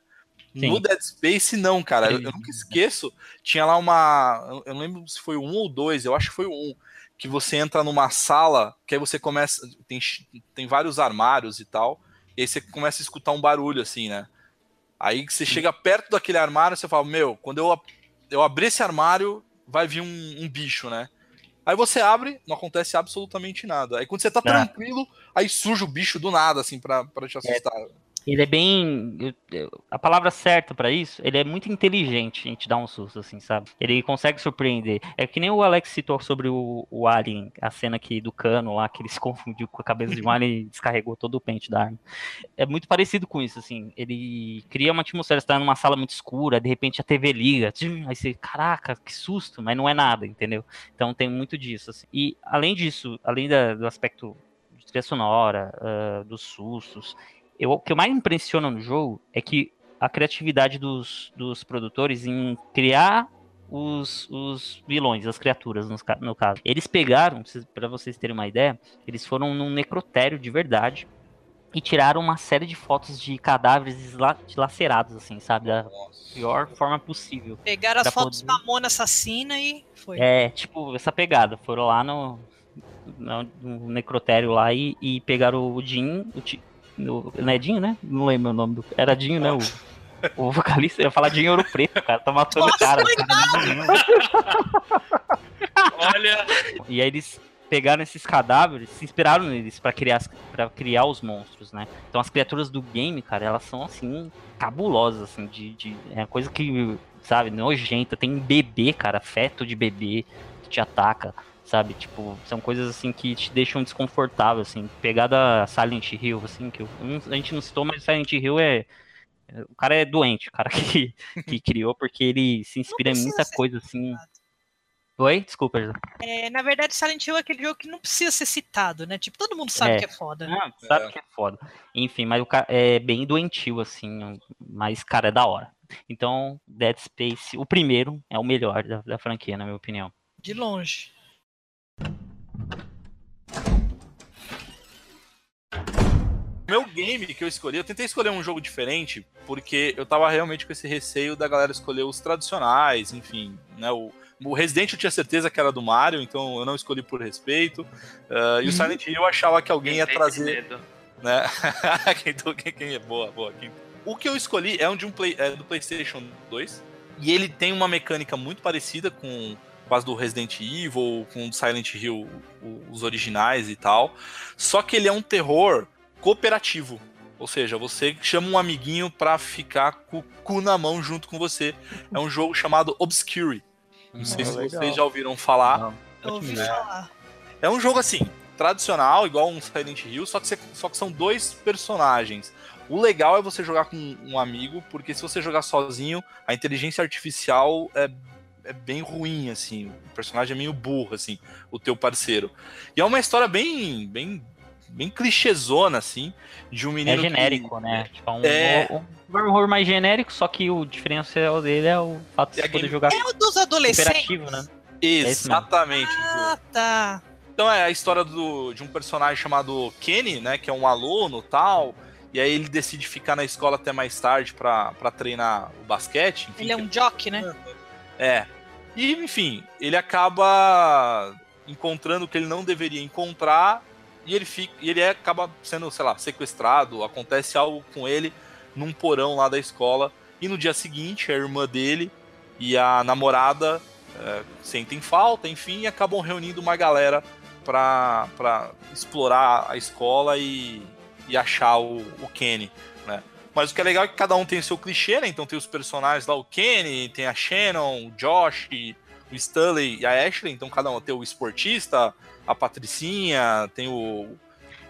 Sim. 0.55 0.69
No 0.69 0.79
Dead 0.79 0.99
Space, 0.99 1.55
não, 1.55 1.83
cara. 1.83 2.11
Eu, 2.11 2.19
eu, 2.19 2.31
nunca 2.31 2.49
esqueço. 2.49 3.13
Tinha 3.43 3.65
lá 3.65 3.77
uma. 3.77 4.63
Eu 4.65 4.73
não 4.73 4.81
lembro 4.81 5.07
se 5.07 5.19
foi 5.19 5.37
um 5.37 5.53
ou 5.53 5.69
dois, 5.69 6.03
eu 6.03 6.15
acho 6.15 6.29
que 6.29 6.35
foi 6.35 6.47
um. 6.47 6.75
Que 7.17 7.27
você 7.27 7.57
entra 7.57 7.83
numa 7.83 8.09
sala, 8.09 8.75
que 8.85 8.95
aí 8.95 8.99
você 8.99 9.19
começa. 9.19 9.61
Tem, 9.87 9.99
tem 10.55 10.67
vários 10.67 10.97
armários 10.97 11.59
e 11.59 11.65
tal. 11.65 12.01
E 12.35 12.41
aí 12.41 12.47
você 12.47 12.59
começa 12.59 13.01
a 13.01 13.03
escutar 13.03 13.31
um 13.31 13.41
barulho, 13.41 13.81
assim, 13.81 14.09
né? 14.09 14.27
Aí 14.99 15.25
você 15.29 15.45
chega 15.45 15.71
perto 15.71 16.09
daquele 16.09 16.37
armário, 16.39 16.75
você 16.75 16.87
fala, 16.87 17.05
meu, 17.05 17.37
quando 17.37 17.59
eu, 17.59 17.79
eu 18.31 18.41
abrir 18.41 18.67
esse 18.67 18.81
armário, 18.81 19.43
vai 19.67 19.87
vir 19.87 20.01
um, 20.01 20.35
um 20.43 20.49
bicho, 20.49 20.89
né? 20.89 21.09
Aí 21.65 21.75
você 21.75 21.99
abre, 21.99 22.39
não 22.47 22.55
acontece 22.55 22.95
absolutamente 22.95 23.67
nada. 23.67 23.99
Aí 23.99 24.05
quando 24.05 24.21
você 24.21 24.31
tá 24.31 24.39
É. 24.39 24.43
tranquilo, 24.43 25.05
aí 25.35 25.49
surge 25.49 25.83
o 25.83 25.87
bicho 25.87 26.17
do 26.19 26.31
nada, 26.31 26.61
assim, 26.61 26.79
pra, 26.79 27.03
pra 27.03 27.27
te 27.27 27.37
assustar. 27.37 27.73
Ele 28.27 28.41
é 28.41 28.45
bem. 28.45 29.17
A 29.89 29.97
palavra 29.97 30.29
certa 30.29 30.75
pra 30.75 30.91
isso, 30.91 31.21
ele 31.23 31.37
é 31.37 31.45
muito 31.45 31.71
inteligente 31.71 32.49
em 32.49 32.55
te 32.55 32.67
dar 32.67 32.75
um 32.75 32.85
susto, 32.85 33.19
assim, 33.19 33.39
sabe? 33.39 33.69
Ele 33.79 34.03
consegue 34.03 34.41
surpreender. 34.41 34.99
É 35.17 35.25
que 35.25 35.39
nem 35.39 35.49
o 35.49 35.63
Alex 35.63 35.87
citou 35.87 36.19
sobre 36.19 36.49
o, 36.49 36.85
o 36.91 37.07
Alien, 37.07 37.53
a 37.61 37.71
cena 37.71 37.95
aqui 37.95 38.19
do 38.19 38.29
cano 38.29 38.75
lá, 38.75 38.89
que 38.89 39.01
ele 39.01 39.07
se 39.07 39.17
confundiu 39.17 39.65
com 39.69 39.81
a 39.81 39.85
cabeça 39.85 40.13
de 40.13 40.21
um 40.21 40.29
alien 40.29 40.59
e 40.59 40.65
descarregou 40.65 41.15
todo 41.15 41.35
o 41.35 41.41
pente 41.41 41.71
da 41.71 41.83
arma. 41.83 41.97
É 42.57 42.65
muito 42.65 42.87
parecido 42.87 43.25
com 43.25 43.41
isso, 43.41 43.59
assim. 43.59 43.93
Ele 43.95 44.63
cria 44.69 44.91
uma 44.91 45.01
atmosfera, 45.01 45.39
você 45.39 45.47
tá 45.47 45.57
numa 45.59 45.75
sala 45.75 45.95
muito 45.95 46.09
escura, 46.11 46.59
de 46.59 46.67
repente 46.67 46.99
a 46.99 47.05
TV 47.05 47.31
liga, 47.31 47.71
tchum, 47.71 48.09
aí 48.09 48.15
você, 48.15 48.33
caraca, 48.33 48.95
que 48.97 49.13
susto, 49.15 49.61
mas 49.61 49.77
não 49.77 49.87
é 49.87 49.93
nada, 49.93 50.27
entendeu? 50.27 50.65
Então 50.95 51.13
tem 51.13 51.29
muito 51.29 51.57
disso, 51.57 51.91
assim. 51.91 52.07
E 52.13 52.35
além 52.43 52.75
disso, 52.75 53.19
além 53.23 53.47
da- 53.47 53.73
do 53.75 53.87
aspecto 53.87 54.35
de 54.77 54.85
trilha 54.85 55.01
sonora, 55.01 55.73
ah, 55.81 56.23
dos 56.25 56.41
sustos, 56.41 57.15
eu, 57.59 57.71
o 57.71 57.79
que 57.79 57.93
mais 57.95 58.11
me 58.11 58.17
impressiona 58.17 58.69
no 58.69 58.79
jogo 58.79 59.21
é 59.33 59.41
que 59.41 59.71
a 59.99 60.07
criatividade 60.07 60.77
dos, 60.77 61.31
dos 61.35 61.63
produtores 61.63 62.25
em 62.25 62.57
criar 62.73 63.27
os, 63.69 64.29
os 64.29 64.83
vilões, 64.87 65.25
as 65.27 65.37
criaturas, 65.37 65.89
ca- 66.01 66.17
no 66.21 66.35
caso. 66.35 66.61
Eles 66.63 66.87
pegaram, 66.87 67.43
para 67.73 67.87
vocês 67.87 68.17
terem 68.17 68.33
uma 68.33 68.47
ideia, 68.47 68.79
eles 69.07 69.25
foram 69.25 69.53
num 69.53 69.69
necrotério 69.69 70.37
de 70.39 70.49
verdade 70.49 71.07
e 71.73 71.81
tiraram 71.81 72.21
uma 72.21 72.37
série 72.37 72.65
de 72.65 72.75
fotos 72.75 73.19
de 73.19 73.37
cadáveres 73.37 74.15
dilacerados, 74.47 75.15
assim, 75.15 75.39
sabe? 75.39 75.67
Da 75.67 75.83
Nossa. 75.83 76.33
pior 76.33 76.67
forma 76.75 76.97
possível. 76.97 77.57
Pegaram 77.63 77.99
as 78.01 78.13
fotos 78.13 78.41
poder- 78.41 78.53
Mamona 78.59 78.87
assassina 78.87 79.59
e 79.59 79.83
foi. 79.93 80.17
É, 80.19 80.49
tipo, 80.49 80.95
essa 80.95 81.11
pegada. 81.11 81.57
Foram 81.57 81.87
lá 81.87 82.03
no, 82.05 82.39
no, 83.17 83.43
no 83.61 83.89
necrotério 83.89 84.51
lá 84.51 84.73
e, 84.73 84.95
e 85.01 85.19
pegaram 85.21 85.75
o 85.75 85.81
Jim, 85.81 86.25
o 86.33 86.41
no, 86.97 87.33
não 87.37 87.53
é 87.53 87.57
Dinho, 87.57 87.79
né? 87.79 87.97
Não 88.01 88.25
lembro 88.25 88.49
o 88.49 88.53
nome 88.53 88.75
do. 88.75 88.85
Era 88.95 89.15
Dinho, 89.15 89.39
né? 89.39 89.51
O, 89.51 89.59
o 90.47 90.51
vocalista, 90.51 91.01
eu 91.01 91.05
ia 91.05 91.11
falar 91.11 91.29
Dinho 91.29 91.51
Ouro 91.51 91.63
Preto, 91.63 92.01
cara. 92.01 92.19
Tá 92.19 92.31
matando 92.31 92.65
o 92.67 92.77
cara. 92.77 93.03
Olha, 96.15 96.45
E 96.89 97.01
aí 97.01 97.07
eles 97.07 97.39
pegaram 97.69 98.01
esses 98.01 98.25
cadáveres, 98.25 98.89
se 98.89 99.05
inspiraram 99.05 99.45
neles 99.45 99.79
pra 99.79 99.91
criar, 99.91 100.21
para 100.51 100.69
criar 100.69 101.05
os 101.05 101.21
monstros, 101.21 101.71
né? 101.71 101.87
Então 102.09 102.19
as 102.19 102.29
criaturas 102.29 102.69
do 102.69 102.81
game, 102.81 103.21
cara, 103.21 103.45
elas 103.45 103.63
são 103.63 103.83
assim, 103.83 104.31
cabulosas, 104.57 105.23
assim, 105.23 105.45
de, 105.47 105.73
de 105.73 105.95
é 106.11 106.19
uma 106.19 106.27
coisa 106.27 106.49
que, 106.49 106.97
sabe, 107.21 107.49
nojenta. 107.51 108.15
Tem 108.17 108.37
bebê, 108.39 108.93
cara, 108.93 109.19
feto 109.19 109.65
de 109.65 109.75
bebê 109.75 110.25
que 110.63 110.69
te 110.69 110.81
ataca, 110.81 111.35
sabe? 111.67 111.93
Tipo, 111.93 112.35
são 112.45 112.59
coisas 112.59 112.89
assim 112.89 113.11
que 113.11 113.35
te 113.35 113.51
deixam 113.51 113.83
desconfortável, 113.83 114.61
assim. 114.63 114.89
Pegada 115.01 115.67
Silent 115.67 116.13
Hill, 116.13 116.41
assim, 116.43 116.71
que 116.71 116.81
eu- 116.81 116.89
a 117.29 117.35
gente 117.35 117.53
não 117.53 117.61
citou, 117.61 117.85
mas 117.85 118.01
Silent 118.03 118.31
Hill 118.33 118.59
é 118.59 118.85
o 119.69 119.75
cara 119.75 119.95
é 119.95 120.03
doente, 120.03 120.49
o 120.49 120.51
cara 120.51 120.69
que, 121.05 121.13
que 121.47 121.59
criou, 121.61 121.93
porque 121.95 122.23
ele 122.23 122.63
se 122.65 122.79
inspira 122.81 123.11
em 123.11 123.21
muita 123.21 123.45
coisa 123.45 123.77
assim. 123.77 124.15
Oi? 125.19 125.39
Desculpa, 125.39 125.79
José. 125.81 125.93
É, 126.21 126.49
na 126.49 126.61
verdade, 126.61 126.93
Silent 126.93 127.25
Hill 127.25 127.37
é 127.37 127.39
aquele 127.39 127.63
jogo 127.63 127.75
que 127.75 127.87
não 127.87 127.97
precisa 127.97 128.29
ser 128.29 128.45
citado, 128.45 129.07
né? 129.07 129.17
Tipo, 129.17 129.37
todo 129.37 129.55
mundo 129.57 129.71
sabe 129.71 129.93
É. 129.93 129.97
que 129.99 130.05
é 130.05 130.07
foda. 130.09 130.47
Ah, 130.47 130.71
sabe 130.85 131.05
É. 131.05 131.11
que 131.11 131.17
é 131.19 131.23
foda. 131.33 131.57
Enfim, 131.95 132.25
mas 132.25 132.39
o 132.41 132.45
cara 132.45 132.65
é 132.69 132.99
bem 132.99 133.25
doentio, 133.25 133.79
assim, 133.79 134.37
mas, 134.59 135.03
cara, 135.03 135.29
é 135.29 135.31
da 135.31 135.45
hora. 135.47 135.71
Então, 136.07 136.59
Dead 136.67 136.97
Space, 136.99 137.57
o 137.57 137.65
primeiro, 137.65 138.21
é 138.29 138.37
o 138.37 138.43
melhor 138.43 138.83
da, 138.83 139.01
da 139.01 139.17
franquia, 139.17 139.57
na 139.57 139.63
minha 139.63 139.75
opinião. 139.77 140.11
De 140.39 140.53
longe. 140.53 141.11
Meu 146.67 146.83
game 146.85 147.25
que 147.27 147.43
eu 147.43 147.47
escolhi, 147.47 147.77
eu 147.77 147.83
tentei 147.83 148.05
escolher 148.05 148.29
um 148.29 148.43
jogo 148.43 148.59
diferente, 148.59 149.25
porque 149.45 149.93
eu 149.95 150.05
tava 150.05 150.29
realmente 150.29 150.65
com 150.65 150.73
esse 150.73 150.85
receio 150.87 151.35
da 151.35 151.47
galera 151.47 151.71
escolher 151.71 152.03
os 152.03 152.19
tradicionais, 152.19 153.13
enfim, 153.13 153.57
né? 153.77 153.89
O, 153.89 154.11
o 154.43 154.53
Resident 154.53 154.91
eu 154.91 154.99
tinha 154.99 155.09
certeza 155.11 155.49
que 155.49 155.59
era 155.59 155.71
do 155.71 155.81
Mario, 155.81 156.21
então 156.21 156.59
eu 156.59 156.65
não 156.65 156.75
escolhi 156.75 157.01
por 157.01 157.21
respeito. 157.21 157.87
Ah, 158.29 158.59
e 158.61 158.67
o 158.67 158.71
Silent 158.73 159.07
Hill 159.07 159.15
eu 159.15 159.25
achava 159.25 159.61
que 159.61 159.71
alguém 159.71 159.95
ia 159.97 160.07
trazer. 160.07 160.67
né? 161.23 161.45
quem, 162.21 162.33
quem, 162.55 162.73
quem 162.73 162.93
é 162.95 162.99
boa, 162.99 163.31
boa. 163.31 163.53
Quem- 163.53 163.71
O 164.05 164.17
que 164.17 164.27
eu 164.27 164.35
escolhi 164.35 164.75
é 164.77 164.89
um 164.89 164.97
de 164.97 165.05
um 165.05 165.11
play, 165.11 165.35
é 165.37 165.51
do 165.51 165.63
PlayStation 165.63 166.21
2 166.49 166.83
e 167.19 167.31
ele 167.31 167.47
tem 167.47 167.71
uma 167.71 167.87
mecânica 167.87 168.35
muito 168.35 168.61
parecida 168.61 169.09
com 169.09 169.55
as 169.95 170.03
do 170.03 170.13
Resident 170.15 170.59
Evil, 170.59 171.25
com 171.33 171.47
o 171.47 171.53
Silent 171.53 171.93
Hill, 171.95 172.27
os 172.91 173.03
originais 173.03 173.69
e 173.69 173.75
tal. 173.75 174.13
Só 174.55 174.81
que 174.81 174.95
ele 174.95 175.07
é 175.07 175.11
um 175.11 175.21
terror 175.21 175.87
cooperativo. 176.21 176.99
Ou 177.39 177.47
seja, 177.47 177.77
você 177.77 178.17
chama 178.21 178.47
um 178.47 178.57
amiguinho 178.57 179.11
pra 179.11 179.37
ficar 179.37 179.91
com 180.07 180.19
o 180.19 180.23
cu 180.43 180.59
na 180.61 180.77
mão 180.77 181.01
junto 181.03 181.27
com 181.27 181.37
você. 181.37 181.75
É 182.13 182.19
um 182.19 182.29
jogo 182.29 182.53
chamado 182.55 182.95
Obscure. 182.97 183.63
Não 184.13 184.25
sei 184.25 184.43
se 184.43 184.51
legal. 184.57 184.81
vocês 184.81 184.95
já 184.95 185.03
ouviram 185.03 185.37
falar. 185.37 185.77
Não. 185.79 185.93
Eu 186.23 186.33
ouvi 186.33 186.59
É. 186.59 186.65
falar. 186.65 187.11
É 187.61 187.69
um 187.69 187.79
jogo 187.79 187.99
assim, 187.99 188.27
tradicional, 188.57 189.27
igual 189.27 189.49
um 189.49 189.61
Silent 189.61 190.03
Hill, 190.05 190.25
só 190.25 190.39
que, 190.39 190.47
você- 190.47 190.57
só 190.73 190.89
que 190.89 190.97
são 190.97 191.11
dois 191.11 191.53
personagens. 191.53 192.51
O 192.89 192.99
legal 192.99 193.37
é 193.37 193.41
você 193.41 193.63
jogar 193.63 193.85
com 193.85 194.15
um 194.25 194.39
amigo, 194.39 194.83
porque 194.89 195.13
se 195.13 195.21
você 195.21 195.41
jogar 195.41 195.61
sozinho, 195.61 196.23
a 196.47 196.53
inteligência 196.53 197.01
artificial 197.03 197.91
é, 197.93 198.09
é 198.67 198.73
bem 198.73 199.01
ruim, 199.01 199.49
assim. 199.49 199.87
O 200.11 200.15
personagem 200.15 200.53
é 200.53 200.57
meio 200.57 200.73
burro, 200.73 201.15
assim, 201.15 201.39
o 201.71 201.79
teu 201.79 201.95
parceiro. 201.95 202.51
E 202.95 203.01
é 203.01 203.05
uma 203.05 203.19
história 203.19 203.47
bem, 203.47 204.07
bem, 204.07 204.43
bem 204.89 205.09
clichêzona, 205.09 205.97
assim, 205.97 206.33
de 206.71 206.87
um 206.87 206.91
É 206.91 206.93
menino. 206.95 207.17
que- 207.17 207.29
genérico, 207.29 207.79
né? 207.79 208.09
Tipo, 208.13 208.29
é 208.29 208.33
um, 208.33 208.45
É. 208.45 208.87
um 209.33 209.47
horror 209.49 209.67
mais 209.67 209.85
genérico, 209.87 210.31
só 210.31 210.47
que 210.47 210.69
o 210.69 210.85
diferencial 210.85 211.61
dele 211.61 211.87
é 211.87 211.99
o 211.99 212.19
fato 212.35 212.53
de 212.53 212.59
É 212.59 212.63
você 212.63 212.69
poder 212.69 212.81
game- 212.83 212.91
jogar 212.91 213.13
É 213.13 213.23
o 213.23 213.33
dos 213.33 213.57
adolescentes. 213.57 214.39
né? 214.51 214.67
Exatamente. 215.01 216.11
Ah, 216.11 216.57
tá. 216.71 217.21
Então 217.53 217.71
é 217.71 217.83
a 217.83 217.89
história 217.89 218.23
do, 218.23 218.73
de 218.73 218.83
um 218.83 218.87
personagem 218.87 219.35
chamado 219.35 219.93
Kenny, 219.99 220.39
né? 220.39 220.57
Que 220.57 220.69
é 220.69 220.73
um 220.73 220.85
aluno 220.87 221.41
tal. 221.41 221.95
E 222.33 222.39
aí 222.39 222.51
ele 222.51 222.67
decide 222.69 223.07
ficar 223.07 223.35
na 223.35 223.43
escola 223.43 223.77
até 223.77 223.91
mais 223.91 224.19
tarde 224.19 224.53
pra 224.53 224.91
pra 224.93 225.09
treinar 225.09 225.71
o 225.81 225.85
basquete. 225.85 226.49
Enfim, 226.51 226.63
Ele 226.65 226.71
é 226.73 226.77
um 226.77 226.87
jock, 226.87 227.31
né? 227.31 227.55
é. 228.19 228.45
E, 228.97 229.13
enfim, 229.13 229.63
ele 229.79 229.95
acaba 229.95 231.33
encontrando 231.67 232.25
o 232.25 232.27
que 232.27 232.37
ele 232.37 232.47
não 232.47 232.63
deveria 232.63 233.01
encontrar. 233.01 233.83
E 234.25 234.33
ele 234.35 234.43
fica. 234.43 234.73
E 234.81 234.89
ele 234.89 234.99
é- 234.99 235.11
acaba 235.11 235.49
sendo, 235.61 235.89
sei 235.91 236.03
lá, 236.03 236.17
sequestrado. 236.17 237.03
Acontece 237.03 237.57
algo 237.57 237.85
com 237.93 238.07
ele 238.07 238.33
num 238.75 238.91
porão 238.91 239.35
lá 239.35 239.47
da 239.47 239.59
escola. 239.59 240.11
E 240.41 240.47
no 240.47 240.57
dia 240.57 240.73
seguinte, 240.73 241.31
a 241.31 241.35
irmã 241.35 241.67
dele 241.67 242.11
e 242.59 242.75
a 242.75 243.03
namorada 243.03 243.79
é, 244.19 244.41
sentem 244.63 244.99
falta, 244.99 245.47
enfim, 245.47 245.81
e 245.81 245.87
acabam 245.87 246.19
reunindo 246.19 246.59
uma 246.59 246.75
galera 246.75 247.23
pra 247.63 248.71
explorar 248.93 249.67
a 249.69 249.77
escola 249.77 250.37
e, 250.37 250.81
e 251.27 251.37
achar 251.37 251.77
o, 251.77 251.97
o 252.21 252.27
Kenny, 252.33 252.71
né? 253.05 253.21
Mas 253.57 253.71
o 253.71 253.73
que 253.73 253.81
é 253.81 253.83
legal 253.83 254.03
é 254.03 254.07
que 254.07 254.13
cada 254.13 254.35
um 254.35 254.45
tem 254.45 254.61
seu 254.61 254.77
clichê, 254.77 255.19
né? 255.19 255.27
Então 255.27 255.43
tem 255.43 255.57
os 255.57 255.65
personagens 255.65 256.27
lá, 256.27 256.35
o 256.35 256.43
Kenny, 256.43 257.09
tem 257.09 257.25
a 257.25 257.33
Shannon, 257.33 258.05
o 258.05 258.11
Josh, 258.11 258.69
o 259.31 259.35
Stanley 259.35 259.97
e 259.99 260.05
a 260.05 260.27
Ashley. 260.27 260.53
Então 260.53 260.69
cada 260.69 260.91
um 260.91 261.01
tem 261.01 261.15
o 261.15 261.23
esportista, 261.23 262.13
a 262.45 262.53
Patricinha, 262.53 263.67
tem 263.73 263.87
o, 263.87 264.37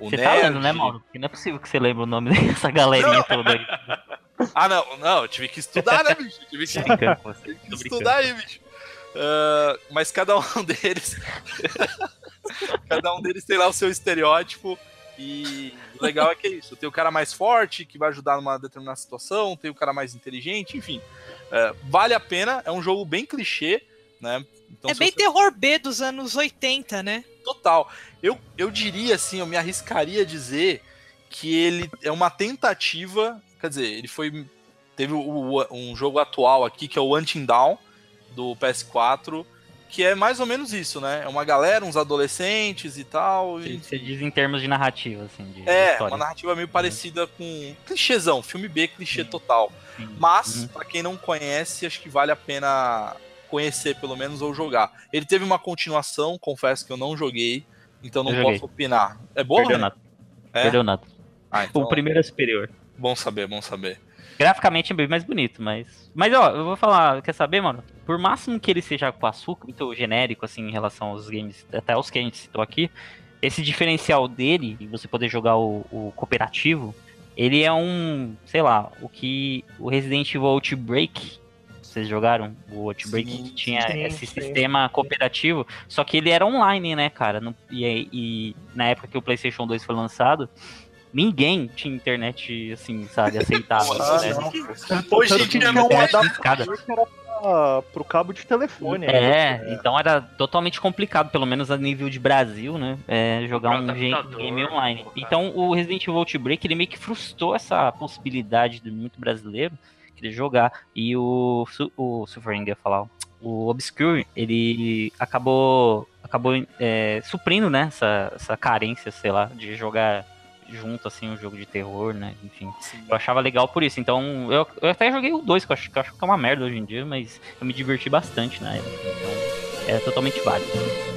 o 0.02 0.10
Você 0.10 0.18
tá 0.18 0.34
nerd. 0.34 0.44
lendo, 0.44 0.60
né, 0.60 0.74
Mauro? 0.74 1.00
Porque 1.00 1.18
não 1.18 1.28
é 1.28 1.30
possível 1.30 1.62
que 1.62 1.70
você 1.70 1.80
lembre 1.80 2.04
o 2.04 2.06
nome 2.06 2.30
dessa 2.46 2.70
galerinha 2.70 3.24
toda 3.24 3.54
aí. 3.54 3.66
Ah, 4.54 4.68
não, 4.68 4.98
não, 4.98 5.22
eu 5.24 5.28
tive 5.28 5.48
que 5.48 5.60
estudar, 5.60 6.04
né, 6.04 6.14
bicho? 6.14 6.40
Eu 6.42 6.48
tive 6.48 6.68
que 6.68 6.84
brincando 6.84 7.22
você. 7.24 7.56
Tem 7.56 7.56
que 7.56 7.74
estudar 7.88 8.18
aí, 8.18 8.34
bicho. 8.34 8.60
Ah, 9.16 9.80
mas 9.90 10.12
cada 10.12 10.38
um 10.38 10.64
deles. 10.64 11.20
cada 12.88 13.16
um 13.16 13.22
deles 13.22 13.46
tem 13.46 13.58
lá 13.58 13.68
o 13.68 13.74
seu 13.74 13.90
estereótipo. 13.90 14.78
E 15.18 15.74
o 16.00 16.04
legal 16.04 16.32
é 16.32 16.36
que 16.36 16.48
é 16.48 16.52
isso. 16.52 16.76
Tem 16.76 16.88
o 16.88 16.92
cara 16.92 17.10
mais 17.10 17.34
forte, 17.34 17.86
que 17.86 17.98
vai 17.98 18.10
ajudar 18.10 18.36
numa 18.38 18.58
determinada 18.58 18.96
situação, 18.98 19.56
tem 19.58 19.72
o 19.72 19.76
cara 19.76 19.92
mais 19.94 20.14
inteligente, 20.14 20.78
enfim. 20.78 21.02
Ah, 21.52 21.74
vale 21.86 22.14
a 22.14 22.20
pena, 22.20 22.62
é 22.66 22.72
um 22.72 22.82
jogo 22.82 23.04
bem 23.04 23.26
clichê, 23.26 23.82
né? 24.22 24.46
Então, 24.70 24.92
é 24.92 24.94
bem 24.94 25.10
você- 25.10 25.16
terror 25.18 25.52
B 25.52 25.80
dos 25.80 26.02
anos 26.02 26.36
80, 26.36 27.02
né? 27.02 27.24
total. 27.44 27.90
Eu, 28.22 28.38
eu 28.58 28.70
diria 28.70 29.16
assim, 29.16 29.40
eu 29.40 29.46
me 29.46 29.56
arriscaria 29.56 30.24
a 30.24 30.26
dizer 30.26 30.84
que 31.30 31.56
ele 31.56 31.90
é 32.04 32.12
uma 32.12 32.30
tentativa. 32.30 33.42
Quer 33.62 33.70
dizer, 33.70 33.86
ele 33.86 34.08
foi. 34.10 34.46
Teve 34.98 35.14
o- 35.14 35.20
o- 35.62 35.68
um 35.74 35.96
jogo 35.96 36.20
atual 36.20 36.66
aqui, 36.66 36.90
que 36.90 37.00
é 37.00 37.02
o 37.02 37.16
Hunting 37.16 37.46
Down, 37.46 37.78
do 38.32 38.54
PS4, 38.58 39.46
que 39.90 40.04
é 40.04 40.14
mais 40.16 40.40
ou 40.40 40.46
menos 40.46 40.74
isso, 40.74 41.00
né? 41.02 41.22
É 41.24 41.28
uma 41.28 41.44
galera, 41.44 41.84
uns 41.86 41.96
adolescentes 41.98 42.98
e 42.98 43.04
tal. 43.04 43.60
Você 43.60 43.70
E, 43.70 43.78
você 43.80 43.98
diz 44.00 44.22
em 44.22 44.30
termos 44.30 44.62
de 44.62 44.68
narrativa, 44.68 45.24
assim, 45.24 45.44
de 45.52 45.68
é, 45.68 45.94
história. 45.94 46.14
uma 46.14 46.18
narrativa 46.18 46.56
meio 46.56 46.68
parecida 46.68 47.26
com. 47.28 47.76
Clichêzão, 47.86 48.42
filme 48.44 48.68
B, 48.68 48.88
clichê 48.88 49.24
Sim. 49.24 49.30
total. 49.30 49.72
Sim. 49.96 50.10
Mas, 50.20 50.56
Uhum. 50.64 50.68
pra 50.70 50.86
quem 50.86 51.02
não 51.02 51.16
conhece, 51.18 51.86
acho 51.86 52.02
que 52.02 52.10
vale 52.10 52.32
a 52.32 52.36
pena 52.36 53.16
conhecer 53.50 53.96
pelo 53.96 54.16
menos 54.16 54.42
ou 54.42 54.54
jogar. 54.54 54.92
Ele 55.12 55.26
teve 55.26 55.44
uma 55.46 55.58
continuação, 55.58 56.38
confesso 56.38 56.86
que 56.86 56.92
eu 56.92 56.98
não 56.98 57.16
joguei, 57.16 57.66
então 58.04 58.24
não 58.24 58.42
posso 58.44 58.66
opinar. 58.66 59.18
É 59.34 59.44
bom, 59.44 59.56
Perdeu 59.56 59.78
né? 59.78 59.82
nada. 59.84 59.96
É? 60.54 60.62
Perdeu 60.64 60.84
nada. 60.84 61.02
Ah, 61.50 61.64
então, 61.66 61.82
O 61.84 61.88
primeiro 61.88 62.20
é 62.20 62.24
superior. 62.24 62.70
Bom 62.98 63.16
saber, 63.16 63.48
bom 63.48 63.62
saber. 63.62 64.00
Graficamente 64.38 64.92
é 64.92 64.96
bem 64.96 65.08
mais 65.08 65.24
bonito, 65.24 65.62
mas. 65.62 66.12
Mas 66.14 66.34
ó, 66.34 66.52
eu 66.52 66.64
vou 66.64 66.76
falar, 66.76 67.22
quer 67.22 67.34
saber, 67.34 67.62
mano? 67.62 67.84
Por 68.06 68.18
máximo 68.18 68.60
que 68.60 68.70
ele 68.70 68.82
seja 68.82 69.12
com 69.12 69.26
açúcar, 69.26 69.66
muito 69.66 69.94
genérico, 69.96 70.46
assim, 70.46 70.68
em 70.68 70.72
relação 70.72 71.10
aos 71.10 71.30
games, 71.30 71.66
até 71.74 71.98
os 71.98 72.10
que 72.10 72.20
a 72.20 72.22
gente 72.22 72.38
citou 72.38 72.62
aqui, 72.62 72.90
esse 73.42 73.62
diferencial 73.62 74.28
dele, 74.28 74.78
e 74.80 74.88
você 74.88 75.08
poder 75.08 75.28
jogar 75.28 75.58
o, 75.58 75.86
o 75.92 76.14
cooperativo, 76.16 76.94
ele 77.36 77.64
é 77.64 77.72
um, 77.72 78.36
sei 78.46 78.62
lá, 78.62 78.92
o 79.02 79.08
que 79.08 79.64
o 79.80 79.90
Resident 79.90 80.28
Evil 80.34 80.48
Outbreak, 80.48 81.40
vocês 81.82 82.08
jogaram 82.08 82.56
o 82.72 82.90
Outbreak, 82.90 83.30
Sim, 83.30 83.44
que 83.44 83.54
tinha 83.54 83.82
sim, 83.82 84.04
esse 84.04 84.26
sim. 84.26 84.42
sistema 84.42 84.90
cooperativo, 84.90 85.66
só 85.88 86.04
que 86.04 86.18
ele 86.18 86.30
era 86.30 86.46
online, 86.46 86.96
né, 86.96 87.10
cara? 87.10 87.42
E, 87.72 88.08
e 88.12 88.56
na 88.76 88.86
época 88.86 89.08
que 89.08 89.18
o 89.18 89.22
PlayStation 89.22 89.66
2 89.66 89.84
foi 89.84 89.96
lançado, 89.96 90.50
ninguém 91.14 91.68
tinha 91.68 91.96
internet, 91.96 92.72
assim, 92.74 93.08
sabe, 93.08 93.38
aceitável. 93.38 93.94
Ah, 94.02 94.22
né? 94.22 94.34
não. 94.34 95.18
Hoje 95.18 95.34
em 95.34 95.38
dia 95.38 95.48
tinha 95.48 95.72
não 95.72 95.88
um 95.88 95.92
é 95.92 96.04
adaptador 96.04 96.78
que 96.78 96.92
era 96.92 97.06
pra, 97.06 97.82
pro 97.94 98.04
cabo 98.04 98.34
de 98.34 98.46
telefone. 98.46 99.06
É, 99.06 99.60
né? 99.60 99.74
então 99.74 99.98
era 99.98 100.22
totalmente 100.22 100.80
complicado, 100.80 101.30
pelo 101.30 101.46
menos 101.46 101.72
a 101.72 101.78
nível 101.78 102.10
de 102.10 102.20
Brasil, 102.20 102.78
né? 102.78 102.98
é, 103.08 103.46
jogar 103.48 103.80
um 103.80 103.88
game 103.88 104.66
online. 104.66 105.04
cara. 105.04 105.14
Então 105.16 105.56
o 105.56 105.74
Resident 105.74 106.04
Evil 106.04 106.18
Outbreak 106.18 106.66
ele 106.66 106.76
meio 106.76 106.90
que 106.90 106.98
frustrou 106.98 107.56
essa 107.56 107.92
possibilidade 107.92 108.80
de 108.80 108.92
muito 108.92 109.20
brasileiro 109.20 109.78
querer 110.18 110.32
jogar. 110.32 110.72
E 110.96 111.16
o, 111.16 111.66
o 111.96 112.26
Suffering, 112.26 112.66
ia 112.68 112.76
falar, 112.76 113.06
o 113.40 113.70
Obscure, 113.70 114.26
ele 114.36 115.14
acabou 115.20 116.08
acabou 116.24 116.54
é, 116.80 117.22
suprindo, 117.24 117.70
né? 117.70 117.86
Essa, 117.88 118.34
essa 118.36 118.58
carência, 118.58 119.12
sei 119.12 119.32
lá, 119.32 119.46
de 119.46 119.76
jogar 119.76 120.26
junto, 120.70 121.08
assim, 121.08 121.30
um 121.30 121.38
jogo 121.38 121.58
de 121.58 121.66
terror, 121.66 122.14
né? 122.14 122.36
Enfim. 122.44 122.72
Eu 123.10 123.16
achava 123.16 123.40
legal 123.40 123.68
por 123.68 123.84
isso. 123.84 124.00
Então, 124.00 124.52
eu, 124.52 124.68
eu 124.82 124.90
até 124.90 125.12
joguei 125.12 125.34
o 125.34 125.42
2, 125.42 125.66
que 125.66 125.72
eu 125.72 125.74
acho, 125.74 125.90
que 125.90 125.98
eu 125.98 126.02
acho 126.02 126.14
que 126.14 126.24
é 126.24 126.26
uma 126.26 126.38
merda 126.38 126.66
hoje 126.66 126.78
em 126.78 126.86
dia, 126.86 127.06
mas 127.06 127.40
eu 127.60 127.66
me 127.66 127.74
diverti 127.74 128.10
bastante 128.10 128.62
na 128.62 128.76
época. 128.76 128.92
Então, 128.92 129.96
é 129.96 130.00
totalmente 130.00 130.40
válido. 130.42 131.17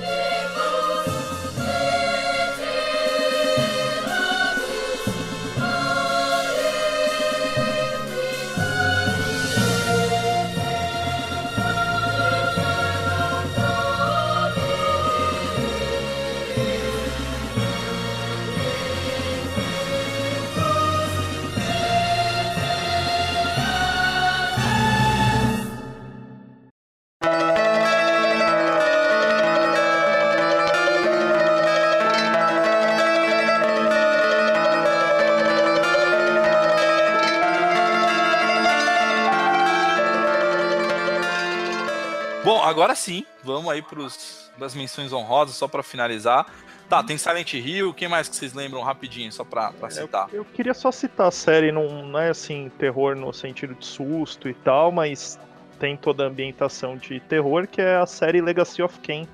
Agora 42.70 42.94
sim, 42.94 43.24
vamos 43.44 43.70
aí 43.70 43.82
pros 43.82 44.50
das 44.58 44.74
menções 44.74 45.12
honrosas, 45.12 45.56
só 45.56 45.66
pra 45.68 45.82
finalizar. 45.82 46.46
Tá, 46.88 47.02
tem 47.02 47.16
Silent 47.16 47.54
Hill, 47.54 47.94
quem 47.94 48.08
mais 48.08 48.28
que 48.28 48.34
vocês 48.34 48.52
lembram 48.52 48.82
rapidinho, 48.82 49.30
só 49.30 49.44
pra, 49.44 49.72
pra 49.72 49.88
citar? 49.90 50.28
Eu 50.32 50.44
queria 50.44 50.74
só 50.74 50.90
citar 50.90 51.28
a 51.28 51.30
série, 51.30 51.70
não, 51.70 52.04
não 52.06 52.18
é 52.18 52.30
assim, 52.30 52.70
terror 52.78 53.14
no 53.14 53.32
sentido 53.32 53.74
de 53.74 53.86
susto 53.86 54.48
e 54.48 54.54
tal, 54.54 54.90
mas 54.90 55.38
tem 55.78 55.96
toda 55.96 56.24
a 56.24 56.26
ambientação 56.26 56.96
de 56.96 57.20
terror, 57.20 57.66
que 57.68 57.80
é 57.80 57.96
a 57.96 58.06
série 58.06 58.40
Legacy 58.40 58.82
of 58.82 58.98
Kain, 59.00 59.26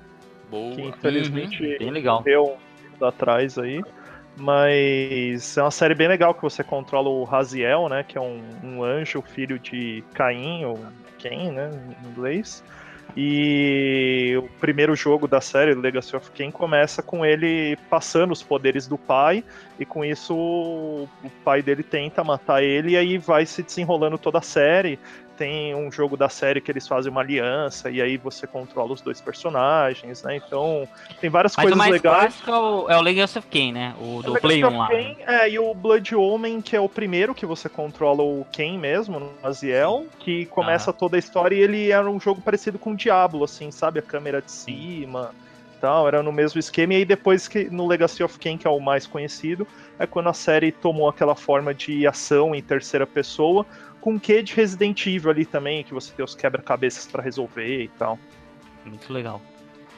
Boa. 0.51 0.75
que 0.75 0.81
infelizmente 0.83 1.63
Uhum, 1.63 1.77
bem 1.79 1.91
legal. 1.91 2.19
morreu 2.19 2.43
um 2.53 2.91
tempo 2.91 3.05
atrás 3.05 3.57
aí. 3.57 3.81
Mas 4.39 5.57
é 5.57 5.61
uma 5.63 5.71
série 5.71 5.95
bem 5.95 6.07
legal 6.07 6.33
que 6.33 6.41
você 6.43 6.63
controla 6.63 7.09
o 7.09 7.23
Raziel, 7.23 7.89
né? 7.89 8.03
Que 8.07 8.17
é 8.17 8.21
um, 8.21 8.39
um 8.63 8.83
anjo, 8.83 9.21
filho 9.21 9.57
de 9.57 10.03
Caim, 10.13 10.63
ou 10.63 10.79
Cain, 11.21 11.51
né? 11.51 11.71
Em 12.03 12.07
inglês. 12.07 12.63
E 13.19 14.35
o 14.37 14.47
primeiro 14.59 14.95
jogo 14.95 15.27
da 15.27 15.41
série, 15.41 15.73
Legacy 15.73 16.15
of 16.15 16.29
Kain, 16.29 16.51
começa 16.51 17.01
com 17.01 17.25
ele 17.25 17.75
passando 17.89 18.31
os 18.31 18.43
poderes 18.43 18.85
do 18.85 18.95
pai, 18.95 19.43
e 19.79 19.85
com 19.85 20.05
isso 20.05 20.35
o 20.35 21.09
pai 21.43 21.63
dele 21.63 21.81
tenta 21.81 22.23
matar 22.23 22.61
ele, 22.61 22.91
e 22.91 22.97
aí 22.97 23.17
vai 23.17 23.43
se 23.47 23.63
desenrolando 23.63 24.19
toda 24.19 24.37
a 24.37 24.43
série. 24.43 24.99
Tem 25.37 25.75
um 25.75 25.91
jogo 25.91 26.17
da 26.17 26.29
série 26.29 26.59
que 26.59 26.71
eles 26.71 26.87
fazem 26.87 27.11
uma 27.11 27.21
aliança, 27.21 27.89
e 27.89 28.01
aí 28.01 28.17
você 28.17 28.47
controla 28.47 28.93
os 28.93 29.01
dois 29.01 29.21
personagens, 29.21 30.23
né? 30.23 30.35
Então 30.35 30.87
tem 31.21 31.29
várias 31.29 31.55
Mas 31.55 31.65
o 31.65 31.69
coisas 31.69 31.91
legais. 31.91 32.35
é 32.45 32.51
o, 32.51 32.89
é 32.89 32.97
o 32.97 33.01
Legacy 33.01 33.37
of 33.37 33.47
Kain, 33.47 33.71
né? 33.71 33.95
O 33.99 34.21
do 34.21 34.33
Legacy 34.33 34.41
Play 34.41 34.63
of 34.63 34.75
1 34.75 34.77
lá. 34.77 34.87
Kain, 34.87 35.17
é, 35.27 35.49
e 35.49 35.59
o 35.59 35.73
Blood 35.73 36.15
Omen, 36.15 36.61
que 36.61 36.75
é 36.75 36.79
o 36.79 36.89
primeiro 36.89 37.35
que 37.35 37.45
você 37.45 37.69
controla 37.69 38.23
o 38.23 38.45
Ken 38.51 38.77
mesmo, 38.77 39.19
no 39.19 39.31
Aziel, 39.43 40.05
que 40.19 40.45
começa 40.47 40.91
toda 40.91 41.15
a 41.15 41.19
história 41.19 41.55
e 41.55 41.59
ele 41.59 41.91
era 41.91 42.09
um 42.09 42.19
jogo 42.19 42.41
parecido 42.41 42.79
com 42.79 42.91
o 42.91 42.95
Diablo, 42.95 43.43
assim, 43.43 43.71
sabe? 43.71 43.99
A 43.99 44.01
câmera 44.01 44.41
de 44.41 44.51
cima 44.51 45.31
e 45.35 45.56
tal, 45.77 46.07
era 46.07 46.21
no 46.23 46.31
mesmo 46.31 46.59
esquema. 46.59 46.93
E 46.93 46.97
aí 46.97 47.05
depois 47.05 47.47
que 47.47 47.69
no 47.69 47.87
Legacy 47.87 48.23
of 48.23 48.37
Kain, 48.39 48.57
que 48.57 48.67
é 48.67 48.69
o 48.69 48.79
mais 48.79 49.05
conhecido, 49.07 49.67
é 49.97 50.05
quando 50.05 50.29
a 50.29 50.33
série 50.33 50.71
tomou 50.71 51.07
aquela 51.09 51.35
forma 51.35 51.73
de 51.73 52.05
ação 52.07 52.53
em 52.53 52.61
terceira 52.61 53.05
pessoa, 53.07 53.65
com 54.01 54.13
um 54.13 54.19
quê 54.19 54.41
de 54.43 54.53
Resident 54.53 55.05
Evil 55.05 55.29
ali 55.31 55.45
também, 55.45 55.83
que 55.83 55.93
você 55.93 56.13
tem 56.13 56.23
os 56.23 56.35
quebra-cabeças 56.35 57.07
pra 57.07 57.23
resolver 57.23 57.83
e 57.83 57.87
tal. 57.89 58.17
Muito 58.85 59.11
legal. 59.11 59.41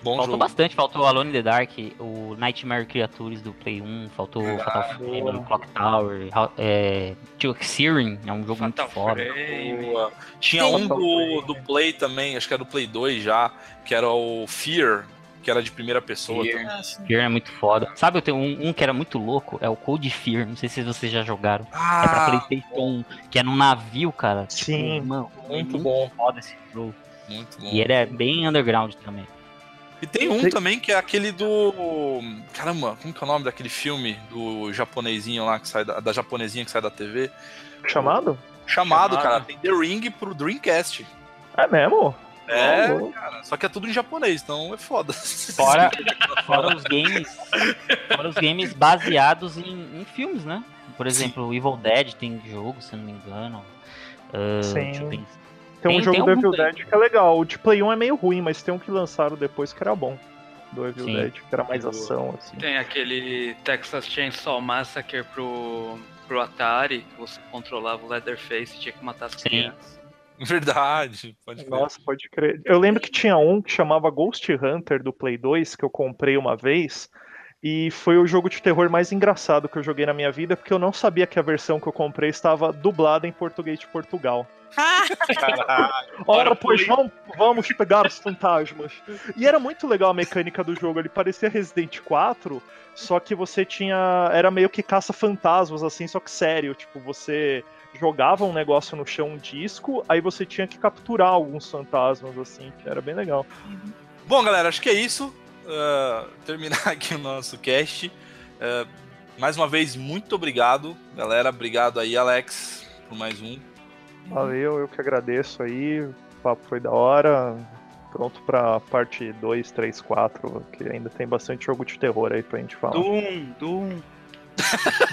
Bom 0.01 0.15
faltou 0.15 0.33
jogo. 0.33 0.37
bastante, 0.37 0.75
faltou 0.75 1.05
Alone 1.05 1.29
in 1.29 1.33
the 1.33 1.41
Dark, 1.41 1.71
o 1.99 2.33
Nightmare 2.37 2.85
Creatures 2.85 3.41
do 3.41 3.53
Play 3.53 3.81
1, 3.81 4.09
faltou 4.15 4.41
Ah, 4.47 4.57
Fatal 4.63 4.83
Frame. 4.97 5.43
Clock 5.45 5.67
Tower, 5.71 6.29
é, 6.57 7.15
Tio 7.37 7.53
Siren, 7.59 8.17
é 8.25 8.31
um 8.31 8.45
jogo 8.45 8.55
Fatal 8.55 8.85
muito 8.85 8.93
foda. 8.93 9.21
Tinha 10.39 10.63
Sim. 10.63 10.75
um 10.75 10.87
do, 10.87 11.41
do 11.41 11.55
Play 11.63 11.91
também, 11.91 12.37
acho 12.37 12.47
que 12.47 12.53
era 12.53 12.63
do 12.63 12.69
Play 12.69 12.87
2 12.87 13.21
já, 13.23 13.51
que 13.83 13.93
era 13.93 14.09
o 14.09 14.45
Fear, 14.47 15.05
que 15.41 15.49
era 15.49 15.61
de 15.63 15.71
primeira 15.71 16.01
pessoa. 16.01 16.43
Fear. 16.43 16.59
também. 16.61 16.77
Ah, 16.79 16.83
sim. 16.83 17.05
Fear 17.05 17.21
é 17.25 17.29
muito 17.29 17.51
foda. 17.53 17.91
Sabe, 17.95 18.17
eu 18.17 18.21
tenho 18.21 18.37
um, 18.37 18.69
um 18.69 18.73
que 18.73 18.83
era 18.83 18.93
muito 18.93 19.17
louco, 19.17 19.57
é 19.61 19.69
o 19.69 19.75
Code 19.75 20.09
Fear, 20.09 20.47
não 20.47 20.55
sei 20.55 20.67
se 20.69 20.83
vocês 20.83 21.11
já 21.11 21.23
jogaram. 21.23 21.65
É 21.65 21.69
pra 21.71 22.25
Ah, 22.27 22.29
Playstation 22.47 22.75
1, 22.79 23.05
que 23.31 23.39
é 23.39 23.43
num 23.43 23.55
navio, 23.55 24.11
cara. 24.11 24.45
Tipo, 24.45 24.65
Sim, 24.65 25.01
mano, 25.01 25.31
muito 25.47 25.71
muito 25.71 25.79
bom. 25.79 26.11
foda 26.15 26.39
esse 26.39 26.55
jogo. 26.73 26.93
muito 27.27 27.59
bom. 27.59 27.67
E 27.71 27.79
ele 27.81 27.93
é 27.93 28.05
bem 28.05 28.47
underground 28.47 28.93
também. 29.05 29.27
E 30.01 30.07
tem 30.07 30.29
um 30.29 30.39
Sim. 30.39 30.49
também 30.49 30.79
que 30.79 30.93
é 30.93 30.95
aquele 30.95 31.31
do. 31.31 32.21
Caramba, 32.53 32.97
como 33.01 33.13
que 33.13 33.21
é 33.21 33.27
o 33.27 33.27
nome 33.27 33.43
daquele 33.43 33.67
filme 33.67 34.17
do 34.29 34.71
japonesinho 34.71 35.45
lá 35.45 35.59
que 35.59 35.67
sai 35.67 35.83
da, 35.83 35.99
da 35.99 36.13
japonesinha 36.13 36.63
que 36.63 36.71
sai 36.71 36.81
da 36.81 36.89
TV? 36.89 37.29
chamado? 37.87 38.37
Chamado, 38.65 39.15
Chamado. 39.15 39.17
cara, 39.23 39.39
tem 39.41 39.57
The 39.57 39.71
Ring 39.71 40.09
pro 40.11 40.33
Dreamcast. 40.33 41.05
É 41.57 41.67
mesmo? 41.67 42.15
É, 42.49 42.91
Oh, 42.91 43.11
cara, 43.11 43.43
só 43.43 43.55
que 43.55 43.65
é 43.65 43.69
tudo 43.69 43.87
em 43.87 43.93
japonês, 43.93 44.41
então 44.41 44.73
é 44.73 44.77
foda. 44.77 45.13
Fora, 45.55 45.91
fora 46.45 46.75
os 46.75 46.83
games. 46.83 47.27
Fora 48.15 48.29
os 48.29 48.35
games 48.35 48.73
baseados 48.73 49.57
em, 49.57 50.01
em 50.01 50.05
filmes, 50.05 50.43
né? 50.45 50.63
Por 50.97 51.05
exemplo, 51.07 51.47
o 51.47 51.53
Evil 51.53 51.77
Dead 51.77 52.13
tem 52.13 52.41
jogo, 52.45 52.81
se 52.81 52.93
eu 52.93 52.97
não 52.97 53.05
me 53.05 53.11
engano. 53.11 53.63
Ah, 54.33 54.63
Sim. 54.63 54.73
pensar. 55.09 55.09
Tem, 55.09 55.91
um 55.91 55.95
Tem- 55.95 56.01
jogo 56.01 56.15
tem 56.17 56.25
do 56.25 56.31
Evil 56.31 56.51
aí. 56.51 56.57
Dead 56.73 56.85
que 56.87 56.93
é 56.93 56.97
legal. 56.97 57.39
O 57.39 57.45
de 57.45 57.57
Play 57.59 57.81
1 57.83 57.91
é 57.91 57.95
meio 57.95 58.15
ruim, 58.15 58.41
mas 58.41 58.61
tem 58.61 58.73
um 58.73 58.79
que 58.79 58.91
lançaram 58.91 59.37
depois 59.37 59.71
que 59.71 59.81
era 59.81 59.95
bom. 59.95 60.17
Do 60.71 60.87
Evil 60.87 61.05
Sim. 61.05 61.13
Dead, 61.15 61.33
que 61.33 61.41
era 61.53 61.63
mais 61.63 61.81
Boa. 61.83 61.91
ação, 61.95 62.35
assim. 62.37 62.57
Tem 62.57 62.77
aquele 62.77 63.55
Texas 63.63 64.05
Chainsaw 64.07 64.59
Massacre 64.61 65.23
pro, 65.23 65.97
pro 66.27 66.41
Atari, 66.41 67.01
que 67.01 67.19
você 67.19 67.39
controlava 67.51 68.05
o 68.05 68.09
Leatherface 68.09 68.75
e 68.75 68.79
tinha 68.79 68.91
que 68.93 69.03
matar 69.03 69.27
as 69.27 69.33
Sim. 69.33 69.49
crianças. 69.49 69.98
Verdade, 70.45 71.35
pode 71.45 71.65
crer. 71.65 71.69
Nossa, 71.69 71.99
pode 72.03 72.29
crer. 72.29 72.61
Eu 72.65 72.79
lembro 72.79 73.01
que 73.01 73.11
tinha 73.11 73.37
um 73.37 73.61
que 73.61 73.71
chamava 73.71 74.09
Ghost 74.09 74.51
Hunter 74.53 75.03
do 75.03 75.11
Play 75.11 75.37
2, 75.37 75.75
que 75.75 75.83
eu 75.83 75.89
comprei 75.89 76.37
uma 76.37 76.55
vez. 76.55 77.09
E 77.61 77.91
foi 77.91 78.17
o 78.17 78.25
jogo 78.25 78.49
de 78.49 78.61
terror 78.61 78.89
mais 78.89 79.11
engraçado 79.11 79.67
que 79.67 79.77
eu 79.77 79.83
joguei 79.83 80.05
na 80.05 80.13
minha 80.13 80.31
vida, 80.31 80.55
porque 80.55 80.71
eu 80.71 80.79
não 80.79 80.93
sabia 80.93 81.27
que 81.27 81.37
a 81.37 81.41
versão 81.41 81.77
que 81.77 81.87
eu 81.87 81.91
comprei 81.93 82.29
estava 82.29 82.71
dublada 82.71 83.27
em 83.27 83.33
português 83.33 83.77
de 83.77 83.87
Portugal. 83.87 84.47
Ora, 86.25 86.55
pois 86.55 86.85
vamos, 86.87 87.11
vamos 87.37 87.67
pegar 87.67 88.07
os 88.07 88.17
fantasmas. 88.17 88.93
E 89.35 89.45
era 89.45 89.59
muito 89.59 89.87
legal 89.87 90.11
a 90.11 90.13
mecânica 90.13 90.63
do 90.63 90.73
jogo. 90.73 90.99
Ele 90.99 91.09
parecia 91.09 91.49
Resident 91.49 91.99
4, 91.99 92.61
só 92.95 93.19
que 93.19 93.35
você 93.35 93.65
tinha. 93.65 94.29
Era 94.31 94.49
meio 94.49 94.69
que 94.69 94.81
caça-fantasmas, 94.81 95.83
assim, 95.83 96.07
só 96.07 96.19
que 96.19 96.31
sério. 96.31 96.73
Tipo, 96.75 96.99
você 96.99 97.63
jogava 97.99 98.45
um 98.45 98.53
negócio 98.53 98.95
no 98.95 99.05
chão, 99.05 99.29
um 99.29 99.37
disco, 99.37 100.03
aí 100.07 100.21
você 100.21 100.45
tinha 100.45 100.65
que 100.65 100.77
capturar 100.77 101.29
alguns 101.29 101.69
fantasmas, 101.69 102.37
assim, 102.37 102.71
que 102.81 102.89
era 102.89 103.01
bem 103.01 103.13
legal. 103.13 103.45
Bom, 104.25 104.43
galera, 104.43 104.69
acho 104.69 104.81
que 104.81 104.89
é 104.89 104.93
isso. 104.93 105.33
Uh, 105.65 106.27
terminar 106.45 106.87
aqui 106.87 107.15
o 107.15 107.19
nosso 107.19 107.57
cast. 107.57 108.07
Uh, 108.07 108.87
mais 109.37 109.57
uma 109.57 109.67
vez, 109.67 109.95
muito 109.95 110.35
obrigado, 110.35 110.95
galera. 111.15 111.49
Obrigado 111.49 111.99
aí, 111.99 112.15
Alex, 112.15 112.89
por 113.09 113.17
mais 113.17 113.41
um. 113.41 113.59
Valeu, 114.27 114.79
eu 114.79 114.87
que 114.87 115.01
agradeço 115.01 115.61
aí. 115.63 116.01
O 116.01 116.15
papo 116.41 116.61
foi 116.67 116.79
da 116.79 116.91
hora. 116.91 117.57
Pronto 118.11 118.41
pra 118.41 118.79
parte 118.79 119.31
2, 119.33 119.71
3, 119.71 120.01
4, 120.01 120.65
que 120.71 120.89
ainda 120.89 121.09
tem 121.09 121.27
bastante 121.27 121.65
jogo 121.65 121.85
de 121.85 121.99
terror 121.99 122.31
aí 122.31 122.41
pra 122.41 122.59
gente 122.59 122.75
falar. 122.75 122.93
Doom, 122.93 123.53
Doom. 123.59 123.89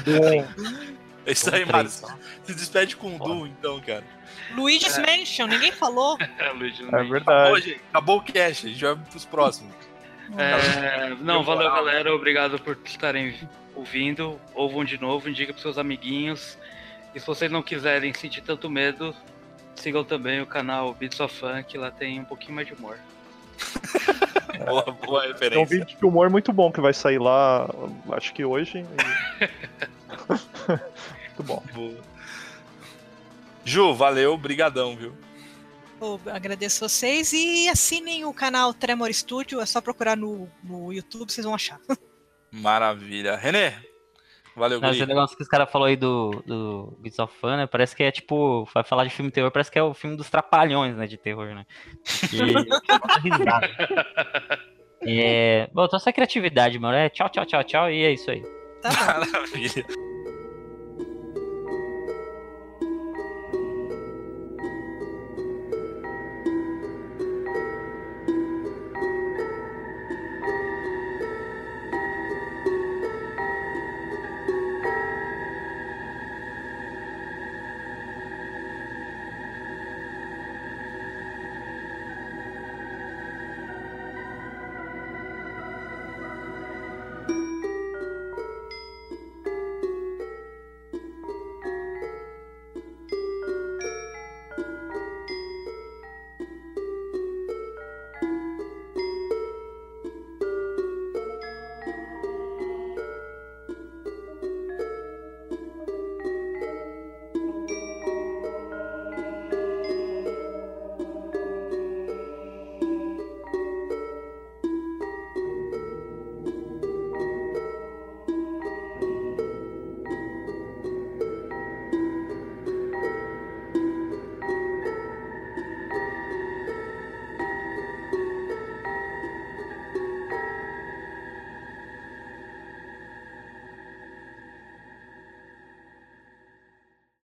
Doom. 0.04 0.95
É 1.26 1.32
isso 1.32 1.52
aí, 1.54 1.64
Márcio. 1.64 2.06
Se 2.44 2.54
despede 2.54 2.96
com 2.96 3.16
o 3.16 3.18
Doom, 3.18 3.46
então, 3.46 3.80
cara. 3.80 4.04
Luigi's 4.54 4.96
Mansion, 4.98 5.46
ninguém 5.48 5.72
falou. 5.72 6.16
É, 6.38 6.50
Luigi, 6.52 6.82
É 6.84 6.86
Acabou, 6.86 7.10
verdade. 7.10 7.60
gente. 7.62 7.80
Acabou 7.90 8.18
o 8.18 8.22
cast, 8.22 8.66
a 8.66 8.70
gente 8.70 8.84
vai 8.84 8.96
pros 8.96 9.24
próximos. 9.24 9.74
É, 10.36 11.14
não, 11.20 11.42
valeu 11.44 11.70
galera, 11.70 12.12
obrigado 12.14 12.58
por 12.58 12.76
estarem 12.84 13.34
ouvindo. 13.74 14.40
Ouvam 14.54 14.84
de 14.84 14.98
novo, 15.00 15.28
indica 15.28 15.52
pros 15.52 15.62
seus 15.62 15.78
amiguinhos. 15.78 16.58
E 17.14 17.20
se 17.20 17.26
vocês 17.26 17.50
não 17.50 17.62
quiserem 17.62 18.12
sentir 18.14 18.42
tanto 18.42 18.68
medo, 18.68 19.14
sigam 19.76 20.04
também 20.04 20.40
o 20.40 20.46
canal 20.46 20.92
Beats 20.94 21.18
of 21.20 21.34
Funk, 21.34 21.76
lá 21.78 21.90
tem 21.90 22.20
um 22.20 22.24
pouquinho 22.24 22.54
mais 22.54 22.66
de 22.66 22.74
humor. 22.74 22.98
Boa, 24.66 24.82
boa 25.04 25.20
Tem 25.20 25.28
um 25.28 25.32
referência. 25.34 25.66
vídeo 25.66 25.98
de 25.98 26.04
humor 26.06 26.30
muito 26.30 26.50
bom 26.52 26.72
que 26.72 26.80
vai 26.80 26.92
sair 26.94 27.18
lá, 27.18 27.68
acho 28.12 28.32
que 28.32 28.42
hoje. 28.44 28.78
e- 28.78 28.86
muito 31.36 31.42
bom. 31.42 31.62
Boa. 31.74 32.00
Ju, 33.64 33.94
valeu, 33.94 34.36
brigadão, 34.36 34.96
viu? 34.96 35.14
Eu 36.00 36.20
agradeço 36.26 36.86
vocês 36.88 37.32
e 37.32 37.68
assinem 37.68 38.24
o 38.24 38.32
canal 38.32 38.72
Tremor 38.72 39.12
Studio, 39.12 39.60
é 39.60 39.66
só 39.66 39.80
procurar 39.80 40.16
no, 40.16 40.48
no 40.62 40.92
YouTube, 40.92 41.30
vocês 41.30 41.44
vão 41.44 41.54
achar. 41.54 41.80
Maravilha. 42.52 43.36
Renê, 43.36 43.72
valeu, 44.54 44.80
Não, 44.80 44.90
esse 44.90 45.04
negócio 45.04 45.36
que 45.36 45.42
os 45.42 45.48
caras 45.48 45.70
falaram 45.70 45.90
aí 45.90 45.96
do, 45.96 46.42
do 46.46 46.96
Beats 47.00 47.18
of 47.18 47.34
Fun, 47.38 47.56
né? 47.56 47.66
Parece 47.66 47.96
que 47.96 48.02
é 48.02 48.10
tipo, 48.10 48.68
vai 48.72 48.84
falar 48.84 49.04
de 49.04 49.10
filme 49.10 49.30
terror, 49.30 49.50
parece 49.50 49.70
que 49.70 49.78
é 49.78 49.82
o 49.82 49.94
filme 49.94 50.16
dos 50.16 50.30
trapalhões, 50.30 50.96
né? 50.96 51.06
De 51.06 51.16
terror, 51.16 51.54
né? 51.54 51.66
E... 52.32 53.28
risada. 53.28 53.68
É... 55.08 55.68
Bom, 55.72 55.84
então 55.84 55.98
essa 55.98 56.12
criatividade, 56.12 56.78
mano. 56.78 56.96
É 56.96 57.08
tchau, 57.10 57.28
tchau, 57.28 57.44
tchau, 57.44 57.62
tchau, 57.62 57.90
e 57.90 58.02
é 58.02 58.12
isso 58.12 58.30
aí. 58.30 58.42
Tá. 58.80 58.90
Maravilha. 58.92 59.86